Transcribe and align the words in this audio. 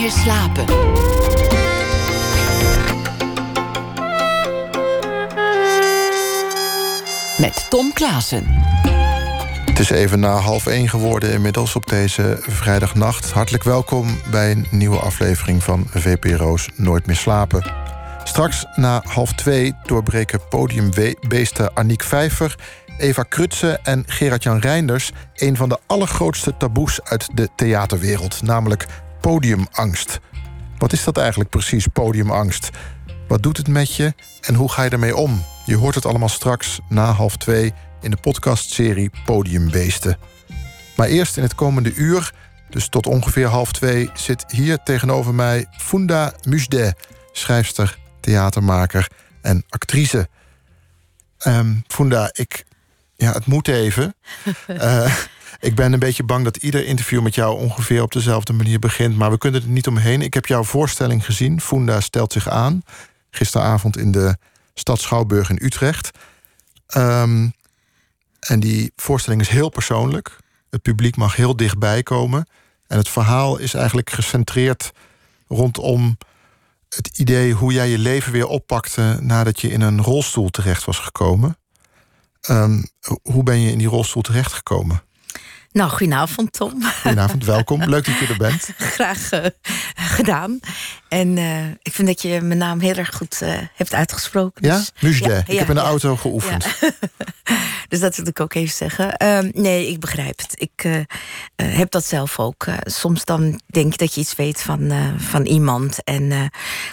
meer 0.00 0.10
slapen. 0.10 0.64
Met 7.38 7.66
Tom 7.70 7.92
Klaassen. 7.92 8.44
Het 9.64 9.78
is 9.78 9.90
even 9.90 10.20
na 10.20 10.36
half 10.36 10.66
één 10.66 10.88
geworden 10.88 11.32
inmiddels 11.32 11.76
op 11.76 11.86
deze 11.86 12.38
vrijdagnacht. 12.40 13.30
Hartelijk 13.30 13.64
welkom 13.64 14.18
bij 14.30 14.50
een 14.50 14.66
nieuwe 14.70 14.98
aflevering 14.98 15.62
van 15.62 15.86
VPRO's 15.90 16.68
Nooit 16.76 17.06
meer 17.06 17.16
slapen. 17.16 17.72
Straks 18.24 18.66
na 18.74 19.02
half 19.06 19.32
twee 19.32 19.74
doorbreken 19.82 20.48
podiumbeesten 20.48 21.76
Aniek 21.76 22.02
Vijver... 22.02 22.54
Eva 22.98 23.22
Krutse 23.22 23.78
en 23.82 24.04
Gerard-Jan 24.06 24.58
Reinders... 24.58 25.10
een 25.34 25.56
van 25.56 25.68
de 25.68 25.78
allergrootste 25.86 26.56
taboes 26.56 27.02
uit 27.04 27.28
de 27.34 27.48
theaterwereld, 27.54 28.42
namelijk 28.42 28.86
podiumangst. 29.20 30.20
Wat 30.78 30.92
is 30.92 31.04
dat 31.04 31.16
eigenlijk 31.16 31.50
precies, 31.50 31.86
podiumangst? 31.86 32.70
Wat 33.28 33.42
doet 33.42 33.56
het 33.56 33.68
met 33.68 33.94
je 33.94 34.14
en 34.40 34.54
hoe 34.54 34.70
ga 34.70 34.82
je 34.82 34.90
ermee 34.90 35.16
om? 35.16 35.44
Je 35.66 35.76
hoort 35.76 35.94
het 35.94 36.06
allemaal 36.06 36.28
straks 36.28 36.80
na 36.88 37.12
half 37.12 37.36
twee 37.36 37.72
in 38.00 38.10
de 38.10 38.16
podcastserie 38.16 39.10
Podiumbeesten. 39.24 40.18
Maar 40.96 41.08
eerst 41.08 41.36
in 41.36 41.42
het 41.42 41.54
komende 41.54 41.94
uur, 41.94 42.32
dus 42.70 42.88
tot 42.88 43.06
ongeveer 43.06 43.46
half 43.46 43.72
twee, 43.72 44.10
zit 44.14 44.44
hier 44.48 44.78
tegenover 44.82 45.34
mij 45.34 45.66
Funda 45.70 46.32
Musde, 46.42 46.94
schrijfster, 47.32 47.98
theatermaker 48.20 49.08
en 49.42 49.64
actrice. 49.68 50.28
Um, 51.46 51.84
Funda, 51.86 52.30
ik, 52.32 52.64
ja, 53.16 53.32
het 53.32 53.46
moet 53.46 53.68
even. 53.68 54.14
uh, 54.68 55.14
ik 55.60 55.74
ben 55.74 55.92
een 55.92 55.98
beetje 55.98 56.22
bang 56.22 56.44
dat 56.44 56.56
ieder 56.56 56.86
interview 56.86 57.22
met 57.22 57.34
jou 57.34 57.58
ongeveer 57.58 58.02
op 58.02 58.12
dezelfde 58.12 58.52
manier 58.52 58.78
begint. 58.78 59.16
Maar 59.16 59.30
we 59.30 59.38
kunnen 59.38 59.62
er 59.62 59.68
niet 59.68 59.86
omheen. 59.86 60.22
Ik 60.22 60.34
heb 60.34 60.46
jouw 60.46 60.64
voorstelling 60.64 61.24
gezien. 61.24 61.60
Funda 61.60 62.00
stelt 62.00 62.32
zich 62.32 62.48
aan. 62.48 62.82
Gisteravond 63.30 63.96
in 63.96 64.12
de 64.12 64.36
stad 64.74 65.00
Schouwburg 65.00 65.50
in 65.50 65.58
Utrecht. 65.62 66.10
Um, 66.96 67.52
en 68.40 68.60
die 68.60 68.92
voorstelling 68.96 69.40
is 69.40 69.48
heel 69.48 69.68
persoonlijk. 69.68 70.36
Het 70.70 70.82
publiek 70.82 71.16
mag 71.16 71.36
heel 71.36 71.56
dichtbij 71.56 72.02
komen. 72.02 72.48
En 72.86 72.98
het 72.98 73.08
verhaal 73.08 73.58
is 73.58 73.74
eigenlijk 73.74 74.10
gecentreerd 74.10 74.92
rondom 75.48 76.18
het 76.88 77.18
idee 77.18 77.52
hoe 77.52 77.72
jij 77.72 77.88
je 77.88 77.98
leven 77.98 78.32
weer 78.32 78.46
oppakte 78.46 79.18
nadat 79.20 79.60
je 79.60 79.70
in 79.70 79.80
een 79.80 80.02
rolstoel 80.02 80.48
terecht 80.48 80.84
was 80.84 80.98
gekomen. 80.98 81.56
Um, 82.50 82.84
hoe 83.22 83.42
ben 83.42 83.60
je 83.60 83.70
in 83.70 83.78
die 83.78 83.88
rolstoel 83.88 84.22
terechtgekomen? 84.22 85.02
Nou, 85.72 85.90
goedenavond 85.90 86.52
Tom. 86.52 86.82
Goedenavond, 87.02 87.44
welkom. 87.44 87.84
Leuk 87.84 88.04
dat 88.04 88.18
je 88.18 88.26
er 88.26 88.36
bent. 88.36 88.68
Graag 88.94 89.32
uh, 89.32 89.44
gedaan. 89.94 90.60
En 91.08 91.36
uh, 91.36 91.66
ik 91.82 91.92
vind 91.92 92.08
dat 92.08 92.22
je 92.22 92.40
mijn 92.40 92.58
naam 92.58 92.80
heel 92.80 92.94
erg 92.94 93.14
goed 93.14 93.40
uh, 93.42 93.58
hebt 93.74 93.94
uitgesproken. 93.94 94.66
Ja, 94.66 94.82
dus, 95.00 95.18
ja, 95.18 95.42
ik 95.46 95.58
heb 95.58 95.68
in 95.68 95.74
de 95.74 95.80
auto 95.80 96.16
geoefend. 96.16 96.66
dus 97.88 98.00
dat 98.00 98.16
wil 98.16 98.26
ik 98.26 98.40
ook 98.40 98.54
even 98.54 98.74
zeggen. 98.74 99.14
Uh, 99.22 99.38
nee, 99.52 99.88
ik 99.88 100.00
begrijp 100.00 100.38
het. 100.38 100.54
Ik 100.54 101.06
heb 101.56 101.90
dat 101.90 102.04
zelf 102.04 102.38
ook. 102.38 102.66
soms 102.82 103.24
dan 103.24 103.60
denk 103.66 103.92
je 103.92 103.98
dat 103.98 104.14
je 104.14 104.20
iets 104.20 104.34
weet 104.34 104.62
van, 104.62 104.92
van 105.18 105.46
iemand... 105.46 106.04
en 106.04 106.50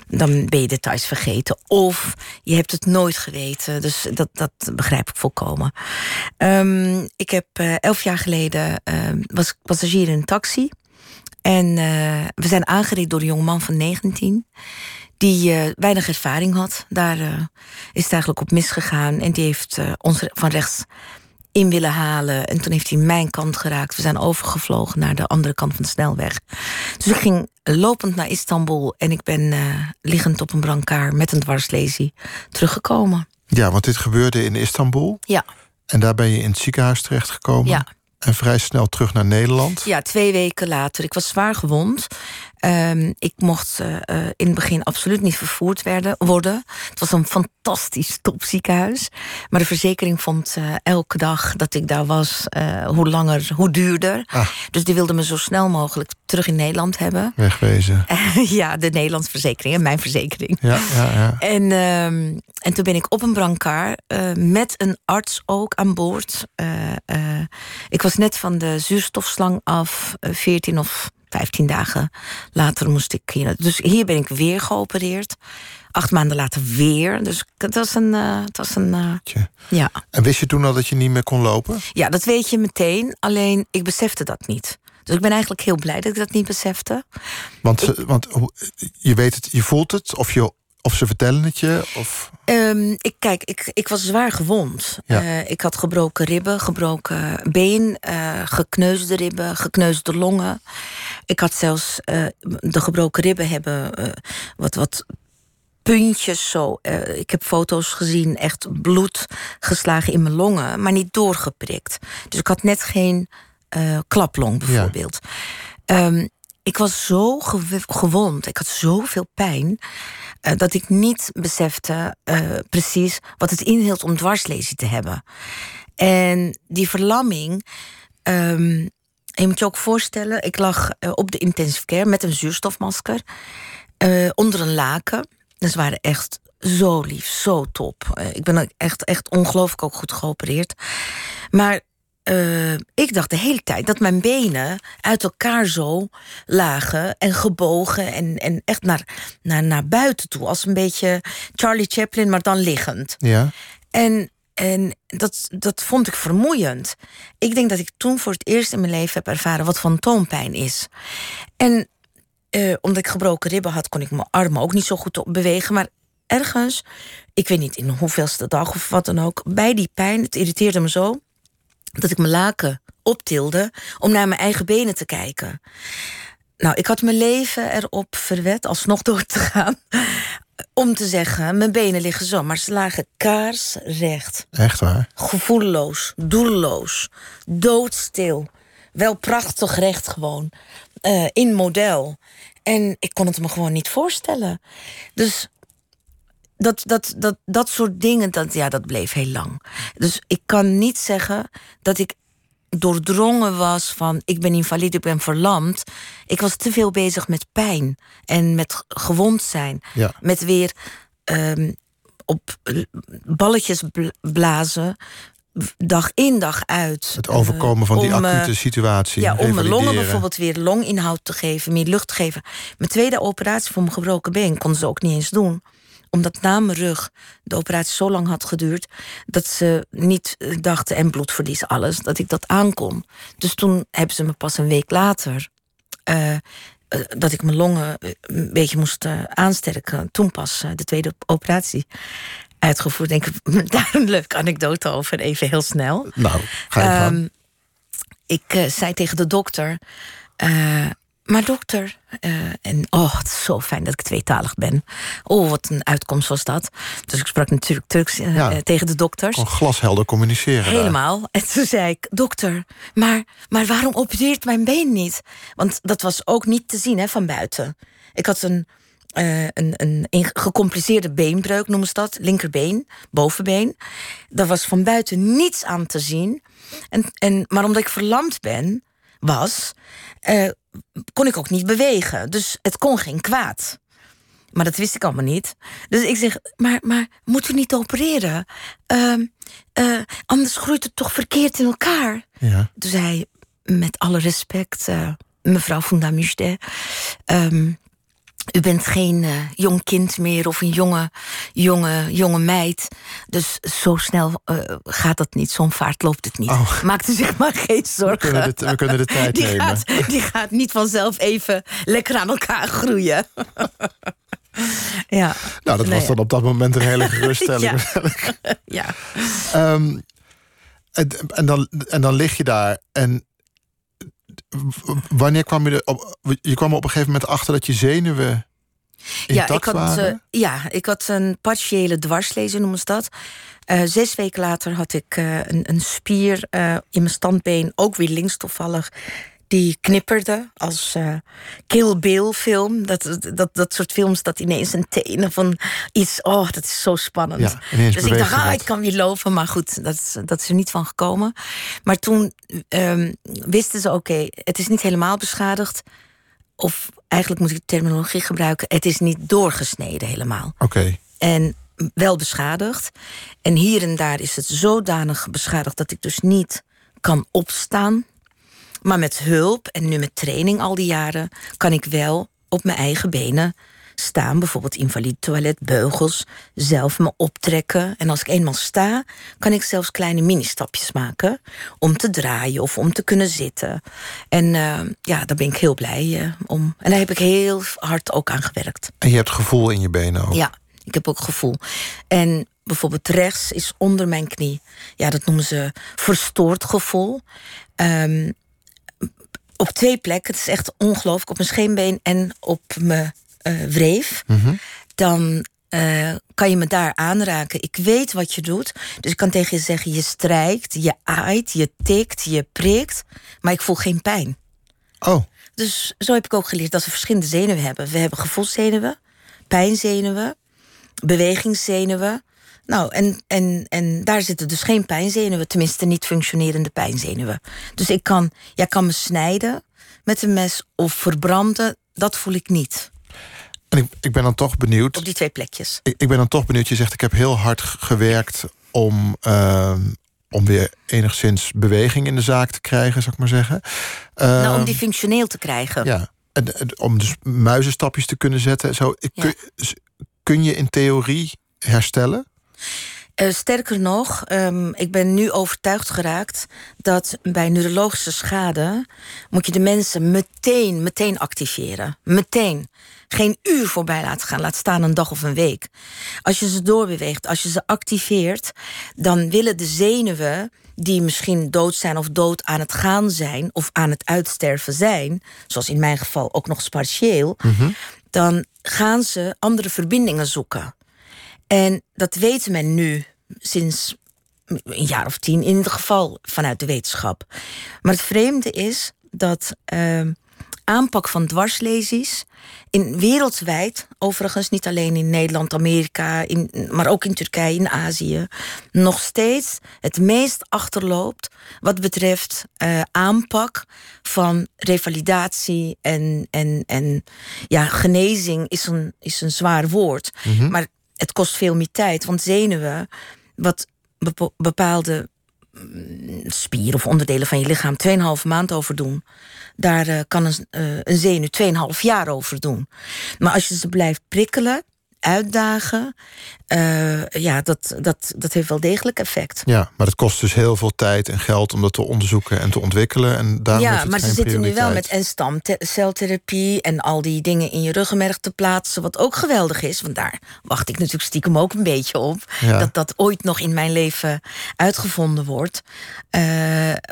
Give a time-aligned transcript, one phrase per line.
[0.08, 1.58] dan ben je details vergeten.
[1.68, 3.82] Of je hebt het nooit geweten.
[3.82, 5.72] Dus dat, dat begrijp ik volkomen.
[6.38, 7.48] Um, ik heb
[7.80, 8.82] elf jaar geleden...
[9.22, 10.70] was passagier in een taxi...
[11.42, 11.76] En
[12.36, 14.46] we zijn aangereden door een jongeman van 19
[15.18, 16.86] die uh, weinig ervaring had.
[16.90, 17.40] Daar uh,
[17.94, 19.20] is het eigenlijk op misgegaan.
[19.20, 20.84] En die heeft ons van rechts
[21.52, 22.46] in willen halen.
[22.48, 23.96] En toen heeft hij mijn kant geraakt.
[23.96, 26.40] We zijn overgevlogen naar de andere kant van de snelweg.
[26.98, 28.96] Dus ik ging lopend naar Istanbul.
[28.98, 29.54] En ik ben
[30.02, 32.14] liggend op een brancard met een dwarslesie
[32.50, 33.28] teruggekomen.
[33.48, 35.18] Ja, want dit gebeurde in Istanbul.
[35.22, 35.46] Ja.
[35.86, 37.72] En daar ben je in het ziekenhuis terechtgekomen.
[37.72, 37.88] Ja.
[38.20, 39.82] En vrij snel terug naar Nederland.
[39.86, 41.04] Ja, twee weken later.
[41.04, 42.08] Ik was zwaar gewond.
[42.60, 46.64] Um, ik mocht uh, in het begin absoluut niet vervoerd werden, worden.
[46.90, 49.10] Het was een fantastisch topziekenhuis.
[49.50, 53.72] Maar de verzekering vond uh, elke dag dat ik daar was, uh, hoe langer, hoe
[53.72, 54.24] duurder.
[54.26, 54.48] Ah.
[54.72, 57.34] Dus die wilde me zo snel mogelijk terug in Nederland hebben.
[57.36, 58.06] Wegwezen.
[58.62, 60.58] ja, de Nederlandse verzekering en mijn verzekering.
[60.62, 61.36] Ja, ja, ja.
[61.40, 64.02] En, um, en toen ben ik op een brancard
[64.38, 66.48] met een arts ook aan boord.
[67.90, 72.10] ik was net van de zuurstofslang af, 14 of 15 dagen
[72.52, 73.56] later moest ik hier.
[73.58, 75.36] Dus hier ben ik weer geopereerd.
[75.92, 77.24] Acht maanden later weer.
[77.24, 78.14] Dus het was een.
[78.14, 79.90] Uh, het was een uh, ja.
[80.10, 81.80] En wist je toen al dat je niet meer kon lopen?
[81.94, 83.16] Ja, dat weet je meteen.
[83.20, 84.80] Alleen ik besefte dat niet.
[85.04, 87.04] Dus ik ben eigenlijk heel blij dat ik dat niet besefte.
[87.62, 88.28] Want, ik, want
[88.92, 90.52] je weet het, je voelt het, of je
[90.86, 91.88] of ze vertellen het je?
[91.96, 92.32] Of?
[92.46, 95.00] Um, ik, kijk, ik, ik was zwaar gewond.
[95.06, 95.22] Ja.
[95.22, 100.62] Uh, ik had gebroken ribben, gebroken been, uh, gekneusde ribben, gekneusde longen.
[101.26, 102.26] Ik had zelfs uh,
[102.60, 103.92] de gebroken ribben hebben
[104.58, 105.06] wat, wat
[105.82, 106.80] puntjes zo.
[107.16, 109.26] ik heb foto's gezien, echt bloed
[109.60, 111.98] geslagen in mijn longen, maar niet doorgeprikt.
[112.30, 113.30] Dus ik had net geen
[114.08, 115.20] klaplong bijvoorbeeld.
[115.86, 116.06] Ja.
[116.06, 116.30] Um,
[116.66, 117.40] ik was zo
[117.88, 119.80] gewond, ik had zoveel pijn
[120.42, 125.24] uh, dat ik niet besefte uh, precies wat het inhield om dwarslesie te hebben.
[125.96, 127.66] En die verlamming.
[128.24, 128.90] Um,
[129.26, 133.22] je moet je ook voorstellen, ik lag uh, op de intensive care met een zuurstofmasker
[134.36, 135.28] onder een laken.
[135.58, 138.20] Dus ze waren echt zo lief, zo top.
[138.34, 140.74] ik ben echt, echt ongelooflijk ook goed geopereerd.
[141.50, 141.82] Maar
[142.30, 146.08] uh, ik dacht de hele tijd dat mijn benen uit elkaar zo
[146.46, 149.08] lagen en gebogen en, en echt naar,
[149.42, 150.48] naar, naar buiten toe.
[150.48, 151.22] Als een beetje
[151.56, 153.16] Charlie Chaplin, maar dan liggend.
[153.18, 153.52] Ja.
[153.92, 156.96] En, en dat, dat vond ik vermoeiend.
[157.38, 160.54] Ik denk dat ik toen voor het eerst in mijn leven heb ervaren wat fantoompijn
[160.54, 160.88] is.
[161.58, 161.88] En
[162.52, 165.74] uh, omdat ik gebroken ribben had, kon ik mijn armen ook niet zo goed bewegen.
[165.74, 165.88] Maar
[166.28, 166.84] ergens,
[167.34, 170.80] ik weet niet in hoeveelste dag of wat dan ook, bij die pijn, het irriteerde
[170.80, 171.20] me zo
[172.02, 175.62] dat ik mijn laken optilde om naar mijn eigen benen te kijken.
[176.58, 179.76] Nou, ik had mijn leven erop verwet alsnog door te gaan.
[180.74, 184.48] Om te zeggen, mijn benen liggen zo, maar ze lagen kaarsrecht.
[184.52, 185.10] Echt waar?
[185.16, 187.10] Gevoelloos, doelloos,
[187.46, 188.48] doodstil.
[188.92, 190.52] Wel prachtig recht gewoon.
[191.02, 192.18] Uh, in model.
[192.64, 194.62] En ik kon het me gewoon niet voorstellen.
[195.14, 195.48] Dus
[196.58, 199.62] dat, dat, dat, dat soort dingen, dat, ja, dat bleef heel lang.
[199.94, 201.50] Dus ik kan niet zeggen
[201.82, 202.14] dat ik
[202.70, 205.84] doordrongen was van ik ben invalide, ik ben verlamd.
[206.26, 209.82] Ik was te veel bezig met pijn en met gewond zijn.
[209.94, 210.14] Ja.
[210.20, 210.72] Met weer
[211.24, 211.72] ehm,
[212.26, 212.42] op
[213.24, 213.84] balletjes
[214.22, 214.96] blazen.
[215.78, 217.14] Dag in, dag uit.
[217.16, 219.22] Het overkomen van die om, eh, acute situatie.
[219.22, 222.42] Ja, om mijn longen bijvoorbeeld weer longinhoud te geven, meer lucht te geven.
[222.78, 225.62] Mijn tweede operatie voor mijn gebroken been konden ze ook niet eens doen
[226.16, 227.10] omdat na mijn rug
[227.44, 228.88] de operatie zo lang had geduurd...
[229.26, 233.06] dat ze niet eh, dachten, en bloedverlies, alles, dat ik dat aankon.
[233.38, 235.50] Dus toen hebben ze me pas een week later...
[236.04, 236.40] eh, eh,
[237.18, 240.12] dat ik mijn longen een beetje moest aansterken.
[240.12, 241.86] Toen pas de tweede operatie
[242.60, 243.10] uitgevoerd.
[243.10, 246.12] Denk ik, daar een leuke anekdote over, even heel snel.
[246.16, 246.88] Nou, ga je.
[246.90, 247.28] Ehm,
[248.26, 249.78] ik zei tegen de dokter.
[251.26, 252.32] Maar dokter, eh,
[252.62, 254.84] en oh, het is zo fijn dat ik tweetalig ben.
[255.24, 256.70] Oh, wat een uitkomst was dat.
[257.06, 258.62] Dus ik sprak natuurlijk Turks eh, Ja.
[258.62, 259.36] tegen de dokters.
[259.36, 260.64] Kon glashelder communiceren.
[260.64, 260.74] daar.
[260.74, 261.28] Helemaal.
[261.32, 262.64] En toen zei ik, dokter,
[262.94, 265.22] maar, maar waarom opereert mijn been niet?
[265.56, 267.78] Want dat was ook niet te zien hè, van buiten.
[268.14, 268.68] Ik had een,
[269.08, 272.18] eh, een, een, een gecompliceerde beenbreuk, noemen ze dat.
[272.22, 273.78] Linkerbeen, bovenbeen.
[274.30, 276.44] Daar was van buiten niets aan te zien.
[276.90, 278.84] En, en, maar omdat ik verlamd ben,
[279.26, 279.72] was,
[280.20, 280.50] eh,
[281.14, 282.30] kon ik ook niet bewegen.
[282.30, 283.80] Dus het kon geen kwaad.
[284.52, 285.56] Maar dat wist ik allemaal niet.
[285.90, 288.46] Dus ik zeg, maar, maar moeten we niet opereren?
[288.86, 289.26] Ehm,
[289.74, 292.26] eh, anders groeit het toch verkeerd in elkaar?
[292.40, 292.72] Ja.
[292.78, 293.26] Toen zei hij,
[293.76, 296.60] met alle respect, eh, mevrouw Fundamuste...
[297.26, 297.72] ehm
[298.52, 301.12] u bent geen eh, jong kind meer of een jonge,
[301.52, 302.88] jonge, jonge meid.
[303.28, 305.52] Dus zo snel eh, gaat dat niet.
[305.52, 306.50] Zo'n vaart loopt het niet.
[306.50, 306.82] Oh.
[306.82, 308.18] Maak u zich maar geen zorgen.
[308.18, 309.66] We kunnen de, we kunnen de tijd die, nemen.
[309.66, 313.28] gaat, die gaat niet vanzelf even lekker aan elkaar groeien.
[315.08, 315.36] ja.
[315.64, 317.82] Nou, dat Nee, was dan op dat moment een hele geruststelling.
[318.66, 318.86] Ja.
[319.54, 320.00] Ehm,
[320.92, 323.26] en, en, dan, en dan lig je daar en
[325.10, 326.18] wanneer kwam je er op?
[326.42, 328.46] Je kwam er op een gegeven moment achter dat je zenuwen
[329.26, 333.10] Ja ik, had, eh, ja, ik had een partiële dwarslezing, noemen ze dat.
[333.66, 336.48] Eh, zes weken later had ik eh, een, een spier
[336.90, 338.92] in mijn standbeen, ook weer links toevallig.
[339.48, 341.14] Die knipperde als eh
[341.68, 342.86] Kill Bill film.
[342.86, 345.58] Dat, dat, dat soort films dat ineens een tenen van
[345.92, 346.22] iets...
[346.22, 347.42] Oh, dat is zo spannend.
[347.42, 347.60] Ja,
[347.92, 349.34] dus ik dacht, ah, ik kan weer lopen.
[349.34, 351.34] Maar goed, dat, is- dat is er niet van gekomen.
[351.84, 352.34] Maar toen
[352.68, 355.84] ehm, wisten ze, oké, het is niet helemaal beschadigd.
[356.56, 358.66] Of eigenlijk moet ik de terminologie gebruiken...
[358.70, 360.54] het is niet doorgesneden helemaal.
[360.58, 361.56] Oké, En
[361.94, 362.90] wel beschadigd.
[363.42, 366.64] En hier en daar is het zodanig beschadigd dat ik dus niet
[367.02, 368.06] kan opstaan.
[368.86, 372.78] Maar met hulp en nu met training al die jaren kan ik wel op mijn
[372.78, 373.56] eigen benen
[373.96, 374.40] staan.
[374.40, 377.96] Bijvoorbeeld invalide toilet, beugels, zelf me optrekken.
[377.98, 379.04] En als ik eenmaal sta,
[379.40, 381.42] kan ik zelfs kleine mini-stapjes maken
[381.80, 383.82] om te draaien of om te kunnen zitten.
[384.30, 386.76] En eh, ja, daar ben ik heel blij eh, om.
[386.78, 388.92] En daar heb ik heel hard ook aan gewerkt.
[388.98, 390.34] en je hebt gevoel in je benen ook.
[390.34, 390.52] Ja,
[390.84, 391.56] ik heb ook gevoel.
[392.08, 394.62] En bijvoorbeeld rechts is onder mijn knie.
[394.96, 397.22] Ja, dat noemen ze verstoord gevoel.
[397.76, 398.32] Ehm,
[399.58, 400.34] op twee plekken.
[400.34, 401.30] Het is echt ongelooflijk.
[401.30, 404.24] Op mijn scheenbeen en op mijn eh, wreef.
[404.96, 407.62] Dan eh, kan je me daar aanraken.
[407.62, 408.72] Ik weet wat je doet.
[409.00, 413.04] Dus ik kan tegen je zeggen: je strijkt, je aait, je tikt, je prikt.
[413.42, 414.38] Maar ik voel geen pijn.
[415.00, 415.24] Oh,
[415.56, 417.88] Dus zo heb ik ook geleerd dat we verschillende zenuwen hebben.
[417.88, 419.00] We hebben gevoelszenuwen,
[419.48, 420.36] pijnzenuwen,
[421.04, 422.24] bewegingszenuwen.
[422.66, 427.40] Nou, en, en, en daar zitten dus geen pijnzenuwen, tenminste niet functionerende pijnzenuwen.
[427.76, 429.64] Dus ik kan, jij kan me snijden
[430.04, 432.92] met een mes of verbranden, dat voel ik niet.
[433.70, 434.98] en ik, ik ben dan toch benieuwd.
[434.98, 435.80] Op die twee plekjes.
[435.84, 436.68] Ik, ik ben dan toch benieuwd.
[436.68, 439.82] Je zegt, ik heb heel hard gewerkt om, ehm,
[440.30, 443.62] om weer enigszins beweging in de zaak te krijgen, zou ik maar zeggen.
[444.16, 445.86] nou, om Ehm, die functioneel te krijgen.
[445.86, 448.76] Ja, en, en om dus muizenstapjes te kunnen zetten.
[448.76, 449.22] Zo, ik, Ja.
[449.24, 449.36] kun,
[450.24, 452.26] kun je in theorie herstellen?
[453.16, 456.46] Eh, sterker nog, ehm, ik ben nu overtuigd geraakt
[456.78, 458.86] dat bij neurologische schade
[459.30, 461.98] moet je de mensen meteen, meteen activeren.
[462.04, 462.68] Meteen.
[463.08, 465.68] Geen uur voorbij laten gaan, laat staan een dag of een week.
[466.22, 468.52] Als je ze doorbeweegt, als je ze activeert,
[468.96, 473.70] dan willen de zenuwen die misschien dood zijn of dood aan het gaan zijn of
[473.72, 477.38] aan het uitsterven zijn, zoals in mijn geval ook nog partieel,
[478.10, 480.76] dan gaan ze andere verbindingen zoeken.
[481.48, 483.96] En dat weet men nu sinds
[484.46, 487.24] een jaar of tien, in ieder geval vanuit de wetenschap.
[487.82, 490.12] Maar het vreemde is dat ehm,
[490.64, 492.26] aanpak van dwarslesies
[492.70, 498.28] in wereldwijd, overigens niet alleen in Nederland, Amerika, in, maar ook in Turkije, in Azië,
[498.72, 501.28] nog steeds het meest achterloopt
[501.60, 503.66] wat betreft uh, aanpak
[504.02, 507.04] van revalidatie en, en, en
[507.48, 510.12] ja, genezing is een, is een zwaar woord.
[510.24, 510.50] Mhm.
[510.50, 512.88] Maar het kost veel meer tijd, want zenuwen,
[513.36, 513.68] wat
[514.38, 515.10] bepaalde
[515.52, 517.76] mm, spieren of onderdelen van je lichaam
[518.18, 519.04] 2,5 maand over doen.
[519.56, 521.28] Daar eh, kan een, eh, een zenuw
[521.74, 522.68] 2,5 jaar over doen.
[523.20, 524.64] Maar als je ze blijft prikkelen,
[525.00, 525.96] uitdagen,
[526.48, 529.42] eh, ja, dat, dat, dat heeft wel degelijk effect.
[529.46, 532.50] Ja, maar het kost dus heel veel tijd en geld om dat te onderzoeken en
[532.50, 533.18] te ontwikkelen.
[533.18, 537.52] En daarom ja, maar ze zitten nu wel met en stamceltherapie en al die dingen
[537.52, 539.82] in je ruggenmerg te plaatsen, wat ook geweldig is.
[539.82, 542.18] Want daar wacht ik natuurlijk stiekem ook een beetje op.
[542.40, 542.60] Ja.
[542.60, 544.22] Dat dat ooit nog in mijn leven
[544.56, 545.62] uitgevonden wordt.
[546.10, 546.22] Eh,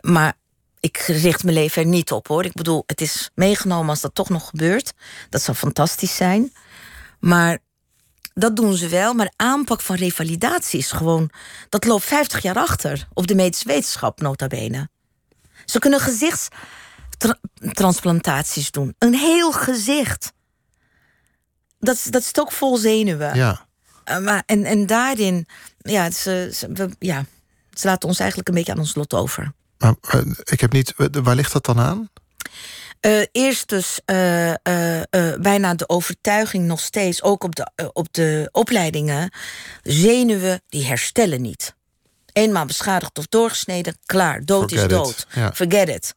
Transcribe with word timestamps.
maar 0.02 0.34
ik 0.80 0.98
richt 0.98 1.44
mijn 1.44 1.56
leven 1.56 1.82
er 1.82 1.88
niet 1.88 2.12
op 2.12 2.28
hoor. 2.28 2.46
Ik 2.46 2.54
bedoel, 2.54 2.84
het 2.86 3.02
is 3.02 3.30
meegenomen 3.36 3.90
als 3.90 4.02
dat 4.02 4.16
toch 4.16 4.30
nog 4.30 4.50
gebeurt. 4.50 4.94
Dat 5.30 5.42
zou 5.42 5.58
fantastisch 5.58 6.16
zijn. 6.16 6.54
Maar 7.20 7.60
dat 8.34 8.56
doen 8.56 8.74
ze 8.76 8.88
wel. 8.88 9.14
Maar 9.14 9.32
aanpak 9.36 9.82
van 9.82 9.96
revalidatie 9.96 10.80
is 10.80 10.92
gewoon... 10.92 11.30
dat 11.70 11.86
loopt 11.86 12.04
50 12.04 12.42
jaar 12.42 12.56
achter 12.58 13.08
op 13.14 13.28
de 13.28 13.36
medische 13.36 13.68
wetenschap, 13.68 14.22
nota 14.22 14.48
bene. 14.48 14.90
Ze 15.66 15.80
kunnen 15.80 16.00
gezichtstransplantaties 16.00 18.72
doen. 18.72 18.96
Een 18.98 19.14
heel 19.14 19.52
gezicht. 19.52 20.34
Dat, 21.80 21.96
is- 21.96 22.04
dat 22.04 22.24
zit 22.24 22.40
ook 22.40 22.52
vol 22.52 22.78
zenuwen. 22.78 23.36
Ja, 23.36 23.66
Uh, 24.10 24.18
maar, 24.18 24.44
en, 24.46 24.66
en 24.66 24.86
daarin, 24.86 25.48
ja 25.78 26.12
ze, 26.12 26.50
ze, 26.54 26.68
we- 26.72 26.96
ja, 27.00 27.26
ze 27.74 27.88
laten 27.88 28.08
ons 28.10 28.20
eigenlijk 28.20 28.50
een 28.50 28.56
beetje 28.56 28.72
aan 28.72 28.80
ons 28.80 28.96
lot 28.96 29.14
over. 29.14 29.52
maar 29.78 29.96
eh, 30.02 30.22
ik 30.44 30.60
heb 30.60 30.72
niet. 30.72 30.94
Waar 31.24 31.36
ligt 31.36 31.54
dat 31.54 31.66
dan 31.66 31.80
aan? 31.80 32.10
Eh, 33.04 33.22
eerst 33.32 33.70
dus 33.70 34.00
eh, 34.06 34.50
eh, 34.52 35.40
bijna 35.42 35.74
de 35.74 35.90
overtuiging 35.90 36.66
nog 36.66 36.80
steeds, 36.80 37.22
ook 37.22 37.44
op 37.44 37.56
de, 37.56 37.72
op 37.94 38.14
de 38.14 38.50
opleidingen, 38.52 39.32
zenuwen 39.82 40.62
die 40.70 40.86
herstellen 40.86 41.42
niet. 41.42 41.76
Eenmaal 42.34 42.66
beschadigd 42.66 43.18
of 43.18 43.28
doorgesneden, 43.28 43.98
klaar, 44.06 44.46
dood 44.46 44.70
Forget 44.70 44.92
is 44.92 44.98
dood. 44.98 45.28
ja. 45.34 45.54
Forget 45.54 45.90
it. 45.90 46.16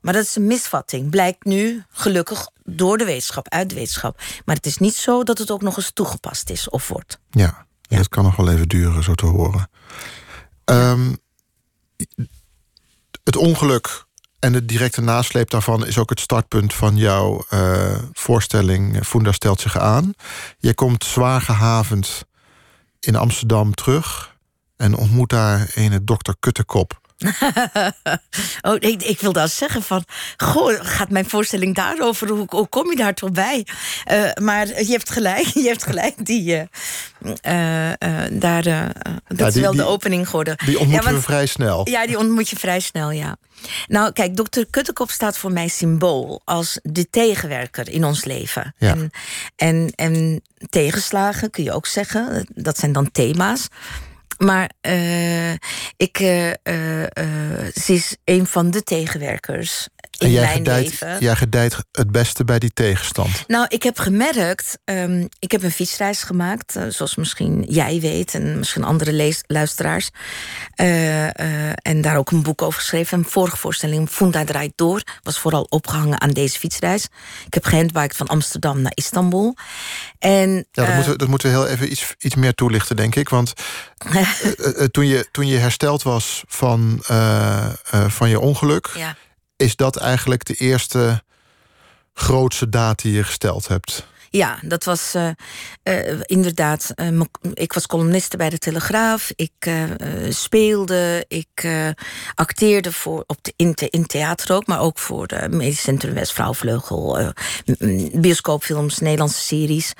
Maar 0.00 0.12
dat 0.12 0.22
is 0.22 0.36
een 0.36 0.46
misvatting. 0.46 1.10
Blijkt 1.10 1.44
nu, 1.44 1.82
gelukkig, 1.88 2.48
door 2.64 2.98
de 2.98 3.04
wetenschap, 3.04 3.48
uit 3.48 3.68
de 3.68 3.74
wetenschap. 3.74 4.20
Maar 4.44 4.56
het 4.56 4.66
is 4.66 4.78
niet 4.78 4.94
zo 4.94 5.22
dat 5.22 5.38
het 5.38 5.50
ook 5.50 5.62
nog 5.62 5.76
eens 5.76 5.90
toegepast 5.92 6.50
is 6.50 6.68
of 6.68 6.88
wordt. 6.88 7.18
Ja, 7.30 7.66
Ja. 7.82 7.96
dat 7.96 8.08
kan 8.08 8.24
nog 8.24 8.36
wel 8.36 8.50
even 8.50 8.68
duren, 8.68 9.02
zo 9.02 9.14
te 9.14 9.26
horen. 9.26 9.70
Ehm, 10.64 11.14
het 13.24 13.36
ongeluk 13.36 14.05
en 14.46 14.52
de 14.52 14.64
directe 14.64 15.00
nasleep 15.00 15.50
daarvan 15.50 15.86
is 15.86 15.98
ook 15.98 16.10
het 16.10 16.20
startpunt 16.20 16.74
van 16.74 16.96
jouw 16.96 17.44
eh, 17.48 17.98
voorstelling. 18.12 19.06
Funda 19.06 19.32
stelt 19.32 19.60
zich 19.60 19.78
aan. 19.78 20.12
Je 20.58 20.74
komt 20.74 21.04
zwaar 21.04 21.40
gehavend 21.40 22.24
in 23.00 23.16
Amsterdam 23.16 23.74
terug 23.74 24.34
en 24.76 24.96
ontmoet 24.96 25.30
daar 25.30 25.70
een 25.74 26.04
dokter 26.04 26.36
Kuttekop. 26.40 27.00
Oh, 28.62 28.74
ik, 28.78 29.02
ik 29.02 29.20
wil 29.20 29.32
dat 29.32 29.50
zeggen 29.50 29.82
van... 29.82 30.04
Goh, 30.36 30.72
gaat 30.80 31.10
mijn 31.10 31.28
voorstelling 31.28 31.74
daarover? 31.74 32.28
Hoe, 32.28 32.46
hoe 32.48 32.66
kom 32.68 32.90
je 32.90 32.96
daar 32.96 33.14
toch 33.14 33.32
bij? 33.32 33.66
Eh, 34.04 34.30
maar 34.42 34.66
je 34.66 34.90
hebt 34.90 35.10
gelijk, 35.10 35.46
je 35.62 35.68
hebt 35.68 35.82
gelijk. 35.82 36.26
Die, 36.26 36.68
eh, 37.40 37.90
eh, 37.92 37.96
daar, 38.32 38.62
dat 39.28 39.38
Ja, 39.38 39.46
is 39.46 39.54
wel 39.54 39.70
die- 39.70 39.80
de 39.80 39.86
opening 39.86 40.26
geworden. 40.26 40.56
Die 40.64 40.78
ontmoeten 40.78 41.04
ja, 41.04 41.06
we 41.08 41.12
want- 41.12 41.24
vrij 41.24 41.46
snel. 41.46 41.88
ja, 41.88 42.06
die 42.06 42.18
ontmoet 42.18 42.48
je 42.48 42.56
vrij 42.56 42.80
snel, 42.80 43.10
ja. 43.10 43.36
Nou, 43.86 44.12
kijk, 44.12 44.36
dokter 44.36 44.66
Kuttekop 44.70 45.10
staat 45.10 45.38
voor 45.38 45.52
mij 45.52 45.68
symbool 45.68 46.40
als 46.44 46.78
de 46.82 47.10
tegenwerker 47.10 47.88
in 47.90 48.04
ons 48.04 48.24
leven. 48.24 48.74
Ja. 48.78 48.90
En, 48.96 49.10
en, 49.56 49.92
en 49.94 50.42
tegenslagen 50.68 51.50
kun 51.50 51.64
je 51.64 51.72
ook 51.72 51.86
zeggen, 51.86 52.46
dat 52.54 52.78
zijn 52.78 52.92
dan 52.92 53.10
thema's. 53.10 53.68
Maar 54.38 54.70
eh, 54.80 55.52
ik, 55.96 56.18
eh, 56.18 56.50
eh, 57.02 57.72
ze 57.74 57.92
is 57.92 58.16
een 58.24 58.46
van 58.46 58.70
de 58.70 58.82
tegenwerkers 58.82 59.88
in 60.20 60.26
En 60.26 60.32
jij 60.32 60.42
mijn 60.42 60.56
gedijt, 60.56 60.84
leven. 60.84 61.16
jij 61.20 61.36
gedijt 61.36 61.76
het 61.92 62.10
beste 62.10 62.44
bij 62.44 62.58
die 62.58 62.72
tegenstand. 62.74 63.44
Nou, 63.46 63.66
ik 63.68 63.82
heb 63.82 63.98
gemerkt, 63.98 64.78
ehm, 64.84 65.26
ik 65.38 65.50
heb 65.50 65.62
een 65.62 65.70
fietsreis 65.70 66.22
gemaakt, 66.22 66.76
eh, 66.76 66.82
zoals 66.88 67.16
misschien 67.16 67.64
jij 67.68 68.00
weet 68.00 68.34
en 68.34 68.58
misschien 68.58 68.84
andere 68.84 69.34
luisteraars. 69.46 70.10
Eh, 70.74 71.24
eh, 71.24 71.72
en 71.82 72.00
daar 72.00 72.16
ook 72.16 72.30
een 72.30 72.42
boek 72.42 72.62
over 72.62 72.80
geschreven. 72.80 73.18
Een 73.18 73.24
vorige 73.24 73.56
voorstelling, 73.56 74.08
Funda 74.08 74.44
draait 74.44 74.72
door, 74.74 75.02
was 75.22 75.38
vooral 75.38 75.66
opgehangen 75.68 76.20
aan 76.20 76.30
deze 76.30 76.58
fietsreis. 76.58 77.08
Ik 77.46 77.54
heb 77.54 77.64
gehandbiked 77.64 78.16
van 78.16 78.26
Amsterdam 78.26 78.82
naar 78.82 78.92
Istanbul. 78.94 79.56
En, 80.18 80.50
Ja, 80.54 80.64
dat, 80.84 80.94
moeten 80.94 81.12
we, 81.12 81.18
dat 81.18 81.28
moeten 81.28 81.50
we 81.50 81.56
heel 81.56 81.66
even 81.66 81.90
iets, 81.90 82.14
iets 82.18 82.34
meer 82.34 82.54
toelichten, 82.54 82.96
denk 82.96 83.14
ik. 83.14 83.28
Want 83.28 83.52
toen, 84.90 85.06
je, 85.06 85.28
toen 85.30 85.46
je 85.46 85.56
hersteld 85.56 86.02
was 86.02 86.42
van, 86.46 87.02
van 88.08 88.28
je 88.28 88.40
ongeluk, 88.40 88.90
ja. 88.94 89.16
Is 89.56 89.76
dat 89.76 89.96
eigenlijk 89.96 90.44
de 90.44 90.54
eerste 90.54 91.22
grootste 92.14 92.68
daad 92.68 93.02
die 93.02 93.12
je 93.12 93.24
gesteld 93.24 93.68
hebt. 93.68 94.06
Ja, 94.30 94.58
dat 94.62 94.84
was 94.84 95.14
eh, 95.14 95.30
eh, 95.82 96.20
inderdaad. 96.22 96.92
eh, 96.94 97.20
ik 97.52 97.72
was 97.72 97.86
columniste 97.86 98.36
bij 98.36 98.50
de 98.50 98.58
Telegraaf. 98.58 99.32
Ik 99.36 99.70
speelde. 100.28 101.24
Ik 101.28 101.68
acteerde 102.34 102.92
voor, 102.92 103.24
op 103.26 103.38
de, 103.40 103.52
in, 103.56 103.74
in 103.74 104.06
theater 104.06 104.54
ook, 104.54 104.66
maar 104.66 104.80
ook 104.80 104.98
voor 104.98 105.26
de 105.26 105.48
Medisch 105.50 105.80
Centrum 105.80 106.14
West 106.14 106.32
Vrouwvleugel. 106.32 107.32
bioscoopfilms, 108.12 108.98
Nederlandse 108.98 109.40
series. 109.40 109.92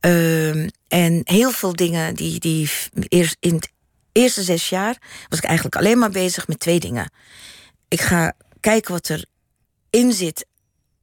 Ehm, 0.00 0.68
en 0.88 1.20
heel 1.24 1.50
veel 1.50 1.72
dingen 1.72 2.14
die, 2.14 2.40
die 2.40 2.70
eerst 3.08 3.36
in 3.40 3.54
het 3.54 3.72
eerste 4.12 4.42
zes 4.42 4.68
jaar 4.68 4.96
was 5.28 5.38
ik 5.38 5.44
eigenlijk 5.44 5.76
alleen 5.76 5.98
maar 5.98 6.10
bezig 6.10 6.48
met 6.48 6.60
twee 6.60 6.80
dingen. 6.80 7.10
Ik 7.88 8.00
ga 8.00 8.32
kijken 8.64 8.92
wat 8.92 9.08
er 9.08 9.24
in 9.90 10.12
zit 10.12 10.46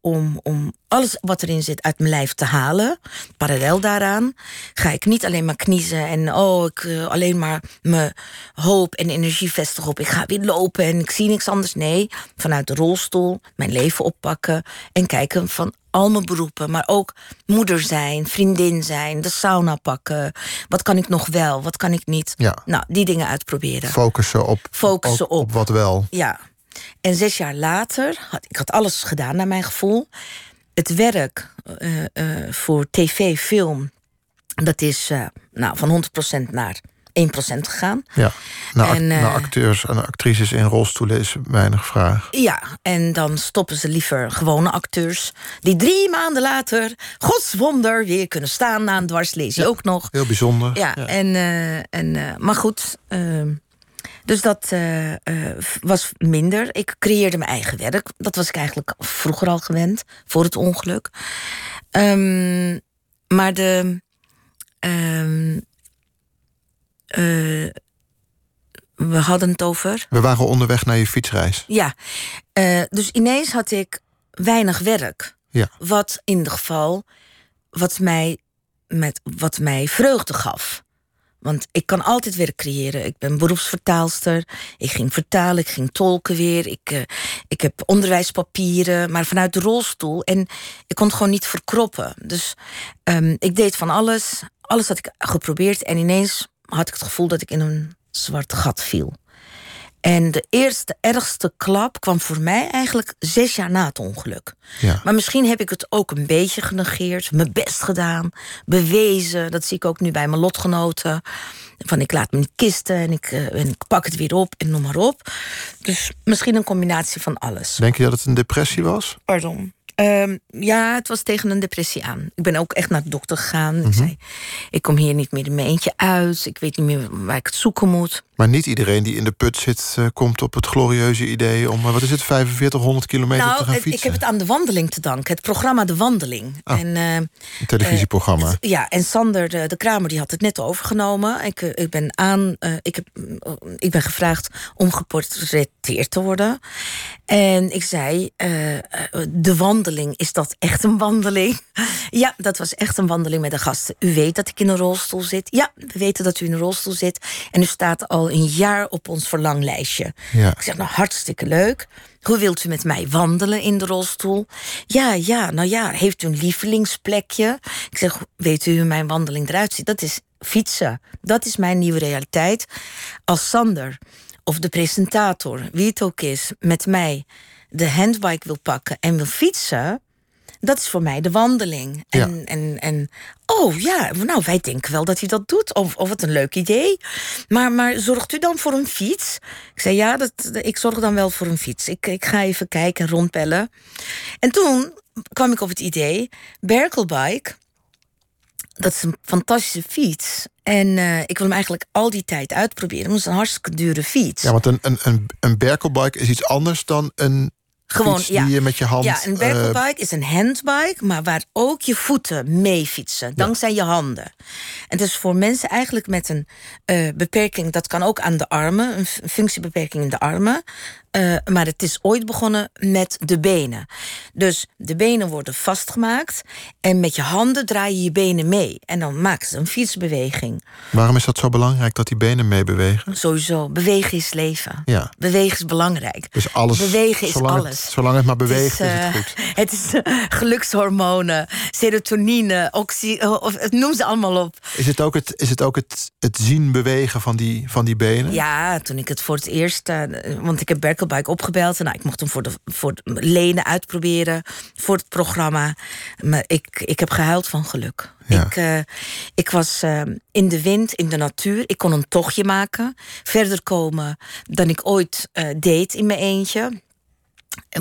om, 0.01 0.39
om 0.44 0.74
alles 0.88 1.18
wat 1.20 1.44
erin 1.44 1.63
zit 1.63 1.82
uit 1.82 2.00
mijn 2.00 2.10
lijf 2.10 2.34
te 2.34 2.46
halen. 2.46 3.00
Parallel 3.38 3.80
daaraan 3.80 4.34
ga 4.74 4.89
ik 4.89 5.06
niet 5.06 5.25
alleen 5.25 5.46
maar 5.46 5.56
kniezen 5.56 6.08
en 6.08 6.34
oh, 6.34 6.65
ik 6.65 6.80
eh, 6.80 7.08
alleen 7.08 7.39
maar 7.39 7.63
mijn 7.82 8.13
hoop 8.53 8.96
en 8.96 9.10
energie 9.10 9.51
vestigen 9.51 9.89
op. 9.89 10.00
Ik 10.00 10.08
ga 10.08 10.25
weer 10.25 10.41
lopen 10.41 10.86
en 10.86 11.00
ik 11.00 11.12
zie 11.12 11.30
niks 11.30 11.48
anders. 11.48 11.74
Nee, 11.74 12.08
vanuit 12.36 12.68
de 12.68 12.75
rolstoel 12.75 13.41
mijn 13.56 13.72
leven 13.72 14.06
oppakken 14.06 14.63
en 14.91 15.06
kijken 15.06 15.48
van 15.48 15.74
al 15.89 16.10
mijn 16.10 16.25
beroepen, 16.25 16.72
maar 16.72 16.84
ook 16.86 17.15
moeder 17.46 17.80
zijn, 17.80 18.27
vriendin 18.27 18.84
zijn, 18.84 19.22
de 19.22 19.30
sauna 19.30 19.75
pakken. 19.75 20.32
Wat 20.68 20.82
kan 20.82 20.98
ik 20.98 21.10
nog 21.10 21.27
wel, 21.27 21.62
wat 21.62 21.77
kan 21.77 21.94
ik 21.94 22.06
niet? 22.06 22.34
Ja. 22.38 22.58
Nou, 22.65 22.84
die 22.88 23.06
dingen 23.06 23.27
uitproberen. 23.27 23.89
Focussen 23.89 24.46
op, 24.46 24.60
Focussen 24.72 25.30
op, 25.30 25.39
op. 25.39 25.51
wat 25.51 25.70
wel. 25.70 26.06
Ja. 26.10 26.39
En 27.01 27.16
zes 27.16 27.38
jaar 27.38 27.56
later, 27.56 28.28
had, 28.30 28.46
ik 28.48 28.56
had 28.56 28.72
alles 28.72 29.04
gedaan 29.04 29.36
naar 29.36 29.48
mijn 29.48 29.63
gevoel. 29.63 30.10
Het 30.74 30.96
werk 30.96 31.54
eh, 31.78 32.04
eh, 32.13 32.54
voor 32.54 32.86
tv, 32.92 33.40
film, 33.40 33.92
dat 34.56 34.82
is 34.82 35.10
eh, 35.10 35.25
nou, 35.51 35.78
van 35.78 36.04
100% 36.48 36.50
naar 36.50 36.80
1% 37.13 37.68
gegaan. 37.68 38.04
Ja. 38.13 38.32
Naar, 38.74 38.96
En, 38.96 39.08
naar 39.08 39.34
acteurs 39.34 39.86
en 39.86 40.06
actrices 40.06 40.51
in 40.51 40.63
rolstoelen 40.63 41.20
is 41.20 41.36
weinig 41.48 41.86
vraag. 41.86 42.28
Ja, 42.32 42.62
en 42.82 43.13
dan 43.13 43.38
stoppen 43.38 43.75
ze 43.75 43.88
liever 43.88 44.32
gewone 44.32 44.72
acteurs... 44.72 45.32
die 45.60 45.75
drie 45.75 46.10
maanden 46.10 46.42
later, 46.42 46.94
godswonder, 47.18 48.06
weer 48.06 48.28
kunnen 48.28 48.50
staan 48.50 48.84
na 48.84 48.98
een 48.98 49.08
dwarslesie 49.08 49.68
ook 49.68 49.84
nog. 49.84 50.08
Heel 50.12 50.25
bijzonder. 50.25 50.78
Ja, 50.78 50.96
en, 50.96 51.36
eh, 51.36 51.78
en, 51.78 52.16
eh, 52.16 52.38
maar 52.38 52.56
goed. 52.56 52.98
Dus 54.25 54.42
dat 54.42 54.68
eh, 54.72 55.13
eh, 55.13 55.58
was 55.82 56.12
minder. 56.18 56.75
Ik 56.75 56.96
creëerde 57.00 57.38
mijn 57.38 57.50
eigen 57.50 57.78
werk. 57.78 58.10
Dat 58.18 58.36
was 58.36 58.48
ik 58.48 58.56
eigenlijk 58.56 58.94
vroeger 58.98 59.48
al 59.48 59.58
gewend, 59.60 60.04
voor 60.25 60.44
het 60.44 60.56
ongeluk. 60.56 61.10
Ehm, 61.92 62.80
maar 63.28 63.54
de. 63.54 64.01
ehm, 64.80 65.60
eh, 67.06 67.70
we 68.96 69.18
hadden 69.18 69.50
het 69.50 69.62
over. 69.62 70.06
We 70.10 70.22
waren 70.22 70.46
onderweg 70.46 70.86
naar 70.86 70.98
je 70.98 71.08
fietsreis. 71.08 71.63
Ja, 71.68 71.96
dus 72.90 73.10
ineens 73.12 73.51
had 73.51 73.72
ik 73.72 74.00
weinig 74.32 74.80
werk. 74.80 75.36
Ja. 75.50 75.70
Wat 75.78 76.22
in 76.24 76.38
ieder 76.38 76.51
geval, 76.51 77.04
wat 77.70 78.00
mij, 78.00 78.38
met, 78.88 79.22
wat 79.24 79.60
mij 79.60 79.88
vreugde 79.88 80.34
gaf. 80.34 80.84
Want 81.41 81.67
ik 81.71 81.86
kan 81.86 82.03
altijd 82.03 82.36
werk 82.36 82.55
creëren. 82.55 83.05
Ik 83.05 83.17
ben 83.17 83.38
beroepsvertaalster. 83.38 84.48
Ik 84.77 84.91
ging 84.91 85.13
vertalen, 85.13 85.57
ik 85.57 85.69
ging 85.69 85.91
tolken 85.91 86.36
weer. 86.36 86.67
Ik, 86.67 86.91
uh, 86.91 87.01
ik 87.48 87.62
heb 87.62 87.81
onderwijspapieren, 87.86 89.12
maar 89.12 89.25
vanuit 89.25 89.53
de 89.53 89.60
rolstoel. 89.60 90.24
En 90.24 90.39
ik 90.88 90.95
kon 90.95 91.05
het 91.05 91.15
gewoon 91.15 91.31
niet 91.31 91.45
verkroppen. 91.45 92.13
Dus 92.25 92.53
um, 93.03 93.36
ik 93.39 93.55
deed 93.55 93.75
van 93.75 93.89
alles. 93.89 94.43
Alles 94.62 94.88
had 94.88 94.98
ik 94.98 95.12
geprobeerd. 95.17 95.83
En 95.83 95.98
ineens 95.98 96.48
had 96.65 96.88
ik 96.88 96.93
het 96.93 97.03
gevoel 97.03 97.27
dat 97.27 97.41
ik 97.41 97.51
in 97.51 97.60
een 97.60 97.95
zwart 98.12 98.53
gat 98.53 98.83
viel. 98.83 99.13
En 100.01 100.31
de 100.31 100.46
eerste 100.50 100.96
ergste 101.00 101.53
klap 101.58 102.00
kwam 102.00 102.20
voor 102.20 102.39
mij 102.39 102.70
eigenlijk 102.72 103.13
zes 103.20 103.55
jaar 103.55 103.72
na 103.72 103.86
het 103.86 104.00
ongeluk. 104.00 104.53
Ja. 104.79 105.01
Maar 105.03 105.13
misschien 105.13 105.46
heb 105.46 105.60
ik 105.60 105.70
het 105.70 105.86
ook 105.89 106.12
een 106.12 106.25
beetje 106.25 106.62
genegeerd, 106.62 107.31
mijn 107.31 107.51
best 107.51 107.84
gedaan, 107.84 108.29
bewezen. 108.65 109.51
Dat 109.51 109.65
zie 109.65 109.77
ik 109.77 109.86
ook 109.86 110.00
nu 110.00 110.12
bij 110.12 110.27
mijn 110.27 110.41
lotgenoten. 110.41 111.22
Van 111.77 112.01
ik 112.01 112.12
laat 112.12 112.31
me 112.31 112.38
niet 112.38 112.51
kisten 112.55 112.96
en 112.96 113.12
ik, 113.12 113.31
uh, 113.31 113.53
en 113.53 113.67
ik 113.67 113.84
pak 113.88 114.05
het 114.05 114.15
weer 114.15 114.34
op 114.34 114.53
en 114.58 114.70
noem 114.70 114.81
maar 114.81 114.96
op. 114.96 115.31
Dus 115.79 116.12
misschien 116.24 116.55
een 116.55 116.63
combinatie 116.63 117.22
van 117.22 117.38
alles. 117.38 117.75
Denk 117.75 117.98
je 117.98 118.03
dat 118.03 118.12
het 118.12 118.25
een 118.25 118.34
depressie 118.34 118.84
was? 118.84 119.17
Pardon. 119.25 119.74
Um, 120.01 120.39
ja, 120.48 120.93
het 120.93 121.08
was 121.08 121.24
tegen 121.24 121.50
een 121.50 121.60
depressie 121.60 122.05
aan. 122.05 122.29
Ik 122.36 122.43
ben 122.43 122.55
ook 122.55 122.74
echt 122.74 122.89
naar 122.89 123.03
de 123.03 123.10
dokter 123.10 123.38
gegaan. 123.38 123.77
Mhm. 123.77 123.88
Ik 123.88 123.93
zei, 123.93 124.17
ik 124.70 124.81
kom 124.81 124.98
hier 124.98 125.13
niet 125.13 125.31
meer 125.31 125.46
in 125.46 125.55
mijn 125.55 125.67
eentje 125.67 125.93
uit. 125.96 126.46
Ik 126.46 126.58
weet 126.58 126.77
niet 126.77 126.86
meer 126.86 127.25
waar 127.25 127.36
ik 127.36 127.46
het 127.46 127.55
zoeken 127.55 127.89
moet. 127.89 128.24
Maar 128.41 128.50
niet 128.50 128.65
iedereen 128.65 129.03
die 129.03 129.15
in 129.15 129.24
de 129.24 129.31
put 129.31 129.58
zit... 129.58 129.96
Uh, 130.00 130.05
komt 130.13 130.41
op 130.41 130.53
het 130.53 130.65
glorieuze 130.65 131.27
idee 131.27 131.72
om, 131.72 131.79
uh, 131.79 131.93
wat 131.93 132.01
is 132.01 132.10
het, 132.10 132.24
4500 132.24 133.05
kilometer 133.05 133.46
nou, 133.46 133.58
te 133.58 133.63
gaan 133.63 133.74
fietsen? 133.74 133.93
ik 133.93 134.03
heb 134.03 134.13
het 134.13 134.24
aan 134.24 134.38
de 134.38 134.46
wandeling 134.46 134.89
te 134.89 135.00
danken. 135.00 135.34
Het 135.34 135.41
programma 135.41 135.86
De 135.86 135.96
Wandeling. 135.96 136.62
Oh, 136.63 136.79
en, 136.79 136.88
uh, 136.88 137.15
een 137.15 137.29
televisieprogramma. 137.65 138.55
ja, 138.60 138.89
en 138.89 139.03
Sander 139.03 139.50
de, 139.50 139.67
de, 139.67 139.77
Kramer 139.77 140.10
die 140.10 140.20
had 140.20 140.31
het 140.31 140.41
net 140.41 140.60
overgenomen. 140.60 141.46
Ik, 141.46 141.62
ik, 141.62 141.89
ben, 141.89 142.17
aan, 142.17 142.55
ik, 142.81 142.96
heb, 142.96 143.08
ik 143.77 143.91
ben 143.91 144.01
gevraagd 144.01 144.48
om 144.75 144.91
geportretteerd 144.91 146.12
te 146.12 146.22
worden. 146.22 146.60
En 147.25 147.74
ik 147.74 147.84
zei, 147.84 148.29
de 149.29 149.55
wandeling, 149.55 149.90
is 149.98 150.33
dat 150.33 150.55
echt 150.60 150.83
een 150.83 150.98
wandeling? 150.98 151.60
ja, 152.10 152.33
dat 152.38 152.57
was 152.57 152.75
echt 152.75 152.98
een 152.98 153.07
wandeling 153.07 153.41
met 153.41 153.51
de 153.51 153.57
gasten. 153.57 153.95
U 154.00 154.13
weet 154.13 154.36
dat 154.36 154.48
ik 154.48 154.60
in 154.60 154.67
een 154.67 154.77
rolstoel 154.77 155.21
zit. 155.21 155.48
Ja, 155.51 155.71
we 155.75 156.00
weten 156.00 156.24
dat 156.24 156.39
u 156.39 156.45
in 156.45 156.53
een 156.53 156.60
rolstoel 156.60 156.93
zit. 156.93 157.25
En 157.51 157.62
u 157.62 157.65
staat 157.65 158.07
al 158.07 158.31
een 158.31 158.45
jaar 158.45 158.88
op 158.88 159.07
ons 159.07 159.27
verlanglijstje. 159.27 160.13
Ja. 160.31 160.50
Ik 160.50 160.62
zeg, 160.62 160.77
nou, 160.77 160.89
hartstikke 160.89 161.45
leuk. 161.45 161.88
Hoe 162.21 162.38
wilt 162.38 162.63
u 162.63 162.69
met 162.69 162.83
mij 162.83 163.07
wandelen 163.10 163.62
in 163.62 163.77
de 163.77 163.86
rolstoel? 163.86 164.45
Ja, 164.86 165.13
ja, 165.13 165.51
nou 165.51 165.67
ja, 165.67 165.89
heeft 165.89 166.24
u 166.24 166.27
een 166.27 166.38
lievelingsplekje? 166.38 167.60
Ik 167.89 167.98
zeg, 167.98 168.17
weet 168.36 168.65
u 168.65 168.75
hoe 168.75 168.86
mijn 168.86 169.07
wandeling 169.07 169.50
eruit 169.50 169.74
ziet? 169.74 169.86
Dat 169.86 170.01
is 170.01 170.19
fietsen. 170.39 171.01
Dat 171.21 171.45
is 171.45 171.57
mijn 171.57 171.79
nieuwe 171.79 172.00
realiteit. 172.00 172.65
Als 173.25 173.50
Sander 173.50 173.98
of 174.43 174.60
de 174.60 174.69
presentator, 174.69 175.69
wie 175.71 175.88
het 175.88 176.01
ook 176.01 176.21
is, 176.21 176.51
met 176.60 176.86
mij 176.86 177.25
de 177.72 177.90
handbike 177.90 178.48
wil 178.48 178.60
pakken 178.62 178.98
en 179.00 179.16
wil 179.16 179.25
fietsen, 179.25 180.01
dat 180.60 180.78
is 180.78 180.88
voor 180.88 181.01
mij 181.01 181.22
de 181.22 181.32
wandeling. 181.32 182.06
En, 182.10 182.38
ja. 182.40 182.46
en, 182.46 182.80
en 182.80 183.10
oh 183.46 183.80
ja, 183.80 184.12
nou, 184.12 184.42
wij 184.46 184.60
denken 184.60 184.92
wel 184.92 185.06
dat 185.06 185.20
hij 185.20 185.28
dat 185.28 185.48
doet. 185.48 185.74
Of, 185.74 185.96
of 185.96 186.10
het 186.10 186.24
een 186.24 186.32
leuk 186.32 186.56
idee. 186.56 186.98
Maar, 187.48 187.72
maar 187.72 188.00
zorgt 188.00 188.34
u 188.34 188.40
dan 188.40 188.58
voor 188.58 188.74
een 188.74 188.88
fiets? 188.88 189.38
Ik 189.74 189.82
zei 189.82 189.96
ja, 189.96 190.18
dat, 190.18 190.32
ik 190.51 190.78
zorg 190.78 191.00
dan 191.00 191.13
wel 191.13 191.30
voor 191.30 191.48
een 191.48 191.58
fiets. 191.58 191.88
Ik, 191.88 192.08
ik 192.08 192.25
ga 192.25 192.44
even 192.44 192.68
kijken 192.68 193.06
en 193.06 193.12
rondbellen. 193.12 193.72
En 194.40 194.51
toen 194.51 194.94
kwam 195.34 195.51
ik 195.51 195.62
op 195.62 195.70
het 195.70 195.80
idee, 195.80 196.30
Berkelbike, 196.60 197.54
dat 198.74 198.94
is 198.94 199.04
een 199.04 199.16
fantastische 199.22 199.84
fiets. 199.88 200.46
En 200.63 200.88
uh, 200.88 201.19
ik 201.19 201.38
wil 201.38 201.45
hem 201.48 201.52
eigenlijk 201.52 201.86
al 201.91 202.10
die 202.10 202.24
tijd 202.24 202.54
uitproberen. 202.54 203.10
Het 203.10 203.19
is 203.19 203.26
een 203.26 203.34
hartstikke 203.34 203.69
dure 203.69 204.04
fiets. 204.04 204.41
Ja, 204.41 204.52
want 204.52 204.65
een, 204.65 204.80
een, 204.82 204.98
een, 205.04 205.26
een 205.39 205.58
Berkelbike 205.58 206.19
is 206.19 206.30
iets 206.30 206.45
anders 206.45 206.86
dan 206.86 207.12
een 207.15 207.52
gewoon 207.91 208.17
fiets 208.17 208.27
ja. 208.27 208.45
je 208.45 208.62
met 208.62 208.77
je 208.77 208.86
hand. 208.86 209.04
Ja, 209.04 209.25
een 209.25 209.38
Berkelbike 209.38 209.95
uh, 209.95 210.01
is 210.01 210.12
een 210.12 210.23
handbike, 210.23 211.06
maar 211.06 211.23
waar 211.23 211.43
ook 211.54 211.82
je 211.82 211.95
voeten 211.95 212.62
mee 212.62 212.88
fietsen, 212.88 213.36
dankzij 213.36 213.73
ja. 213.73 213.75
je 213.75 213.89
handen. 213.91 214.34
En 214.88 214.97
dus 214.97 215.15
voor 215.15 215.36
mensen 215.36 215.69
eigenlijk 215.69 216.08
met 216.08 216.30
een 216.30 216.47
uh, 216.86 217.10
beperking, 217.15 217.71
dat 217.71 217.88
kan 217.88 218.04
ook 218.04 218.19
aan 218.19 218.38
de 218.38 218.49
armen, 218.49 218.97
een 218.97 219.30
functiebeperking 219.30 220.04
in 220.04 220.10
de 220.10 220.19
armen. 220.19 220.63
Uh, 221.17 221.36
maar 221.52 221.65
het 221.65 221.84
is 221.84 222.00
ooit 222.02 222.26
begonnen 222.26 222.69
met 222.74 223.17
de 223.19 223.39
benen. 223.39 223.86
Dus 224.34 224.65
de 224.78 224.95
benen 224.95 225.28
worden 225.28 225.54
vastgemaakt 225.54 226.41
en 226.82 227.00
met 227.00 227.15
je 227.15 227.21
handen 227.21 227.65
draai 227.65 227.95
je 227.95 228.04
je 228.04 228.12
benen 228.12 228.50
mee. 228.50 228.80
En 228.86 229.00
dan 229.00 229.21
maakt 229.21 229.50
het 229.50 229.60
een 229.60 229.67
fietsbeweging. 229.67 230.63
Waarom 230.89 231.15
is 231.15 231.26
dat 231.26 231.38
zo 231.38 231.50
belangrijk 231.50 231.93
dat 231.93 232.08
die 232.08 232.17
benen 232.17 232.47
meebewegen? 232.47 233.15
Sowieso, 233.15 233.69
bewegen 233.69 234.17
is 234.17 234.34
leven. 234.34 234.82
Ja. 234.86 235.12
Bewegen 235.17 235.58
is 235.58 235.65
belangrijk. 235.65 236.28
Dus 236.32 236.54
alles, 236.54 236.78
bewegen 236.78 237.28
is 237.28 237.34
zolang 237.34 237.60
alles. 237.60 237.84
Het, 237.84 237.91
zolang 237.91 238.15
het 238.15 238.26
maar 238.26 238.36
beweegt, 238.36 238.78
het 238.78 238.88
is, 238.88 238.95
uh, 238.95 239.04
het 239.04 239.15
goed. 239.15 239.34
Het 239.62 239.71
is 239.71 239.93
uh, 239.93 240.02
gelukshormonen, 240.30 241.47
serotonine, 241.71 242.67
oxy, 242.71 243.17
of, 243.21 243.69
noem 243.69 243.93
ze 243.93 244.06
allemaal 244.06 244.43
op. 244.43 244.56
Is 244.76 244.88
het 244.88 245.02
ook 245.02 245.13
het, 245.13 245.34
is 245.36 245.50
het, 245.50 245.62
ook 245.62 245.76
het, 245.76 246.12
het 246.19 246.38
zien 246.41 246.71
bewegen 246.71 247.21
van 247.21 247.36
die, 247.36 247.63
van 247.67 247.86
die 247.86 247.95
benen? 247.95 248.34
Ja, 248.34 248.80
toen 248.80 248.97
ik 248.97 249.08
het 249.08 249.21
voor 249.21 249.36
het 249.36 249.47
eerst... 249.47 249.89
eh, 249.89 250.04
want 250.39 250.62
ik 250.62 250.69
heb 250.69 250.80
Berkelbike 251.08 251.32
opgebeld. 251.32 251.80
En 251.80 251.86
nou, 251.86 251.98
ik 251.98 252.04
mocht 252.04 252.20
hem 252.20 252.30
voor 252.30 252.42
de, 252.42 252.52
voor 252.66 252.94
lenen 253.04 253.66
uitproberen. 253.66 254.44
Voor 254.76 254.96
het 254.96 255.10
programma. 255.10 255.76
Maar 256.24 256.44
ik, 256.48 256.82
ik 256.86 257.00
heb 257.00 257.10
gehuild 257.10 257.48
van 257.48 257.66
geluk. 257.66 258.14
Ja. 258.28 258.46
Ik, 258.46 258.56
uh, 258.56 258.80
ik 259.36 259.50
was 259.50 259.84
uh, 259.84 260.02
in 260.32 260.50
de 260.50 260.62
wind, 260.62 260.94
in 260.94 261.10
de 261.10 261.18
natuur. 261.18 261.64
Ik 261.66 261.78
kon 261.78 261.92
een 261.92 262.08
tochtje 262.08 262.44
maken. 262.44 262.94
Verder 263.24 263.64
komen 263.64 264.18
dan 264.44 264.70
ik 264.70 264.88
ooit 264.88 265.30
uh, 265.34 265.50
deed 265.60 265.94
in 265.94 266.06
mijn 266.06 266.20
eentje. 266.20 266.82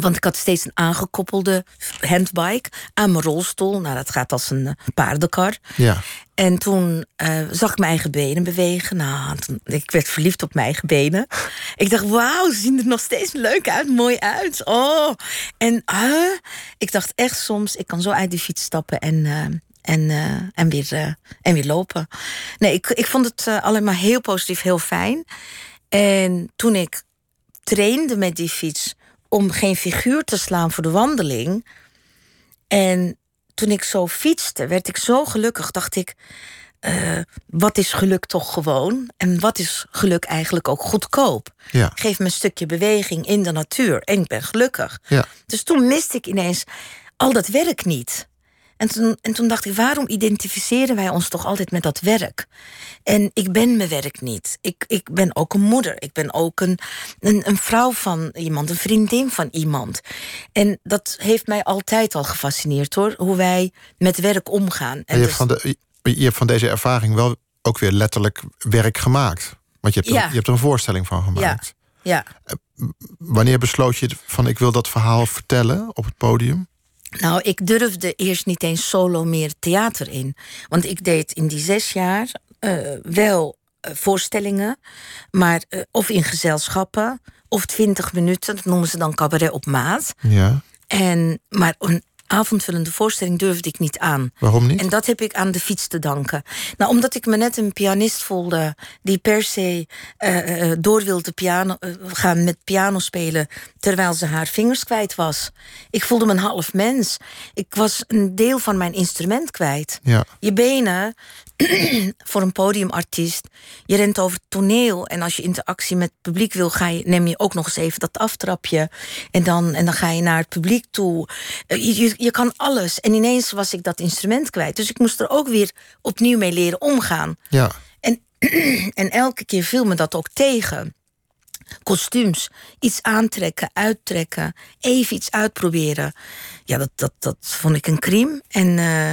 Want 0.01 0.17
ik 0.17 0.25
had 0.25 0.37
steeds 0.37 0.65
een 0.65 0.71
aangekoppelde 0.75 1.65
handbike 2.01 2.71
aan 2.95 3.13
mijn 3.13 3.25
rolstoel. 3.25 3.81
Nou, 3.81 3.95
dat 3.95 4.11
gaat 4.11 4.33
als 4.33 4.51
een 4.51 4.77
paardenkar. 4.95 5.57
Ja. 5.77 6.03
En 6.35 6.59
toen 6.59 7.05
uh, 7.23 7.41
zag 7.51 7.71
ik 7.71 7.79
mijn 7.79 7.91
eigen 7.91 8.11
benen 8.11 8.43
bewegen. 8.43 8.97
Nou, 8.97 9.37
toen, 9.37 9.61
ik 9.65 9.91
werd 9.91 10.09
verliefd 10.09 10.43
op 10.43 10.55
mijn 10.55 10.67
eigen 10.67 10.87
benen. 10.89 11.27
Ik 11.75 11.91
dacht, 11.91 12.09
wauw, 12.09 12.51
ze 12.51 12.61
zien 12.61 12.79
er 12.79 12.87
nog 12.87 13.01
steeds 13.01 13.33
leuk 13.33 13.69
uit, 13.69 13.89
mooi 13.89 14.19
uit. 14.19 14.65
Oh, 14.65 15.15
en 15.59 15.83
uh, 15.93 16.39
ik 16.79 16.93
dacht 16.93 17.13
echt 17.15 17.39
soms, 17.39 17.77
ik 17.77 17.87
kan 17.87 18.03
zo 18.03 18.11
uit 18.11 18.31
die 18.31 18.39
fiets 18.39 18.63
stappen 18.63 18.99
en, 18.99 19.15
uh, 19.15 19.45
en, 19.83 20.11
en, 20.55 20.69
weer, 20.69 21.17
en 21.43 21.55
weer 21.55 21.67
lopen. 21.67 22.09
Nee, 22.59 22.73
ik, 22.73 22.87
ik 22.87 23.07
vond 23.07 23.25
het 23.25 23.63
alleen 23.63 23.85
maar 23.85 23.97
heel 23.97 24.21
positief, 24.21 24.63
heel 24.63 24.79
fijn. 24.79 25.25
En 25.89 26.53
toen 26.57 26.75
ik 26.75 27.03
trainde 27.63 28.17
met 28.17 28.37
die 28.37 28.49
fiets 28.49 28.95
om 29.31 29.51
geen 29.51 29.77
figuur 29.77 30.25
te 30.25 30.39
slaan 30.39 30.71
voor 30.71 30.83
de 30.83 30.91
wandeling. 30.91 31.67
En 32.69 33.19
toen 33.55 33.71
ik 33.71 33.83
zo 33.83 34.07
fietste, 34.07 34.67
werd 34.67 34.89
ik 34.89 34.97
zo 34.97 35.25
gelukkig. 35.25 35.71
Dacht 35.71 35.97
ik, 35.97 36.15
uh, 36.81 37.19
wat 37.47 37.79
is 37.79 37.93
geluk 37.93 38.27
toch 38.27 38.53
gewoon? 38.53 39.11
En 39.17 39.41
wat 39.41 39.59
is 39.59 39.87
geluk 39.91 40.25
eigenlijk 40.25 40.69
ook 40.69 40.81
goedkoop? 40.81 41.55
Ja. 41.71 41.93
Geef 41.95 42.19
me 42.19 42.25
een 42.25 42.31
stukje 42.31 42.67
beweging 42.67 43.27
in 43.27 43.43
de 43.43 43.53
natuur 43.53 44.03
en 44.03 44.21
ik 44.21 44.27
ben 44.27 44.43
gelukkig. 44.43 45.01
Ja. 45.07 45.25
Dus 45.47 45.63
toen 45.63 45.87
miste 45.87 46.17
ik 46.17 46.27
ineens 46.27 46.65
al 47.17 47.33
dat 47.33 47.47
werk 47.47 47.85
niet. 47.85 48.29
En 48.81 48.89
toen, 48.89 49.17
en 49.21 49.33
toen 49.33 49.49
dacht 49.49 49.65
ik, 49.65 49.75
waarom 49.75 50.05
identificeren 50.09 50.97
wij 50.97 51.09
ons 51.09 51.29
toch 51.29 51.47
altijd 51.47 51.71
met 51.71 51.83
dat 51.83 52.01
werk? 52.01 52.47
En 53.03 53.31
ik 53.35 53.53
ben 53.53 53.77
mijn 53.77 53.89
werk 53.89 54.21
niet. 54.21 54.59
Ik, 54.61 54.85
ik 54.87 55.09
ben 55.13 55.37
ook 55.37 55.55
een 55.55 55.61
moeder. 55.61 56.03
Ik 56.03 56.13
ben 56.13 56.35
ook 56.35 56.61
een, 56.61 56.79
een, 57.19 57.49
een 57.49 57.57
vrouw 57.57 57.93
van 57.93 58.31
iemand, 58.33 58.71
een 58.71 58.77
vriendin 58.77 59.31
van 59.31 59.49
iemand. 59.51 60.01
En 60.53 60.79
dat 60.83 61.17
heeft 61.19 61.47
mij 61.47 61.63
altijd 61.63 62.15
al 62.15 62.25
gefascineerd 62.25 62.95
hoor, 62.95 63.15
hoe 63.17 63.37
wij 63.37 63.73
met 63.99 64.21
werk 64.21 64.51
omgaan. 64.51 64.97
En 64.97 65.03
je, 65.07 65.13
hebt 65.13 65.27
dus, 65.27 65.35
van 65.37 65.49
de, 65.49 65.77
je 66.03 66.25
hebt 66.25 66.37
van 66.37 66.47
deze 66.47 66.69
ervaring 66.69 67.15
wel 67.15 67.37
ook 67.63 67.79
weer 67.79 67.93
letterlijk 67.93 68.43
werk 68.59 68.99
gemaakt. 68.99 69.57
Want 69.81 69.95
je 69.95 70.01
hebt, 70.01 70.13
Ja. 70.13 70.23
er, 70.23 70.29
je 70.29 70.35
hebt 70.35 70.47
er 70.47 70.53
een 70.53 70.59
voorstelling 70.59 71.07
van 71.07 71.23
gemaakt. 71.23 71.75
ja, 72.03 72.25
Wanneer 73.19 73.59
besloot 73.59 73.97
je 73.97 74.11
van 74.27 74.47
ik 74.47 74.59
wil 74.59 74.73
dat 74.73 74.89
verhaal 74.89 75.27
vertellen 75.27 75.97
op 75.97 76.05
het 76.05 76.17
podium? 76.17 76.69
Nou, 77.19 77.41
ik 77.43 77.67
durfde 77.67 78.13
eerst 78.13 78.47
niet 78.47 78.63
eens 78.63 78.89
solo 78.89 79.25
meer 79.25 79.53
theater 79.59 80.09
in. 80.09 80.37
Want 80.69 80.85
ik 80.85 81.05
deed 81.05 81.33
in 81.33 81.47
die 81.47 81.59
zes 81.59 81.93
jaar 81.93 82.33
eh, 82.59 82.79
wel 83.03 83.57
eh, 83.81 83.93
voorstellingen, 83.95 84.79
maar 85.31 85.63
eh, 85.69 85.81
of 85.91 86.09
in 86.09 86.25
gezelschappen, 86.25 87.21
of 87.49 87.67
twintig 87.67 88.13
minuten, 88.13 88.57
dat 88.57 88.65
noemen 88.65 88.89
ze 88.89 88.99
dan 88.99 89.15
cabaret 89.15 89.51
op 89.51 89.67
maat. 89.67 90.15
Ja. 90.21 90.61
En, 90.87 91.41
maar 91.49 91.75
een 91.79 92.03
avondvullende 92.31 92.93
voorstelling 92.93 93.39
durfde 93.39 93.69
ik 93.69 93.79
niet 93.79 93.99
aan. 93.99 94.31
Waarom 94.39 94.67
niet? 94.67 94.81
En 94.81 94.89
dat 94.89 95.07
heb 95.07 95.21
ik 95.21 95.35
aan 95.35 95.51
de 95.51 95.61
fiets 95.61 95.87
te 95.87 95.99
danken. 95.99 96.43
Nou, 96.77 96.91
omdat 96.91 97.15
ik 97.15 97.27
me 97.27 97.37
net 97.37 97.57
een 97.57 97.73
pianist 97.73 98.23
voelde 98.23 98.75
die 99.03 99.19
per 99.19 99.43
se 99.43 99.87
uh, 100.19 100.73
door 100.79 101.03
wilde 101.03 101.33
piano, 101.33 101.77
uh, 101.81 101.95
gaan 102.07 102.45
met 102.45 102.57
piano 102.65 102.99
spelen 102.99 103.47
terwijl 103.79 104.13
ze 104.15 104.27
haar 104.27 104.47
vingers 104.47 104.85
kwijt 104.85 105.15
was. 105.15 105.51
Ik 105.91 106.05
voelde 106.05 106.27
me 106.27 106.33
een 106.33 106.39
half 106.39 106.73
mens. 106.73 107.17
Ik 107.55 107.75
was 107.75 108.05
een 108.07 108.35
deel 108.35 108.59
van 108.59 108.77
mijn 108.77 108.93
instrument 108.93 109.51
kwijt. 109.51 110.01
Ja. 110.03 110.25
Je 110.41 110.53
benen 110.53 111.15
voor 112.31 112.43
een 112.43 112.53
podiumartiest. 112.53 113.49
Je 113.85 113.97
rent 113.97 114.19
over 114.19 114.37
het 114.37 114.51
toneel. 114.51 115.07
En 115.07 115.23
als 115.23 115.37
je 115.37 115.43
interactie 115.43 115.97
met 115.97 116.11
het 116.11 116.21
publiek 116.21 116.53
wil, 116.53 116.71
ga 116.71 116.89
je, 116.89 117.03
neem 117.07 117.27
je 117.27 117.39
ook 117.39 117.55
nog 117.55 117.67
eens 117.67 117.77
even 117.77 118.01
dat 118.01 118.19
aftrapje. 118.19 118.91
En 119.31 119.43
dan, 119.43 119.75
en 119.75 119.85
dan 119.85 119.95
ga 119.95 120.11
je 120.11 120.23
naar 120.23 120.39
het 120.39 120.49
publiek 120.49 120.85
toe. 120.91 121.29
Je, 121.67 121.95
je, 121.95 122.15
je 122.17 122.31
kan 122.31 122.53
alles. 122.57 123.01
En 123.01 123.15
ineens 123.15 123.51
was 123.51 123.73
ik 123.73 123.83
dat 123.83 124.01
instrument 124.01 124.51
kwijt. 124.51 124.77
Dus 124.77 124.91
ik 124.91 124.99
moest 124.99 125.21
er 125.21 125.31
ook 125.31 125.49
weer 125.49 125.71
opnieuw 126.03 126.39
mee 126.39 126.53
leren 126.53 126.81
omgaan. 126.81 127.37
Ja. 127.49 127.71
En, 128.01 128.21
en 129.03 129.11
elke 129.11 129.45
keer 129.45 129.63
viel 129.63 129.85
me 129.85 129.95
dat 129.95 130.15
ook 130.15 130.29
tegen. 130.33 130.95
Kostuums, 131.83 132.51
iets 132.79 133.03
aantrekken, 133.03 133.71
uittrekken, 133.73 134.55
even 134.81 135.17
iets 135.17 135.31
uitproberen. 135.31 136.13
Ja, 136.65 136.79
dat, 136.79 136.91
dat, 136.95 137.13
dat 137.19 137.37
vond 137.41 137.77
ik 137.77 137.87
een 137.87 137.99
crime. 137.99 138.43
En, 138.49 138.79
uh, 138.79 139.13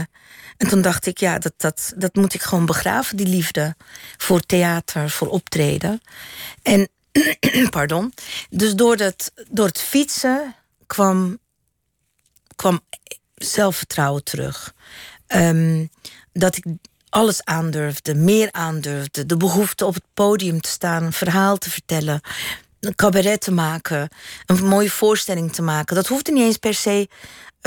en 0.57 0.67
toen 0.67 0.81
dacht 0.81 1.05
ik, 1.05 1.17
ja, 1.17 1.39
dat, 1.39 1.53
dat, 1.57 1.93
dat 1.95 2.15
moet 2.15 2.33
ik 2.33 2.41
gewoon 2.41 2.65
begraven, 2.65 3.17
die 3.17 3.27
liefde. 3.27 3.75
Voor 4.17 4.39
theater, 4.39 5.09
voor 5.09 5.29
optreden. 5.29 6.01
En, 6.61 6.89
pardon. 7.69 8.13
Dus 8.49 8.75
door, 8.75 8.97
dat, 8.97 9.31
door 9.49 9.65
het 9.65 9.81
fietsen 9.81 10.55
kwam, 10.87 11.39
kwam 12.55 12.79
zelfvertrouwen 13.35 14.23
terug. 14.23 14.73
Um, 15.27 15.89
dat 16.33 16.55
ik 16.55 16.65
alles 17.09 17.43
aandurfde, 17.43 18.15
meer 18.15 18.51
aandurfde. 18.51 19.25
De 19.25 19.37
behoefte 19.37 19.85
op 19.85 19.93
het 19.93 20.05
podium 20.13 20.61
te 20.61 20.69
staan, 20.69 21.03
een 21.03 21.13
verhaal 21.13 21.57
te 21.57 21.69
vertellen, 21.69 22.21
een 22.87 22.95
cabaret 22.95 23.41
te 23.41 23.51
maken, 23.51 24.09
een 24.45 24.65
mooie 24.65 24.91
voorstelling 24.91 25.53
te 25.53 25.61
maken. 25.61 25.95
Dat 25.95 26.07
hoefde 26.07 26.31
niet 26.31 26.43
eens 26.43 26.57
per 26.57 26.73
se 26.73 27.07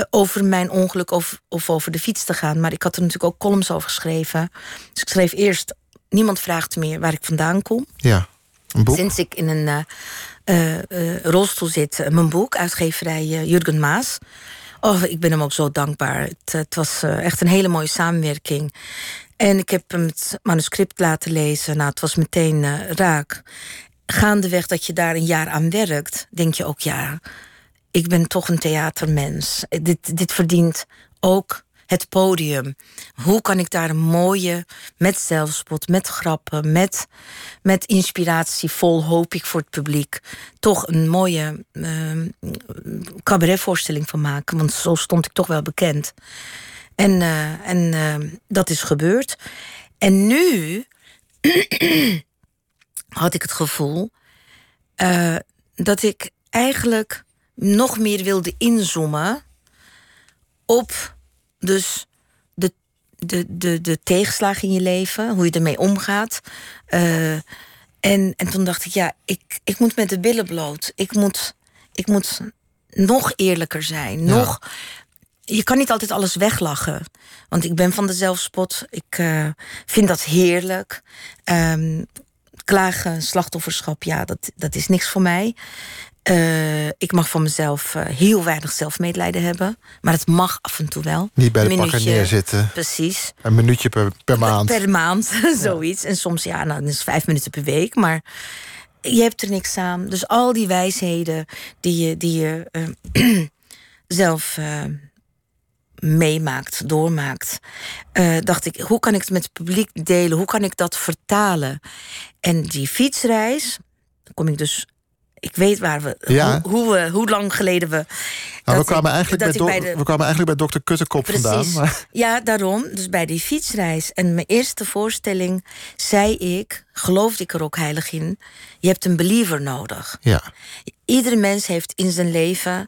over 0.09 0.45
mijn 0.45 0.69
ongeluk 0.69 1.11
of, 1.11 1.41
of 1.49 1.69
over 1.69 1.91
de 1.91 1.99
fiets 1.99 2.23
te 2.23 2.33
gaan. 2.33 2.59
Maar 2.59 2.73
ik 2.73 2.83
had 2.83 2.95
er 2.95 3.01
natuurlijk 3.01 3.33
ook 3.33 3.39
columns 3.39 3.71
over 3.71 3.89
geschreven. 3.89 4.49
Dus 4.93 5.01
ik 5.01 5.09
schreef 5.09 5.31
eerst: 5.31 5.75
Niemand 6.09 6.39
vraagt 6.39 6.75
meer 6.75 6.99
waar 6.99 7.13
ik 7.13 7.23
vandaan 7.25 7.61
kom. 7.61 7.85
Ja, 7.95 8.27
een 8.67 8.83
boek. 8.83 8.95
Sinds 8.95 9.17
ik 9.17 9.35
in 9.35 9.47
een 9.47 9.67
uh, 9.67 9.79
uh, 10.45 10.77
uh, 10.89 11.23
rolstoel 11.23 11.67
zit, 11.67 12.07
mijn 12.09 12.29
boek, 12.29 12.55
uitgeverij 12.55 13.25
Jurgen 13.25 13.79
Maas. 13.79 14.17
Oh, 14.79 15.03
ik 15.03 15.19
ben 15.19 15.31
hem 15.31 15.43
ook 15.43 15.53
zo 15.53 15.71
dankbaar. 15.71 16.21
Het, 16.21 16.51
het 16.51 16.75
was 16.75 17.03
echt 17.03 17.41
een 17.41 17.47
hele 17.47 17.67
mooie 17.67 17.87
samenwerking. 17.87 18.73
En 19.37 19.57
ik 19.57 19.69
heb 19.69 19.83
hem 19.87 20.05
het 20.05 20.39
manuscript 20.43 20.99
laten 20.99 21.31
lezen. 21.31 21.77
Nou, 21.77 21.89
het 21.89 21.99
was 21.99 22.15
meteen 22.15 22.87
raak. 22.95 23.43
Gaandeweg 24.05 24.67
dat 24.67 24.85
je 24.85 24.93
daar 24.93 25.15
een 25.15 25.25
jaar 25.25 25.49
aan 25.49 25.69
werkt, 25.69 26.27
denk 26.31 26.53
je 26.53 26.65
ook 26.65 26.79
ja, 26.79 27.19
ik 27.91 28.07
ben 28.07 28.27
toch 28.27 28.49
een 28.49 28.59
theatermens. 28.59 29.63
Dit, 29.69 30.17
dit 30.17 30.31
verdient 30.31 30.85
ook 31.19 31.63
het 31.91 32.09
podium. 32.09 32.75
Hoe 33.23 33.41
kan 33.41 33.59
ik 33.59 33.69
daar 33.69 33.89
een 33.89 33.99
mooie, 33.99 34.65
met 34.97 35.19
zelfspot, 35.19 35.87
met 35.87 36.07
grappen, 36.07 36.71
met, 36.71 37.07
met 37.61 37.85
inspiratie 37.85 38.69
vol, 38.69 39.03
hoop 39.03 39.33
ik 39.33 39.45
voor 39.45 39.59
het 39.59 39.69
publiek, 39.69 40.19
toch 40.59 40.87
een 40.87 41.09
mooie 41.09 41.65
uh, 41.73 42.27
cabaretvoorstelling 43.23 44.09
van 44.09 44.21
maken? 44.21 44.57
Want 44.57 44.73
zo 44.73 44.95
stond 44.95 45.25
ik 45.25 45.31
toch 45.31 45.47
wel 45.47 45.61
bekend. 45.61 46.13
En, 46.95 47.11
uh, 47.11 47.67
en 47.67 47.77
uh, 47.77 48.29
dat 48.47 48.69
is 48.69 48.81
gebeurd. 48.81 49.37
En 49.97 50.27
nu 50.27 50.85
had 53.13 53.33
ik 53.33 53.41
het 53.41 53.51
gevoel 53.51 54.11
uh, 54.97 55.35
dat 55.75 56.03
ik 56.03 56.29
eigenlijk 56.49 57.23
nog 57.55 57.97
meer 57.97 58.23
wilde 58.23 58.55
inzoomen 58.57 59.43
op 60.65 61.15
dus 61.59 62.07
de, 62.53 62.73
de, 63.17 63.45
de, 63.47 63.81
de 63.81 63.99
tegenslagen 64.03 64.67
in 64.67 64.73
je 64.73 64.81
leven, 64.81 65.29
hoe 65.29 65.45
je 65.45 65.51
ermee 65.51 65.77
omgaat. 65.77 66.41
en, 66.85 68.33
en 68.35 68.49
toen 68.49 68.63
dacht 68.63 68.85
ik, 68.85 68.91
ja, 68.91 69.13
ik, 69.25 69.59
ik 69.63 69.79
moet 69.79 69.95
met 69.95 70.09
de 70.09 70.19
billen 70.19 70.45
bloot. 70.45 70.91
Ik 70.95 71.13
moet, 71.13 71.55
ik 71.93 72.07
moet 72.07 72.41
nog 72.89 73.33
eerlijker 73.35 73.83
zijn. 73.83 74.25
Ja. 74.25 74.35
Nog 74.35 74.59
je 75.43 75.63
kan 75.63 75.77
niet 75.77 75.91
altijd 75.91 76.11
alles 76.11 76.35
weglachen. 76.35 77.05
Want 77.49 77.63
ik 77.63 77.75
ben 77.75 77.93
van 77.93 78.07
de 78.07 78.13
zelfspot. 78.13 78.85
Ik 78.89 79.17
uh, 79.17 79.47
vind 79.85 80.07
dat 80.07 80.23
heerlijk. 80.23 81.01
Um, 81.43 82.05
klagen, 82.63 83.21
slachtofferschap, 83.21 84.03
ja, 84.03 84.25
dat, 84.25 84.51
dat 84.55 84.75
is 84.75 84.87
niks 84.87 85.09
voor 85.09 85.21
mij. 85.21 85.55
Uh, 86.29 86.87
ik 86.87 87.11
mag 87.11 87.29
van 87.29 87.41
mezelf 87.41 87.95
uh, 87.95 88.05
heel 88.05 88.43
weinig 88.43 88.71
zelfmedelijden 88.71 89.41
hebben. 89.41 89.77
Maar 90.01 90.13
het 90.13 90.27
mag 90.27 90.59
af 90.61 90.79
en 90.79 90.89
toe 90.89 91.03
wel. 91.03 91.29
Niet 91.33 91.51
bij 91.51 91.67
de 91.67 91.75
pakken 91.75 92.03
neerzitten. 92.03 92.69
Precies. 92.73 93.33
Een 93.41 93.55
minuutje 93.55 93.89
per, 93.89 94.11
per 94.25 94.39
maand. 94.39 94.65
Per, 94.65 94.79
per 94.79 94.89
maand, 94.89 95.31
zoiets. 95.61 96.03
En 96.03 96.15
soms, 96.15 96.43
ja, 96.43 96.63
nou, 96.63 96.79
dan 96.79 96.89
is 96.89 96.93
het 96.93 97.03
vijf 97.03 97.27
minuten 97.27 97.51
per 97.51 97.63
week. 97.63 97.95
Maar 97.95 98.23
je 99.01 99.21
hebt 99.21 99.41
er 99.41 99.49
niks 99.49 99.77
aan. 99.77 100.09
Dus 100.09 100.27
al 100.27 100.53
die 100.53 100.67
wijsheden 100.67 101.45
die 101.79 102.07
je, 102.07 102.17
die 102.17 102.39
je 102.39 102.67
uh, 103.11 103.47
zelf 104.07 104.57
meemaakt, 106.01 106.89
doormaakt, 106.89 107.59
uh, 108.13 108.37
dacht 108.39 108.65
ik, 108.65 108.79
hoe 108.79 108.99
kan 108.99 109.13
ik 109.13 109.21
het 109.21 109.29
met 109.29 109.43
het 109.43 109.53
publiek 109.53 110.05
delen? 110.05 110.37
Hoe 110.37 110.45
kan 110.45 110.63
ik 110.63 110.77
dat 110.77 110.97
vertalen? 110.97 111.79
En 112.39 112.61
die 112.61 112.87
fietsreis, 112.87 113.77
dan 114.23 114.33
kom 114.33 114.47
ik 114.47 114.57
dus. 114.57 114.85
Ik 115.39 115.55
weet 115.55 115.79
waar 115.79 116.01
we, 116.01 116.15
ja. 116.19 116.61
hoe, 116.61 116.71
hoe, 116.71 116.93
we, 116.93 117.09
hoe 117.09 117.29
lang 117.29 117.55
geleden 117.55 117.89
we. 117.89 118.05
Nou, 118.65 118.77
we, 118.77 118.85
kwamen 118.85 119.11
eigenlijk 119.11 119.43
bij, 119.43 119.51
do, 119.51 119.65
bij 119.65 119.79
de, 119.79 119.95
we 119.97 120.03
kwamen 120.03 120.25
eigenlijk 120.25 120.45
bij 120.45 120.55
dokter 120.55 120.83
Kuttekop 120.83 121.23
Precies. 121.23 121.43
vandaan. 121.43 121.71
Maar... 121.73 122.05
Ja, 122.11 122.41
daarom. 122.41 122.85
Dus 122.93 123.09
bij 123.09 123.25
die 123.25 123.39
fietsreis 123.39 124.11
en 124.13 124.33
mijn 124.33 124.47
eerste 124.47 124.85
voorstelling 124.85 125.65
zei 125.95 126.35
ik, 126.35 126.85
geloofde 126.91 127.43
ik 127.43 127.53
er 127.53 127.63
ook 127.63 127.77
heilig 127.77 128.11
in, 128.11 128.39
je 128.79 128.87
hebt 128.87 129.05
een 129.05 129.15
believer 129.15 129.61
nodig. 129.61 130.17
Ja. 130.21 130.43
Iedere 131.05 131.35
mens 131.35 131.67
heeft 131.67 131.93
in 131.95 132.11
zijn 132.11 132.31
leven 132.31 132.87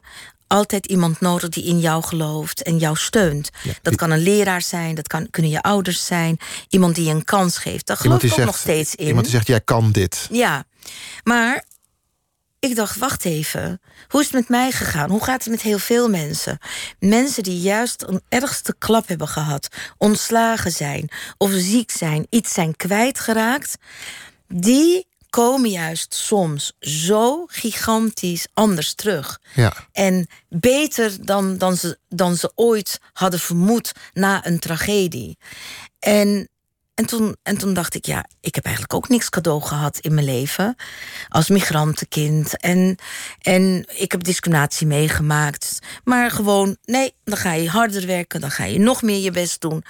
altijd 0.54 0.86
iemand 0.86 1.20
nodig 1.20 1.48
die 1.48 1.64
in 1.64 1.80
jou 1.80 2.02
gelooft 2.02 2.62
en 2.62 2.78
jou 2.78 2.96
steunt. 2.96 3.50
Ja, 3.62 3.72
dat 3.72 3.82
die... 3.82 3.96
kan 3.96 4.10
een 4.10 4.22
leraar 4.22 4.62
zijn, 4.62 4.94
dat 4.94 5.06
kan, 5.06 5.30
kunnen 5.30 5.50
je 5.50 5.62
ouders 5.62 6.06
zijn. 6.06 6.38
Iemand 6.68 6.94
die 6.94 7.04
je 7.04 7.10
een 7.10 7.24
kans 7.24 7.58
geeft. 7.58 7.86
Daar 7.86 7.96
geloof 7.96 8.22
ik 8.22 8.24
ook 8.24 8.34
zegt, 8.34 8.46
nog 8.46 8.58
steeds 8.58 8.94
in. 8.94 9.06
Iemand 9.06 9.24
die 9.24 9.34
zegt, 9.34 9.46
jij 9.46 9.60
kan 9.60 9.92
dit. 9.92 10.28
Ja, 10.30 10.64
maar 11.22 11.64
ik 12.58 12.76
dacht, 12.76 12.96
wacht 12.96 13.24
even. 13.24 13.80
Hoe 14.08 14.20
is 14.20 14.26
het 14.26 14.34
met 14.34 14.48
mij 14.48 14.70
gegaan? 14.70 15.10
Hoe 15.10 15.24
gaat 15.24 15.44
het 15.44 15.52
met 15.52 15.62
heel 15.62 15.78
veel 15.78 16.08
mensen? 16.08 16.58
Mensen 16.98 17.42
die 17.42 17.60
juist 17.60 18.02
een 18.02 18.22
ergste 18.28 18.74
klap 18.78 19.08
hebben 19.08 19.28
gehad. 19.28 19.68
Ontslagen 19.98 20.70
zijn 20.70 21.10
of 21.36 21.50
ziek 21.52 21.90
zijn. 21.90 22.26
Iets 22.30 22.52
zijn 22.52 22.76
kwijtgeraakt. 22.76 23.76
Die 24.48 25.06
komen 25.34 25.70
juist 25.70 26.14
soms 26.14 26.72
zo 26.80 27.44
gigantisch 27.46 28.46
anders 28.52 28.94
terug. 28.94 29.40
Ja. 29.54 29.72
En 29.92 30.26
beter 30.48 31.26
dan, 31.26 31.58
dan, 31.58 31.76
ze, 31.76 31.98
dan 32.08 32.36
ze 32.36 32.52
ooit 32.54 33.00
hadden 33.12 33.40
vermoed 33.40 33.92
na 34.12 34.46
een 34.46 34.58
tragedie. 34.58 35.38
En, 35.98 36.48
en, 36.94 37.06
toen, 37.06 37.36
en 37.42 37.58
toen 37.58 37.74
dacht 37.74 37.94
ik, 37.94 38.06
ja, 38.06 38.26
ik 38.40 38.54
heb 38.54 38.64
eigenlijk 38.64 38.94
ook 38.94 39.08
niks 39.08 39.28
cadeau 39.28 39.62
gehad 39.62 39.98
in 39.98 40.14
mijn 40.14 40.26
leven. 40.26 40.76
Als 41.28 41.48
migrantenkind. 41.48 42.56
En, 42.56 42.96
en 43.40 43.86
ik 43.94 44.12
heb 44.12 44.24
discriminatie 44.24 44.86
meegemaakt. 44.86 45.78
Maar 46.04 46.30
gewoon, 46.30 46.76
nee, 46.84 47.14
dan 47.24 47.36
ga 47.36 47.52
je 47.52 47.68
harder 47.68 48.06
werken. 48.06 48.40
Dan 48.40 48.50
ga 48.50 48.64
je 48.64 48.78
nog 48.78 49.02
meer 49.02 49.20
je 49.20 49.30
best 49.30 49.60
doen. 49.60 49.84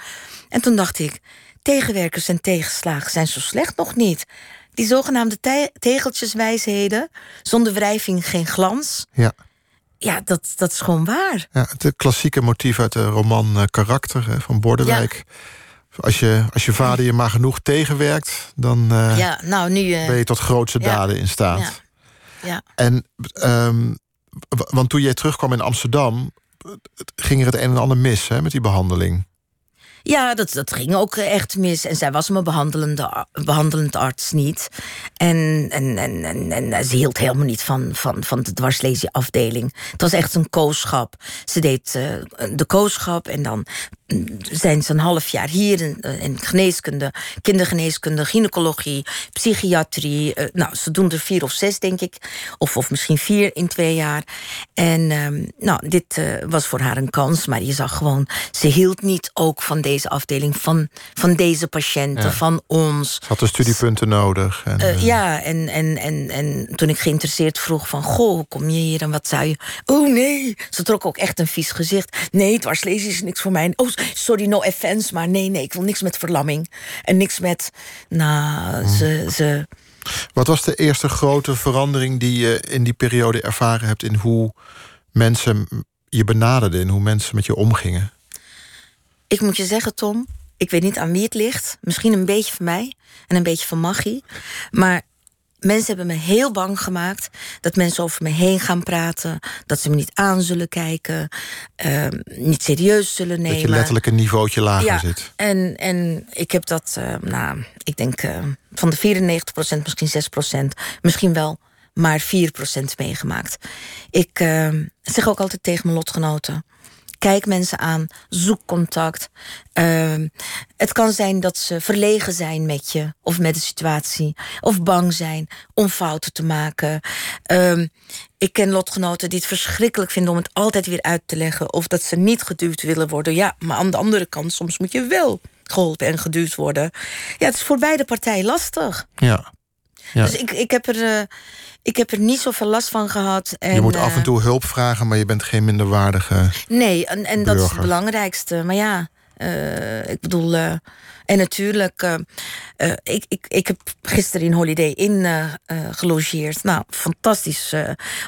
En 0.49 0.61
toen 0.61 0.75
dacht 0.75 0.99
ik, 0.99 1.19
tegenwerkers 1.61 2.27
en 2.27 2.41
tegenslagen 2.41 3.11
zijn 3.11 3.27
zo 3.27 3.39
slecht 3.39 3.77
nog 3.77 3.95
niet 3.95 4.25
die 4.75 4.87
zogenaamde 4.87 5.39
te 5.39 5.71
tegeltjeswijsheden. 5.79 7.09
Zonder 7.41 7.73
wrijving 7.73 8.29
geen 8.29 8.45
glans. 8.45 9.05
Ja. 9.13 9.31
Ja, 9.97 10.21
dat, 10.23 10.53
dat 10.55 10.71
is 10.71 10.79
gewoon 10.79 11.05
waar. 11.05 11.47
Ja, 11.51 11.67
het 11.77 11.93
klassieke 11.95 12.41
motief 12.41 12.79
uit 12.79 12.91
de 12.91 13.05
roman 13.05 13.51
uh, 13.55 13.63
Karakter 13.65 14.29
hè, 14.29 14.41
van 14.41 14.59
Bordewijk. 14.59 15.23
Ja. 15.27 15.33
Als, 15.99 16.19
je, 16.19 16.45
als 16.53 16.65
je 16.65 16.73
vader 16.73 17.05
je 17.05 17.13
maar 17.13 17.29
genoeg 17.29 17.59
tegenwerkt, 17.59 18.53
dan 18.55 18.87
uh, 18.91 19.17
ja, 19.17 19.39
nou, 19.43 19.69
nu, 19.69 19.81
uh, 19.81 20.07
ben 20.07 20.15
je 20.15 20.23
tot 20.23 20.39
grootste 20.39 20.79
ja. 20.79 20.95
daden 20.95 21.17
in 21.17 21.27
staat. 21.27 21.59
Ja. 21.59 21.71
Ja. 22.45 22.61
En, 22.75 23.05
um, 23.43 23.97
want 24.47 24.89
toen 24.89 25.01
jij 25.01 25.13
terugkwam 25.13 25.53
in 25.53 25.61
Amsterdam, 25.61 26.31
ging 27.15 27.39
er 27.39 27.45
het 27.45 27.55
een 27.55 27.61
en 27.61 27.77
ander 27.77 27.97
mis 27.97 28.27
hè, 28.27 28.41
met 28.41 28.51
die 28.51 28.61
behandeling. 28.61 29.27
Ja, 30.07 30.33
dat, 30.33 30.53
dat 30.53 30.73
ging 30.73 30.95
ook 30.95 31.15
echt 31.15 31.57
mis. 31.57 31.85
En 31.85 31.95
zij 31.95 32.11
was 32.11 32.29
mijn 32.29 32.43
behandelende, 32.43 33.25
behandelend 33.31 33.95
arts 33.95 34.31
niet. 34.31 34.69
En, 35.17 35.67
en, 35.69 35.97
en, 35.97 36.51
en, 36.51 36.85
ze 36.85 36.95
hield 36.95 37.17
helemaal 37.17 37.45
niet 37.45 37.61
van, 37.61 37.89
van, 37.93 38.23
van 38.23 38.41
de 38.41 38.53
dwarslesieafdeling. 38.53 39.73
Het 39.91 40.01
was 40.01 40.13
echt 40.13 40.35
een 40.35 40.49
kooschap. 40.49 41.15
Ze 41.45 41.59
deed 41.59 41.93
uh, 41.97 42.49
de 42.55 42.65
kooschap 42.65 43.27
en 43.27 43.43
dan 43.43 43.65
zijn 44.51 44.83
ze 44.83 44.91
een 44.91 44.99
half 44.99 45.27
jaar 45.27 45.49
hier 45.49 45.81
in, 45.81 45.97
eh, 46.01 46.21
in 46.21 46.39
geneeskunde, 46.39 47.13
kindergeneeskunde, 47.41 48.25
gynaecologie, 48.25 49.05
psychiatrie. 49.33 50.33
Uh, 50.35 50.45
nou, 50.53 50.75
ze 50.75 50.91
doen 50.91 51.11
er 51.11 51.19
vier 51.19 51.43
of 51.43 51.51
zes, 51.51 51.79
denk 51.79 52.01
ik. 52.01 52.15
Of, 52.57 52.77
of 52.77 52.89
misschien 52.89 53.17
vier 53.17 53.55
in 53.55 53.67
twee 53.67 53.95
jaar. 53.95 54.23
En 54.73 55.01
uh, 55.01 55.27
nou, 55.59 55.89
dit 55.89 56.17
uh, 56.17 56.25
was 56.47 56.67
voor 56.67 56.79
haar 56.79 56.97
een 56.97 57.09
kans. 57.09 57.45
Maar 57.45 57.61
je 57.61 57.73
zag 57.73 57.97
gewoon, 57.97 58.27
ze 58.51 58.67
hield 58.67 59.01
niet 59.01 59.31
ook 59.33 59.61
van 59.61 59.81
deze 59.81 60.09
afdeling, 60.09 60.57
van, 60.57 60.87
van 61.13 61.33
deze 61.33 61.67
patiënten, 61.67 62.23
ja. 62.23 62.31
van 62.31 62.61
ons. 62.67 63.13
Ze 63.13 63.27
had 63.27 63.39
de 63.39 63.47
studiepunten 63.47 64.07
nodig. 64.07 64.63
En, 64.65 65.01
ja, 65.01 65.41
en, 65.41 65.67
en, 65.67 65.97
en, 65.97 66.29
en 66.29 66.67
toen 66.75 66.89
ik 66.89 66.99
geïnteresseerd 66.99 67.59
vroeg 67.59 67.87
van... 67.87 68.03
goh, 68.03 68.35
hoe 68.35 68.45
kom 68.47 68.69
je 68.69 68.79
hier 68.79 69.01
en 69.01 69.11
wat 69.11 69.27
zou 69.27 69.45
je... 69.45 69.57
Oh 69.85 70.13
nee, 70.13 70.57
ze 70.69 70.83
trok 70.83 71.05
ook 71.05 71.17
echt 71.17 71.39
een 71.39 71.47
vies 71.47 71.71
gezicht. 71.71 72.17
Nee, 72.31 72.59
dwarslezen 72.59 73.09
is 73.09 73.21
niks 73.21 73.41
voor 73.41 73.51
mij. 73.51 73.73
Oh, 73.75 73.89
sorry, 74.13 74.45
no 74.45 74.57
offense, 74.57 75.13
maar 75.13 75.27
nee, 75.27 75.49
nee, 75.49 75.63
ik 75.63 75.73
wil 75.73 75.81
niks 75.81 76.01
met 76.01 76.17
verlamming. 76.17 76.71
En 77.03 77.17
niks 77.17 77.39
met, 77.39 77.69
nou, 78.09 78.83
hmm. 78.83 78.95
ze, 78.95 79.27
ze... 79.33 79.67
Wat 80.33 80.47
was 80.47 80.63
de 80.63 80.75
eerste 80.75 81.09
grote 81.09 81.55
verandering 81.55 82.19
die 82.19 82.39
je 82.39 82.59
in 82.59 82.83
die 82.83 82.93
periode 82.93 83.41
ervaren 83.41 83.87
hebt... 83.87 84.03
in 84.03 84.15
hoe 84.15 84.53
mensen 85.11 85.67
je 86.09 86.23
benaderden, 86.23 86.81
in 86.81 86.89
hoe 86.89 86.99
mensen 86.99 87.35
met 87.35 87.45
je 87.45 87.55
omgingen? 87.55 88.11
Ik 89.27 89.41
moet 89.41 89.57
je 89.57 89.65
zeggen, 89.65 89.95
Tom, 89.95 90.27
ik 90.57 90.69
weet 90.69 90.83
niet 90.83 90.97
aan 90.97 91.11
wie 91.11 91.23
het 91.23 91.33
ligt. 91.33 91.77
Misschien 91.81 92.13
een 92.13 92.25
beetje 92.25 92.53
van 92.53 92.65
mij 92.65 92.93
en 93.27 93.35
een 93.35 93.43
beetje 93.43 93.67
van 93.67 93.79
Maggie. 93.79 94.23
Maar 94.71 95.01
mensen 95.65 95.95
hebben 95.95 96.15
me 96.15 96.21
heel 96.21 96.51
bang 96.51 96.81
gemaakt 96.81 97.29
dat 97.61 97.75
mensen 97.75 98.03
over 98.03 98.23
me 98.23 98.29
heen 98.29 98.59
gaan 98.59 98.83
praten, 98.83 99.39
dat 99.65 99.79
ze 99.79 99.89
me 99.89 99.95
niet 99.95 100.11
aan 100.13 100.41
zullen 100.41 100.67
kijken, 100.67 101.29
uh, 101.85 102.07
niet 102.25 102.63
serieus 102.63 103.15
zullen 103.15 103.37
nemen. 103.41 103.51
Dat 103.51 103.61
je 103.61 103.69
letterlijk 103.69 104.05
een 104.05 104.15
niveautje 104.15 104.61
lager 104.61 104.85
ja, 104.85 104.99
zit. 104.99 105.31
En, 105.35 105.75
en 105.75 106.27
ik 106.31 106.51
heb 106.51 106.65
dat, 106.65 106.95
uh, 106.99 107.15
nou, 107.21 107.63
ik 107.83 107.97
denk 107.97 108.23
uh, 108.23 108.37
van 108.73 108.89
de 108.89 108.97
94% 108.97 109.81
misschien 109.83 110.23
6% 110.65 110.67
misschien 111.01 111.33
wel 111.33 111.59
maar 111.93 112.21
4% 112.21 112.25
meegemaakt. 112.97 113.57
Ik 114.09 114.39
ehm, 114.39 114.83
zeg 115.01 115.27
ook 115.27 115.39
altijd 115.39 115.63
tegen 115.63 115.81
mijn 115.83 115.95
lotgenoten 115.95 116.65
Kijk 117.25 117.45
mensen 117.45 117.79
aan, 117.79 118.07
zoek 118.29 118.61
contact. 118.65 119.29
Uh, 119.73 120.13
het 120.77 120.91
kan 120.91 121.11
zijn 121.11 121.39
dat 121.39 121.57
ze 121.57 121.81
verlegen 121.81 122.33
zijn 122.33 122.65
met 122.65 122.91
je 122.91 123.13
of 123.21 123.39
met 123.39 123.53
de 123.53 123.59
situatie, 123.59 124.35
of 124.59 124.81
bang 124.81 125.13
zijn 125.13 125.47
om 125.73 125.89
fouten 125.89 126.33
te 126.33 126.43
maken. 126.43 126.99
Uh, 127.51 127.85
ik 128.37 128.53
ken 128.53 128.69
lotgenoten 128.69 129.29
die 129.29 129.37
het 129.37 129.47
verschrikkelijk 129.47 130.11
vinden 130.11 130.31
om 130.31 130.37
het 130.37 130.49
altijd 130.53 130.85
weer 130.85 131.01
uit 131.01 131.21
te 131.25 131.35
leggen, 131.35 131.73
of 131.73 131.87
dat 131.87 132.03
ze 132.03 132.15
niet 132.15 132.41
geduwd 132.41 132.81
willen 132.81 133.07
worden. 133.07 133.35
Ja, 133.35 133.55
maar 133.59 133.77
aan 133.77 133.91
de 133.91 133.97
andere 133.97 134.25
kant, 134.25 134.53
soms 134.53 134.77
moet 134.77 134.91
je 134.91 135.07
wel 135.07 135.41
geholpen 135.63 136.07
en 136.07 136.17
geduwd 136.17 136.55
worden. 136.55 136.89
Ja, 137.37 137.45
het 137.45 137.55
is 137.55 137.63
voor 137.63 137.77
beide 137.77 138.05
partijen 138.05 138.45
lastig. 138.45 139.07
Ja. 139.15 139.53
ja. 140.13 140.25
Dus 140.25 140.35
ik, 140.35 140.51
ik 140.51 140.71
heb 140.71 140.87
er. 140.87 140.95
Uh, 140.95 141.21
ik 141.85 141.97
heb 141.97 142.11
er 142.11 142.19
niet 142.19 142.39
zoveel 142.39 142.67
last 142.67 142.89
van 142.89 143.09
gehad. 143.09 143.55
En, 143.59 143.73
je 143.73 143.81
moet 143.81 143.95
af 143.95 144.15
en 144.15 144.23
toe 144.23 144.41
hulp 144.41 144.65
vragen, 144.65 145.07
maar 145.07 145.17
je 145.17 145.25
bent 145.25 145.43
geen 145.43 145.65
minderwaardige. 145.65 146.49
Nee, 146.67 147.05
en, 147.05 147.25
en 147.25 147.43
dat 147.43 147.55
is 147.55 147.69
het 147.69 147.81
belangrijkste. 147.81 148.63
Maar 148.63 148.75
ja, 148.75 149.09
uh, 149.37 150.09
ik 150.09 150.19
bedoel. 150.19 150.53
Uh, 150.53 150.71
en 151.25 151.37
natuurlijk, 151.37 152.01
uh, 152.03 152.91
ik, 153.03 153.25
ik, 153.27 153.45
ik 153.47 153.67
heb 153.67 153.77
gisteren 154.01 154.45
in 154.45 154.53
Holiday 154.53 154.91
Inn 154.91 155.27
gelogeerd. 155.91 156.63
Nou, 156.63 156.83
fantastisch 156.89 157.73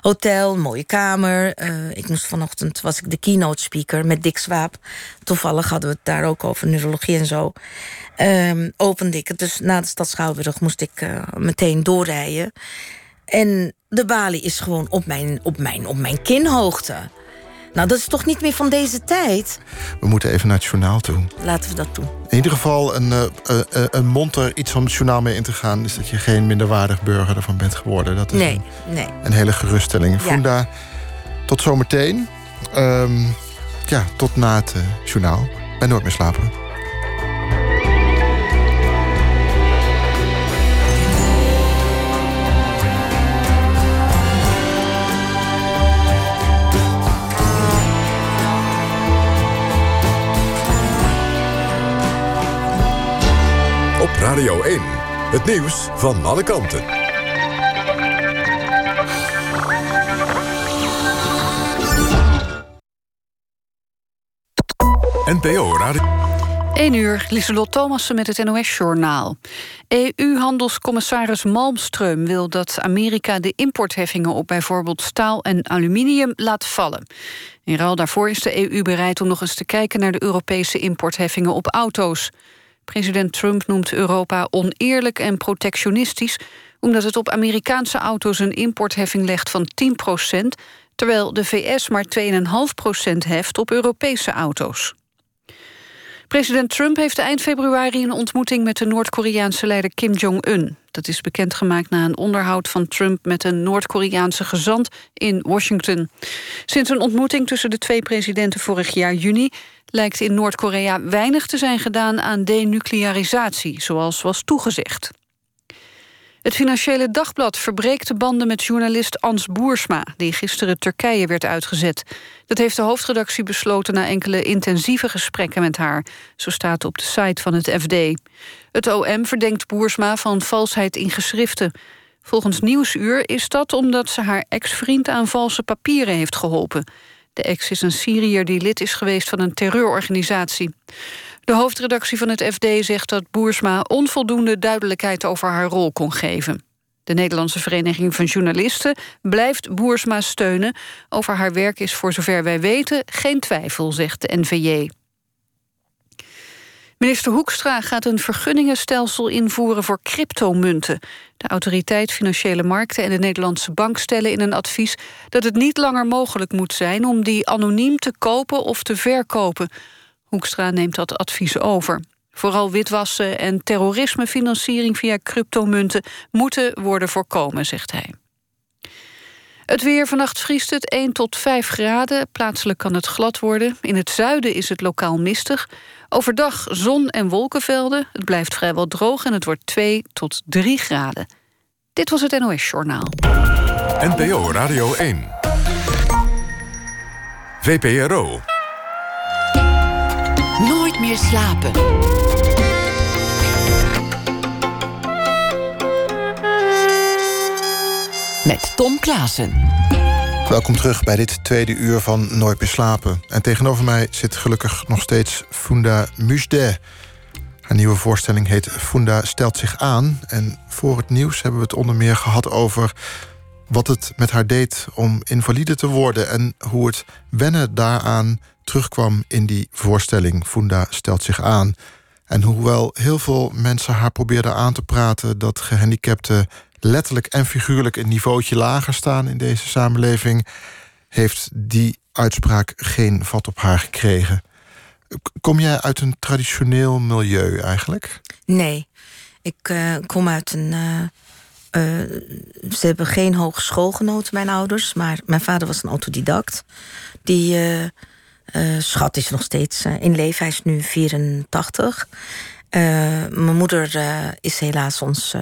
hotel, 0.02 0.58
mooie 0.58 0.84
kamer. 0.84 1.58
ik 1.98 2.10
moest 2.10 2.26
vanochtend, 2.26 2.82
was 2.82 3.00
ik 3.00 3.10
de 3.10 3.18
keynote 3.18 3.62
speaker 3.62 4.06
met 4.06 4.24
Dick 4.24 4.38
Swaap. 4.38 4.76
Toevallig 5.24 5.70
hadden 5.70 5.90
we 5.90 5.96
het 5.96 6.06
daar 6.06 6.24
ook 6.24 6.44
over 6.44 6.68
neurologie 6.68 7.18
en 7.18 7.26
zo. 7.26 7.52
Um, 8.18 8.74
opende 8.78 9.18
ik 9.18 9.28
het, 9.28 9.40
dus 9.40 9.60
na 9.60 9.82
de 9.82 9.88
stad 9.88 10.08
Schouwburg 10.08 10.60
moest 10.60 10.82
ik 10.82 11.08
meteen 11.38 11.84
doorrijden. 11.84 12.52
En 13.28 13.74
de 13.90 14.06
balie 14.06 14.42
is 14.42 14.60
gewoon 14.60 14.86
op 14.90 15.06
mijn, 15.06 15.40
op 15.44 15.58
mijn, 15.58 15.88
op 15.88 15.98
mijn 15.98 16.22
kinhoogte. 16.22 16.96
Nou, 17.74 17.88
dat 17.88 17.98
is 17.98 18.08
toch 18.08 18.26
niet 18.26 18.42
meer 18.42 18.54
van 18.54 18.70
deze 18.70 19.04
tijd? 19.04 19.60
We 20.00 20.08
moeten 20.08 20.32
even 20.32 20.48
naar 20.48 20.58
het 20.58 20.66
journaal 20.66 21.00
toe. 21.00 21.24
Laten 21.44 21.70
we 21.70 21.76
dat 21.76 21.96
doen. 21.96 22.08
In 22.28 22.36
ieder 22.36 22.52
geval 22.52 22.96
een, 22.96 23.12
uh, 23.12 23.24
uh, 23.52 23.86
een 23.90 24.08
mond 24.08 24.36
er 24.36 24.58
iets 24.58 24.72
van 24.72 24.84
het 24.84 24.94
journaal 24.94 25.22
mee 25.22 25.36
in 25.36 25.44
te 25.44 25.54
gaan... 25.54 25.84
is 25.84 25.96
dat 25.96 26.08
je 26.08 26.18
geen 26.18 26.48
minderwaardig 26.48 27.02
burger 27.02 27.36
ervan 27.36 27.58
bent 27.58 27.76
geworden. 27.76 28.16
Dat 28.16 28.32
is 28.32 28.40
nee, 28.40 28.62
een, 28.88 28.94
nee. 28.94 29.08
een 29.24 29.34
hele 29.34 29.54
geruststelling. 29.54 30.14
Ja. 30.14 30.20
Funda, 30.20 30.70
tot 31.46 31.62
zometeen. 31.62 32.28
Um, 32.76 33.36
ja, 33.88 34.04
tot 34.16 34.36
na 34.36 34.56
het 34.56 34.74
journaal. 35.06 35.48
Bij 35.80 35.88
Nooit 35.88 36.04
meer 36.04 36.12
slapen. 36.12 36.67
Radio 54.38 54.62
1. 54.62 54.80
Het 55.32 55.46
nieuws 55.46 55.88
van 55.96 56.26
alle 56.26 56.44
kanten. 56.44 56.84
NPO 65.26 65.78
Radio. 65.78 66.02
1 66.74 66.94
uur, 66.94 67.26
Lieselot 67.30 67.72
Thomassen 67.72 68.16
met 68.16 68.28
het 68.28 68.44
NOS-journaal. 68.44 69.36
EU-handelscommissaris 69.88 71.44
Malmström 71.44 72.24
wil 72.24 72.50
dat 72.50 72.80
Amerika 72.82 73.40
de 73.40 73.54
importheffingen... 73.56 74.34
op 74.34 74.48
bijvoorbeeld 74.48 75.02
staal 75.02 75.42
en 75.42 75.70
aluminium 75.70 76.32
laat 76.36 76.68
vallen. 76.68 77.08
In 77.64 77.76
ruil 77.76 77.96
daarvoor 77.96 78.30
is 78.30 78.40
de 78.40 78.72
EU 78.72 78.82
bereid 78.82 79.22
om 79.22 79.28
nog 79.28 79.42
eens 79.42 79.56
te 79.56 79.66
kijken... 79.66 80.00
naar 80.00 80.12
de 80.12 80.24
Europese 80.24 80.80
importheffingen 80.80 81.54
op 81.54 81.68
auto's. 81.68 82.32
President 82.92 83.34
Trump 83.34 83.68
noemt 83.68 83.94
Europa 83.94 84.48
oneerlijk 84.50 85.20
en 85.20 85.38
protectionistisch... 85.38 86.40
omdat 86.80 87.04
het 87.04 87.16
op 87.16 87.30
Amerikaanse 87.30 87.98
auto's 87.98 88.40
een 88.40 88.52
importheffing 88.52 89.26
legt 89.26 89.50
van 89.50 89.68
10% 90.36 90.48
terwijl 90.96 91.34
de 91.34 91.46
VS 91.46 91.90
maar 91.90 92.06
2,5% 92.20 93.18
heft 93.28 93.58
op 93.58 93.72
Europese 93.72 94.32
auto's. 94.32 94.94
President 96.28 96.70
Trump 96.70 96.96
heeft 96.96 97.18
eind 97.18 97.42
februari 97.42 98.04
een 98.04 98.12
ontmoeting 98.12 98.64
met 98.64 98.78
de 98.78 98.86
Noord-Koreaanse 98.86 99.68
leider 99.68 99.92
Kim 99.94 100.14
Jong-un. 100.14 100.78
Dat 100.92 101.08
is 101.08 101.22
bekendgemaakt 101.22 101.90
na 101.90 102.06
een 102.06 102.18
onderhoud 102.18 102.68
van 102.68 102.88
Trump 102.88 103.26
met 103.26 103.44
een 103.44 103.64
Noord-Koreaanse 103.64 104.44
gezant 104.44 104.88
in 105.14 105.40
Washington. 105.48 106.10
Sinds 106.66 106.90
een 106.90 107.00
ontmoeting 107.00 107.48
tussen 107.48 107.70
de 107.70 107.78
twee 107.78 108.02
presidenten 108.02 108.60
vorig 108.60 108.94
jaar 108.94 109.14
juni 109.14 109.50
lijkt 109.86 110.22
in 110.22 110.34
Noord-Korea 110.34 111.02
weinig 111.02 111.46
te 111.46 111.58
zijn 111.58 111.80
gedaan 111.80 112.22
aan 112.22 112.44
denuclearisatie, 112.44 113.82
zoals 113.82 114.22
was 114.22 114.42
toegezegd. 114.44 115.12
Het 116.48 116.56
Financiële 116.56 117.12
Dagblad 117.12 117.58
verbreekt 117.58 118.08
de 118.08 118.16
banden 118.16 118.48
met 118.48 118.64
journalist 118.64 119.22
Ans 119.22 119.46
Boersma... 119.46 120.06
die 120.18 120.34
gisteren 120.34 120.80
Turkije 120.80 121.28
werd 121.28 121.46
uitgezet. 121.46 122.04
Dat 122.46 122.58
heeft 122.58 122.76
de 122.76 122.82
hoofdredactie 122.82 123.44
besloten 123.44 123.94
na 123.94 124.08
enkele 124.08 124.42
intensieve 124.42 125.10
gesprekken 125.10 125.62
met 125.62 125.78
haar. 125.78 126.06
Zo 126.36 126.50
staat 126.50 126.86
op 126.86 126.98
de 126.98 127.04
site 127.04 127.42
van 127.42 127.54
het 127.54 127.70
FD. 127.82 128.22
Het 128.72 128.88
OM 128.88 129.26
verdenkt 129.26 129.68
Boersma 129.68 130.16
van 130.16 130.42
valsheid 130.42 130.96
in 130.96 131.10
geschriften. 131.10 131.72
Volgens 132.22 132.60
Nieuwsuur 132.60 133.30
is 133.30 133.50
dat 133.50 133.74
omdat 133.74 134.10
ze 134.10 134.22
haar 134.22 134.46
ex-vriend 134.50 135.08
aan 135.08 135.28
valse 135.28 135.64
papieren 135.64 136.14
heeft 136.14 136.36
geholpen. 136.36 136.92
De 137.34 137.44
ex 137.44 137.72
is 137.72 137.82
een 137.82 137.92
Syriër 137.92 138.46
die 138.46 138.62
lid 138.62 138.82
is 138.82 138.94
geweest 138.94 139.30
van 139.30 139.40
een 139.40 139.54
terreurorganisatie. 139.54 140.74
De 141.48 141.54
hoofdredactie 141.54 142.18
van 142.18 142.30
het 142.30 142.44
FD 142.44 142.66
zegt 142.80 143.10
dat 143.10 143.32
Boersma 143.32 143.82
onvoldoende 143.82 144.60
duidelijkheid 144.60 145.26
over 145.26 145.50
haar 145.50 145.66
rol 145.68 145.92
kon 145.92 146.12
geven. 146.12 146.64
De 147.04 147.14
Nederlandse 147.14 147.60
Vereniging 147.60 148.16
van 148.16 148.26
Journalisten 148.26 148.96
blijft 149.22 149.76
Boersma 149.76 150.22
steunen. 150.22 150.76
Over 151.10 151.36
haar 151.36 151.54
werk 151.54 151.80
is 151.80 151.94
voor 151.94 152.14
zover 152.14 152.44
wij 152.44 152.60
weten 152.60 153.04
geen 153.06 153.40
twijfel, 153.40 153.92
zegt 153.92 154.22
de 154.22 154.38
NVJ. 154.38 154.90
Minister 156.98 157.32
Hoekstra 157.32 157.82
gaat 157.82 158.06
een 158.06 158.20
vergunningenstelsel 158.20 159.28
invoeren 159.28 159.84
voor 159.84 160.00
cryptomunten. 160.04 161.00
De 161.38 161.48
autoriteit 161.48 162.12
Financiële 162.12 162.64
Markten 162.64 163.04
en 163.04 163.10
de 163.10 163.20
Nederlandse 163.20 163.72
Bank 163.72 163.98
stellen 163.98 164.32
in 164.32 164.42
een 164.42 164.54
advies 164.54 164.96
dat 165.30 165.44
het 165.44 165.56
niet 165.56 165.78
langer 165.78 166.06
mogelijk 166.06 166.52
moet 166.52 166.74
zijn 166.74 167.06
om 167.06 167.24
die 167.24 167.48
anoniem 167.50 167.98
te 167.98 168.14
kopen 168.18 168.64
of 168.64 168.84
te 168.84 168.96
verkopen. 168.96 169.70
Hoekstra 170.28 170.72
neemt 170.72 170.96
dat 170.96 171.18
advies 171.18 171.60
over. 171.60 172.02
Vooral 172.32 172.72
witwassen 172.72 173.40
en 173.40 173.64
terrorismefinanciering 173.64 174.98
via 174.98 175.18
cryptomunten 175.24 176.04
moeten 176.32 176.82
worden 176.82 177.10
voorkomen, 177.10 177.66
zegt 177.66 177.92
hij. 177.92 178.14
Het 179.66 179.84
weer 179.84 180.08
vannacht 180.08 180.40
vriest 180.40 180.70
het 180.70 180.90
1 180.90 181.14
tot 181.14 181.36
5 181.36 181.68
graden. 181.68 182.28
Plaatselijk 182.32 182.80
kan 182.80 182.94
het 182.94 183.06
glad 183.06 183.40
worden. 183.40 183.78
In 183.82 183.96
het 183.96 184.10
zuiden 184.10 184.54
is 184.54 184.70
het 184.70 184.82
lokaal 184.82 185.18
mistig. 185.18 185.70
Overdag 186.10 186.66
zon 186.70 187.10
en 187.10 187.30
wolkenvelden. 187.30 188.08
Het 188.14 188.26
blijft 188.26 188.54
vrijwel 188.56 188.88
droog 188.88 189.26
en 189.26 189.34
het 189.34 189.46
wordt 189.46 189.66
2 189.66 190.04
tot 190.14 190.42
3 190.46 190.78
graden. 190.78 191.26
Dit 191.94 192.10
was 192.10 192.22
het 192.22 192.40
NOS 192.40 192.70
Journaal. 192.70 193.08
NPO 194.00 194.52
Radio 194.52 194.94
1. 194.94 195.30
VPRO. 197.62 198.57
Meer 201.00 201.18
slapen. 201.18 201.72
Met 208.46 208.74
Tom 208.76 209.00
Klaassen. 209.00 209.70
Welkom 210.50 210.76
terug 210.76 211.04
bij 211.04 211.16
dit 211.16 211.44
tweede 211.44 211.76
uur 211.76 212.00
van 212.00 212.38
Nooit 212.38 212.60
meer 212.60 212.70
slapen. 212.70 213.22
En 213.28 213.42
tegenover 213.42 213.84
mij 213.84 214.08
zit 214.12 214.36
gelukkig 214.36 214.88
nog 214.88 215.02
steeds 215.02 215.44
Funda 215.50 216.08
Musde. 216.16 216.80
Haar 217.62 217.78
nieuwe 217.78 217.96
voorstelling 217.96 218.48
heet 218.48 218.68
Funda 218.72 219.26
stelt 219.26 219.58
zich 219.58 219.78
aan. 219.78 220.20
En 220.28 220.60
voor 220.68 220.98
het 220.98 221.10
nieuws 221.10 221.42
hebben 221.42 221.60
we 221.60 221.66
het 221.66 221.76
onder 221.76 221.96
meer 221.96 222.16
gehad 222.16 222.50
over 222.50 222.94
wat 223.68 223.88
het 223.88 224.14
met 224.16 224.32
haar 224.32 224.48
deed 224.48 224.88
om 224.94 225.22
invalide 225.24 225.76
te 225.76 225.88
worden 225.88 226.30
en 226.30 226.54
hoe 226.70 226.88
het 226.88 227.06
wennen 227.30 227.76
daaraan 227.76 228.40
terugkwam 228.68 229.24
in 229.28 229.46
die 229.46 229.68
voorstelling. 229.72 230.48
Funda 230.48 230.88
stelt 230.90 231.24
zich 231.24 231.42
aan. 231.42 231.74
En 232.26 232.42
hoewel 232.42 232.92
heel 232.94 233.20
veel 233.20 233.52
mensen 233.54 233.94
haar 233.94 234.12
probeerden 234.12 234.56
aan 234.56 234.74
te 234.74 234.82
praten 234.82 235.38
dat 235.38 235.60
gehandicapten 235.60 236.48
letterlijk 236.80 237.26
en 237.28 237.46
figuurlijk 237.46 237.96
een 237.96 238.08
niveautje 238.08 238.56
lager 238.56 238.94
staan 238.94 239.28
in 239.28 239.38
deze 239.38 239.68
samenleving, 239.68 240.48
heeft 241.08 241.50
die 241.54 242.00
uitspraak 242.12 242.74
geen 242.76 243.26
vat 243.26 243.48
op 243.48 243.60
haar 243.60 243.80
gekregen. 243.80 244.42
Kom 245.42 245.60
jij 245.60 245.82
uit 245.82 246.02
een 246.02 246.16
traditioneel 246.20 247.00
milieu 247.00 247.60
eigenlijk? 247.60 248.22
Nee, 248.46 248.88
ik 249.42 249.70
uh, 249.70 249.96
kom 250.06 250.28
uit 250.28 250.54
een. 250.54 250.72
Uh, 250.72 251.00
uh, 251.72 252.22
ze 252.72 252.88
hebben 252.88 253.06
geen 253.06 253.36
hogeschool 253.36 253.92
genoten, 253.92 254.34
mijn 254.34 254.50
ouders. 254.50 254.94
Maar 254.94 255.20
mijn 255.26 255.42
vader 255.42 255.68
was 255.68 255.84
een 255.84 255.90
autodidact. 255.90 256.64
Die 257.24 257.58
schat 258.78 259.18
is 259.18 259.30
nog 259.30 259.42
steeds 259.42 259.86
in 260.00 260.16
leven. 260.16 260.38
Hij 260.38 260.48
is 260.48 260.64
nu 260.64 260.82
84. 260.82 262.08
Uh, 262.08 262.82
mijn 263.30 263.56
moeder 263.56 264.00
is 264.42 264.60
helaas 264.60 265.02
ons 265.02 265.36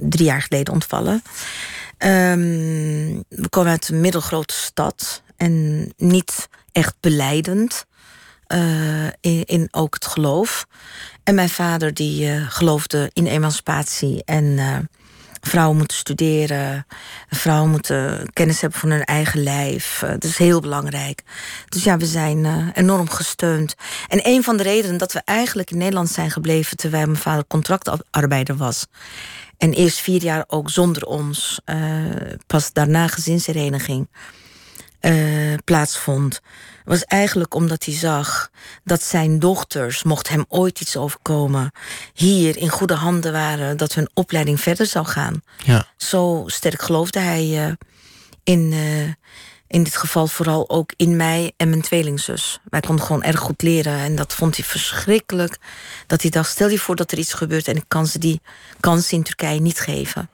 drie 0.00 0.24
jaar 0.24 0.42
geleden 0.42 0.72
ontvallen. 0.72 1.22
Um, 1.98 3.24
we 3.28 3.48
komen 3.48 3.70
uit 3.70 3.88
een 3.88 4.00
middelgrote 4.00 4.54
stad 4.54 5.22
en 5.36 5.92
niet 5.96 6.48
echt 6.72 6.94
beleidend 7.00 7.84
in, 9.20 9.44
in, 9.44 9.68
ook 9.70 9.94
het 9.94 10.06
geloof. 10.06 10.66
En 11.24 11.34
mijn 11.34 11.48
vader 11.48 11.94
die 11.94 12.40
geloofde 12.48 13.10
in 13.12 13.26
emancipatie 13.26 14.24
en 14.24 14.58
vrouwen 15.46 15.76
moeten 15.76 15.96
studeren. 15.96 16.86
Vrouwen 17.28 17.70
moeten 17.70 18.30
kennis 18.32 18.60
hebben 18.60 18.78
van 18.78 18.90
hun 18.90 19.04
eigen 19.04 19.42
lijf. 19.42 20.02
Uh, 20.04 20.10
dat 20.10 20.24
is 20.24 20.38
heel 20.38 20.60
belangrijk. 20.60 21.22
Dus 21.68 21.84
ja, 21.84 21.96
we 21.96 22.06
zijn 22.06 22.44
uh, 22.44 22.68
enorm 22.74 23.10
gesteund. 23.10 23.74
En 24.08 24.20
een 24.22 24.42
van 24.42 24.56
de 24.56 24.62
redenen 24.62 24.96
dat 24.98 25.12
we 25.12 25.22
eigenlijk 25.24 25.70
in 25.70 25.78
Nederland 25.78 26.10
zijn 26.10 26.30
gebleven... 26.30 26.76
terwijl 26.76 27.06
mijn 27.06 27.16
vader 27.18 27.46
contractarbeider 27.46 28.56
was... 28.56 28.86
en 29.58 29.72
eerst 29.72 30.00
vier 30.00 30.22
jaar 30.22 30.44
ook 30.46 30.70
zonder 30.70 31.06
ons... 31.06 31.60
Uh, 31.66 31.76
pas 32.46 32.72
daarna 32.72 33.06
gezinshereniging 33.06 34.08
plaatsvond 35.64 36.40
was 36.84 37.04
eigenlijk 37.04 37.54
omdat 37.54 37.84
hij 37.84 37.94
zag 37.94 38.50
dat 38.84 39.02
zijn 39.02 39.38
dochters, 39.38 40.02
mocht 40.02 40.28
hem 40.28 40.44
ooit 40.48 40.80
iets 40.80 40.96
overkomen, 40.96 41.72
hier 42.12 42.56
in 42.56 42.68
goede 42.68 42.94
handen 42.94 43.32
waren, 43.32 43.76
dat 43.76 43.94
hun 43.94 44.08
opleiding 44.14 44.60
verder 44.60 44.86
zou 44.86 45.06
gaan. 45.06 45.42
Ja. 45.64 45.86
Zo 45.96 46.44
sterk 46.46 46.82
geloofde 46.82 47.18
hij 47.18 47.66
uh, 47.66 47.72
in, 48.42 48.72
uh, 48.72 49.02
in 49.66 49.82
dit 49.82 49.96
geval 49.96 50.26
vooral 50.26 50.70
ook 50.70 50.92
in 50.96 51.16
mij 51.16 51.52
en 51.56 51.68
mijn 51.68 51.82
tweelingzus. 51.82 52.60
Wij 52.64 52.80
konden 52.80 53.04
gewoon 53.04 53.22
erg 53.22 53.40
goed 53.40 53.62
leren 53.62 53.98
en 53.98 54.16
dat 54.16 54.34
vond 54.34 54.56
hij 54.56 54.64
verschrikkelijk. 54.64 55.58
Dat 56.06 56.22
hij 56.22 56.30
dacht, 56.30 56.50
stel 56.50 56.68
je 56.68 56.78
voor 56.78 56.96
dat 56.96 57.12
er 57.12 57.18
iets 57.18 57.32
gebeurt 57.32 57.68
en 57.68 57.76
ik 57.76 57.84
kan 57.88 58.06
ze 58.06 58.18
die 58.18 58.40
kans 58.80 59.12
in 59.12 59.22
Turkije 59.22 59.60
niet 59.60 59.80
geven. 59.80 60.28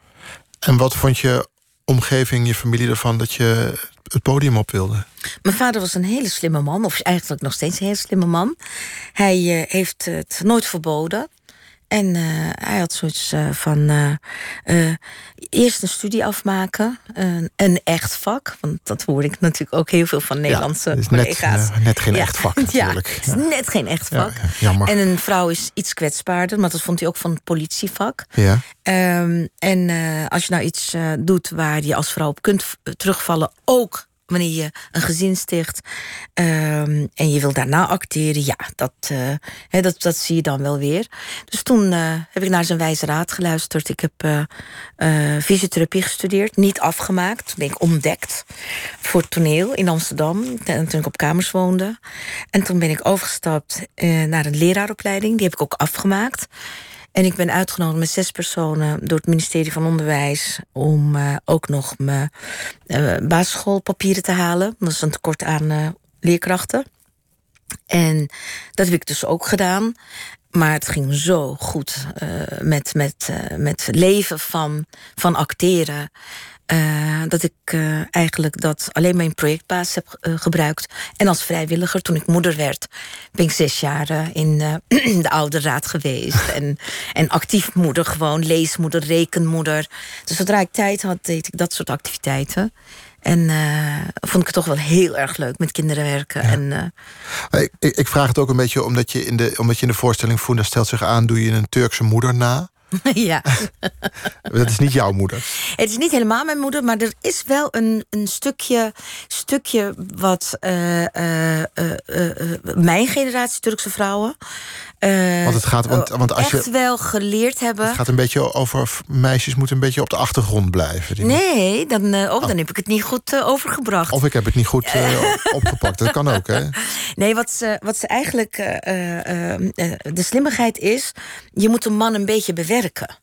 En 0.59 0.77
wat 0.77 0.97
vond 0.97 1.19
je 1.19 1.49
omgeving, 1.85 2.47
je 2.47 2.55
familie 2.55 2.89
ervan 2.89 3.19
dat 3.19 3.33
je 3.33 3.79
het 4.13 4.23
podium 4.23 4.57
op 4.57 4.71
wilde? 4.71 5.05
Mijn 5.43 5.57
vader 5.57 5.81
was 5.81 5.95
een 5.95 6.05
hele 6.05 6.29
slimme 6.29 6.61
man, 6.61 6.85
of 6.85 7.01
eigenlijk 7.01 7.43
nog 7.43 7.53
steeds 7.53 7.81
een 7.81 7.87
hele 7.87 7.99
slimme 7.99 8.27
man. 8.27 8.57
Hij 9.13 9.39
uh, 9.39 9.63
heeft 9.69 10.05
het 10.05 10.41
nooit 10.45 10.67
verboden. 10.67 11.29
En 11.91 12.15
uh, 12.15 12.23
hij 12.51 12.79
had 12.79 12.93
zoiets 12.93 13.33
uh, 13.33 13.51
van 13.51 13.79
uh, 14.65 14.95
eerst 15.49 15.83
een 15.83 15.89
studie 15.89 16.25
afmaken, 16.25 16.99
een 17.57 17.81
echt 17.85 18.17
vak. 18.17 18.57
Want 18.61 18.79
dat 18.83 19.03
hoor 19.03 19.25
ik 19.25 19.41
natuurlijk 19.41 19.75
ook 19.75 19.91
heel 19.91 20.07
veel 20.07 20.21
van 20.21 20.41
Nederlandse 20.41 20.91
ja, 20.97 21.07
collega's. 21.09 21.71
Net, 21.71 21.85
net 21.85 22.01
geen 22.01 22.15
ja. 22.15 22.21
echt 22.21 22.37
vak 22.37 22.55
natuurlijk. 22.65 23.07
Ja, 23.09 23.15
het 23.15 23.27
is 23.27 23.49
net 23.49 23.69
geen 23.69 23.87
echt 23.87 24.09
vak. 24.09 24.33
jammer. 24.59 24.89
En 24.89 24.99
een 24.99 25.19
vrouw 25.19 25.49
is 25.49 25.71
iets 25.75 25.95
kwetsbaarder, 25.95 26.61
maar 26.61 26.71
dat 26.71 26.83
vond 26.83 27.01
hij 27.01 27.09
ook 27.09 27.17
van 27.17 27.31
het 27.31 27.45
politievak. 27.45 28.25
Ja. 28.31 28.59
Um, 29.23 29.49
en 29.59 29.91
als 30.29 30.47
je 30.47 30.53
nou 30.53 30.65
iets 30.65 30.97
doet 31.19 31.51
waar 31.51 31.83
je 31.83 31.95
als 31.95 32.13
vrouw 32.13 32.29
op 32.29 32.43
kunt 32.43 32.65
terugvallen, 32.97 33.53
ook 33.65 34.09
wanneer 34.31 34.55
je 34.55 34.71
een 34.93 35.01
gezin 35.01 35.37
sticht 35.37 35.81
um, 36.35 37.09
en 37.15 37.31
je 37.31 37.41
wil 37.41 37.53
daarna 37.53 37.87
acteren, 37.87 38.45
ja, 38.45 38.57
dat, 38.75 39.11
he, 39.69 39.81
dat, 39.81 40.03
dat 40.03 40.17
zie 40.17 40.37
je 40.37 40.43
dan 40.43 40.63
wel 40.63 40.79
weer. 40.79 41.07
Dus 41.45 41.63
toen 41.63 41.93
uh, 41.93 42.15
heb 42.31 42.43
ik 42.43 42.49
naar 42.49 42.65
zijn 42.65 42.79
wijze 42.79 43.07
raad 43.07 43.33
geluisterd. 43.33 43.89
Ik 43.89 44.01
heb 44.01 44.47
uh, 44.97 45.43
fysiotherapie 45.43 46.03
gestudeerd, 46.03 46.57
niet 46.57 46.81
afgemaakt. 46.81 47.47
Toen 47.47 47.55
ben 47.57 47.67
ik 47.67 47.81
ontdekt 47.83 48.45
voor 49.01 49.29
toneel 49.29 49.75
in 49.75 49.89
Amsterdam, 49.89 50.65
toen 50.65 51.01
ik 51.01 51.07
op 51.07 51.17
kamers 51.17 51.51
woonde. 51.51 51.99
En 52.51 52.63
toen 52.63 52.79
ben 52.79 52.91
ik 52.91 53.07
overgestapt 53.07 53.81
naar 54.27 54.47
een 54.47 54.57
leraaropleiding, 54.57 55.35
die 55.37 55.45
heb 55.45 55.55
ik 55.55 55.63
ook 55.63 55.75
afgemaakt. 55.75 56.47
En 57.13 57.25
ik 57.25 57.35
ben 57.35 57.53
uitgenodigd 57.53 57.99
met 57.99 58.11
zes 58.11 58.31
personen 58.31 59.07
door 59.07 59.19
het 59.19 59.27
ministerie 59.27 59.73
van 59.73 59.87
Onderwijs 59.87 60.59
om 60.73 61.17
uh, 61.17 61.37
ook 61.45 61.69
nog 61.69 61.95
mijn 61.99 62.31
uh, 62.87 63.17
basisschoolpapieren 63.17 64.23
te 64.23 64.33
halen. 64.33 64.77
Dat 64.79 64.91
is 64.91 65.03
een 65.03 65.11
tekort 65.11 65.43
aan 65.43 65.71
uh, 65.71 65.89
leerkrachten. 66.21 66.85
En 67.87 68.29
dat 68.71 68.87
heb 68.87 68.95
ik 68.95 69.07
dus 69.07 69.25
ook 69.25 69.47
gedaan. 69.47 69.93
Maar 70.51 70.73
het 70.73 70.89
ging 70.89 71.15
zo 71.15 71.55
goed 71.55 72.07
met, 72.61 72.95
met, 72.95 73.31
met 73.57 73.89
leven 73.91 74.39
van, 74.39 74.87
van 75.15 75.37
acteren. 75.37 76.11
Uh, 76.73 77.23
dat 77.29 77.43
ik 77.43 77.53
uh, 77.75 78.01
eigenlijk 78.11 78.61
dat 78.61 78.89
alleen 78.93 79.17
maar 79.17 79.25
in 79.25 79.35
projectbasis 79.35 79.95
heb 79.95 80.19
uh, 80.21 80.35
gebruikt. 80.39 80.95
En 81.17 81.29
als 81.29 81.45
vrijwilliger, 81.45 82.03
toen 82.03 82.17
ik 82.17 82.27
moeder 82.27 82.57
werd, 82.57 82.87
ben 83.33 83.45
ik 83.45 83.51
zes 83.51 83.81
jaar 83.81 84.31
in 84.33 84.59
de 85.23 85.31
ouderraad 85.31 85.87
geweest. 85.87 86.49
en, 86.49 86.79
en 87.13 87.29
actief 87.29 87.75
moeder, 87.75 88.05
gewoon 88.05 88.47
leesmoeder, 88.47 89.05
rekenmoeder. 89.05 89.87
Dus 90.25 90.37
zodra 90.37 90.61
ik 90.61 90.73
tijd 90.73 91.03
had, 91.03 91.19
deed 91.23 91.47
ik 91.47 91.57
dat 91.57 91.73
soort 91.73 91.91
activiteiten. 91.91 92.73
En 93.21 93.51
vond 94.21 94.41
ik 94.41 94.47
het 94.47 94.55
toch 94.55 94.65
wel 94.65 94.77
heel 94.77 95.19
erg 95.19 95.37
leuk 95.37 95.59
met 95.59 95.73
kinderen 95.73 96.05
werken. 96.05 96.43
Ja. 96.43 96.51
En, 96.51 96.93
ik, 97.79 97.97
ik, 97.97 98.09
vraag 98.09 98.29
het 98.29 98.39
ook 98.39 98.51
een 98.51 98.57
beetje 98.57 98.85
omdat 98.85 99.13
je 99.13 99.25
in 99.25 99.37
de, 99.37 99.55
omdat 99.57 99.77
je 99.77 99.83
in 99.83 99.93
de 99.93 99.99
voorstelling 99.99 100.41
Funda 100.41 100.63
stelt 100.63 100.87
zich 100.87 101.03
aan, 101.03 101.27
doe 101.27 101.45
je 101.45 101.51
een 101.51 101.69
Turkse 101.69 102.05
moeder 102.05 102.35
na. 102.35 102.71
ja. 103.15 103.43
dat 104.43 104.69
is 104.71 104.79
niet 104.79 104.93
jouw 104.93 105.13
moeder. 105.13 105.45
Het 105.77 105.91
is 105.91 105.97
niet 105.97 106.11
helemaal 106.11 106.45
mijn 106.45 106.59
moeder, 106.59 106.85
maar 106.85 106.97
er 106.97 107.13
is 107.21 107.43
wel 107.47 107.69
een, 107.71 108.05
een 108.11 108.27
stukje, 108.27 108.93
stukje 109.29 109.95
wat 110.17 110.57
uh, 110.61 111.01
uh, 111.01 111.59
uh, 111.59 111.65
mijn 112.75 113.07
generatie 113.07 113.61
Turkse 113.61 113.91
vrouwen. 113.91 114.37
Want 115.45 115.55
het 115.55 115.65
gaat, 115.65 115.87
want, 115.87 116.09
want 116.09 116.33
als 116.33 116.53
echt 116.53 116.65
je, 116.65 116.71
wel 116.71 116.99
geleerd 116.99 117.61
hebben. 117.61 117.87
Het 117.87 117.95
gaat 117.95 118.09
een 118.09 118.17
beetje 118.17 118.55
over 118.55 118.91
meisjes 119.07 119.55
moeten 119.55 119.75
een 119.77 119.83
beetje 119.83 120.01
op 120.01 120.11
de 120.11 120.17
achtergrond 120.17 120.71
blijven. 120.71 121.15
Die 121.15 121.25
nee, 121.25 121.87
dan, 121.87 122.15
oh, 122.15 122.35
oh. 122.35 122.47
dan 122.47 122.59
heb 122.59 122.71
ik 122.71 122.77
het 122.77 122.87
niet 122.87 123.03
goed 123.03 123.43
overgebracht. 123.45 124.13
Of 124.13 124.25
ik 124.25 124.33
heb 124.33 124.45
het 124.45 124.55
niet 124.55 124.67
goed 124.67 124.93
opgepakt. 125.55 125.99
Dat 125.99 126.11
kan 126.11 126.29
ook, 126.29 126.47
hè? 126.47 126.69
Nee, 127.15 127.35
wat 127.35 127.51
ze, 127.51 127.81
wat 127.85 127.97
ze 127.97 128.07
eigenlijk. 128.07 128.57
de 128.57 130.23
slimmigheid 130.23 130.79
is. 130.79 131.13
Je 131.53 131.69
moet 131.69 131.85
een 131.85 131.97
man 131.97 132.15
een 132.15 132.25
beetje 132.25 132.53
bewerken. 132.53 133.19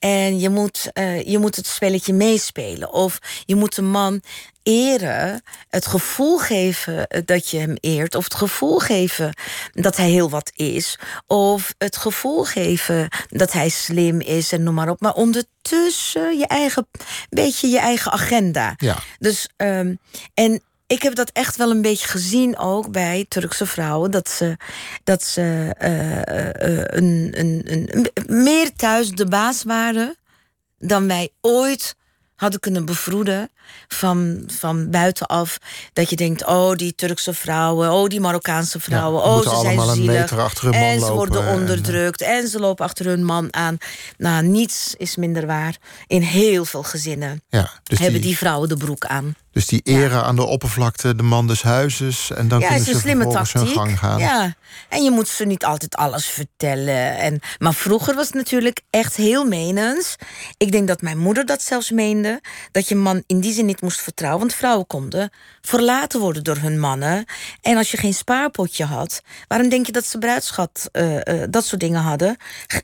En 0.00 0.38
je 0.38 0.48
moet, 0.48 0.90
uh, 0.94 1.22
je 1.22 1.38
moet 1.38 1.56
het 1.56 1.66
spelletje 1.66 2.12
meespelen. 2.12 2.92
Of 2.92 3.18
je 3.44 3.54
moet 3.54 3.76
een 3.76 3.90
man 3.90 4.22
eren, 4.62 5.42
het 5.68 5.86
gevoel 5.86 6.38
geven 6.38 7.06
eh, 7.06 7.22
dat 7.24 7.48
je 7.48 7.58
hem 7.58 7.76
eert, 7.80 8.14
of 8.14 8.24
het 8.24 8.34
gevoel 8.34 8.78
geven 8.78 9.34
dat 9.72 9.96
hij 9.96 10.10
heel 10.10 10.30
wat 10.30 10.50
is, 10.54 10.98
of 11.26 11.74
het 11.78 11.96
gevoel 11.96 12.44
geven 12.44 13.08
dat 13.28 13.52
hij 13.52 13.68
slim 13.68 14.20
is 14.20 14.52
en 14.52 14.62
noem 14.62 14.74
maar 14.74 14.88
op. 14.88 15.00
Maar 15.00 15.14
ondertussen 15.14 16.38
je 16.38 16.46
eigen, 16.46 16.86
beetje 17.28 17.68
je 17.68 17.78
eigen 17.78 18.12
agenda. 18.12 18.74
Ja. 18.76 18.96
Dus, 19.18 19.48
um, 19.56 19.98
en 20.34 20.62
ik 20.86 21.02
heb 21.02 21.14
dat 21.14 21.30
echt 21.32 21.56
wel 21.56 21.70
een 21.70 21.82
beetje 21.82 22.08
gezien 22.08 22.58
ook 22.58 22.90
bij 22.90 23.26
Turkse 23.28 23.66
vrouwen. 23.66 24.10
Dat 24.10 24.28
ze, 24.28 24.56
dat 25.04 25.22
ze 25.22 25.74
uh, 25.82 26.16
uh, 26.16 26.84
een, 26.84 27.32
een, 27.36 27.62
een, 27.64 28.10
meer 28.44 28.72
thuis 28.72 29.10
de 29.10 29.26
baas 29.26 29.62
waren 29.62 30.16
dan 30.78 31.06
wij 31.06 31.30
ooit 31.40 31.96
hadden 32.40 32.60
kunnen 32.60 32.84
bevroeden 32.84 33.50
van, 33.88 34.44
van 34.46 34.90
buitenaf. 34.90 35.58
Dat 35.92 36.10
je 36.10 36.16
denkt, 36.16 36.46
oh, 36.46 36.72
die 36.72 36.94
Turkse 36.94 37.34
vrouwen, 37.34 37.92
oh, 37.92 38.08
die 38.08 38.20
Marokkaanse 38.20 38.80
vrouwen, 38.80 39.22
ja, 39.22 39.34
oh, 39.34 39.40
ze 39.40 39.60
zijn 39.60 39.94
zielig. 39.94 40.38
Achter 40.38 40.72
en 40.72 41.00
ze 41.00 41.12
worden 41.12 41.46
onderdrukt 41.46 42.20
en, 42.20 42.30
en, 42.30 42.48
ze 42.48 42.58
lopen 42.58 42.84
achter 42.84 43.06
hun 43.06 43.24
man 43.24 43.54
aan. 43.54 43.78
Nou, 44.16 44.46
niets 44.46 44.94
is 44.96 45.16
minder 45.16 45.46
waar. 45.46 45.76
In 46.06 46.22
heel 46.22 46.64
veel 46.64 46.82
gezinnen 46.82 47.42
ja, 47.48 47.70
dus 47.82 47.98
hebben 47.98 48.20
die, 48.20 48.28
die 48.28 48.38
vrouwen 48.38 48.68
de 48.68 48.76
broek 48.76 49.04
aan. 49.04 49.34
Dus 49.52 49.66
die 49.66 49.80
eren 49.84 50.18
ja. 50.18 50.22
aan 50.22 50.36
de 50.36 50.44
oppervlakte, 50.44 51.14
de 51.14 51.22
man 51.22 51.46
des 51.46 51.62
huizes. 51.62 52.30
En 52.30 52.48
dan 52.48 52.60
ja, 52.60 52.66
kunnen 52.66 52.82
is 52.82 52.88
een 52.88 52.94
ze 52.94 53.00
slimme 53.00 53.26
tactiek. 53.28 53.54
hun 53.54 53.66
gang 53.66 53.98
gaan. 53.98 54.18
Ja, 54.18 54.54
en 54.88 55.02
je 55.02 55.10
moet 55.10 55.28
ze 55.28 55.44
niet 55.44 55.64
altijd 55.64 55.96
alles 55.96 56.26
vertellen. 56.26 57.18
En, 57.18 57.40
maar 57.58 57.74
vroeger 57.74 58.14
was 58.14 58.26
het 58.26 58.34
natuurlijk 58.34 58.80
echt 58.90 59.16
heel 59.16 59.44
menens. 59.44 60.16
Ik 60.56 60.72
denk 60.72 60.88
dat 60.88 61.02
mijn 61.02 61.18
moeder 61.18 61.46
dat 61.46 61.62
zelfs 61.62 61.90
meende. 61.90 62.40
Dat 62.72 62.88
je 62.88 62.94
man 62.94 63.22
in 63.26 63.40
die 63.40 63.52
zin 63.52 63.66
niet 63.66 63.80
moest 63.80 64.00
vertrouwen. 64.00 64.40
Want 64.40 64.54
vrouwen 64.54 64.86
konden 64.86 65.30
verlaten 65.60 66.20
worden 66.20 66.44
door 66.44 66.56
hun 66.56 66.80
mannen. 66.80 67.24
En 67.60 67.76
als 67.76 67.90
je 67.90 67.96
geen 67.96 68.14
spaarpotje 68.14 68.84
had... 68.84 69.22
waarom 69.48 69.68
denk 69.68 69.86
je 69.86 69.92
dat 69.92 70.06
ze 70.06 70.18
bruidschat, 70.18 70.88
uh, 70.92 71.14
uh, 71.14 71.42
dat 71.50 71.64
soort 71.64 71.80
dingen 71.80 72.00
hadden? 72.00 72.36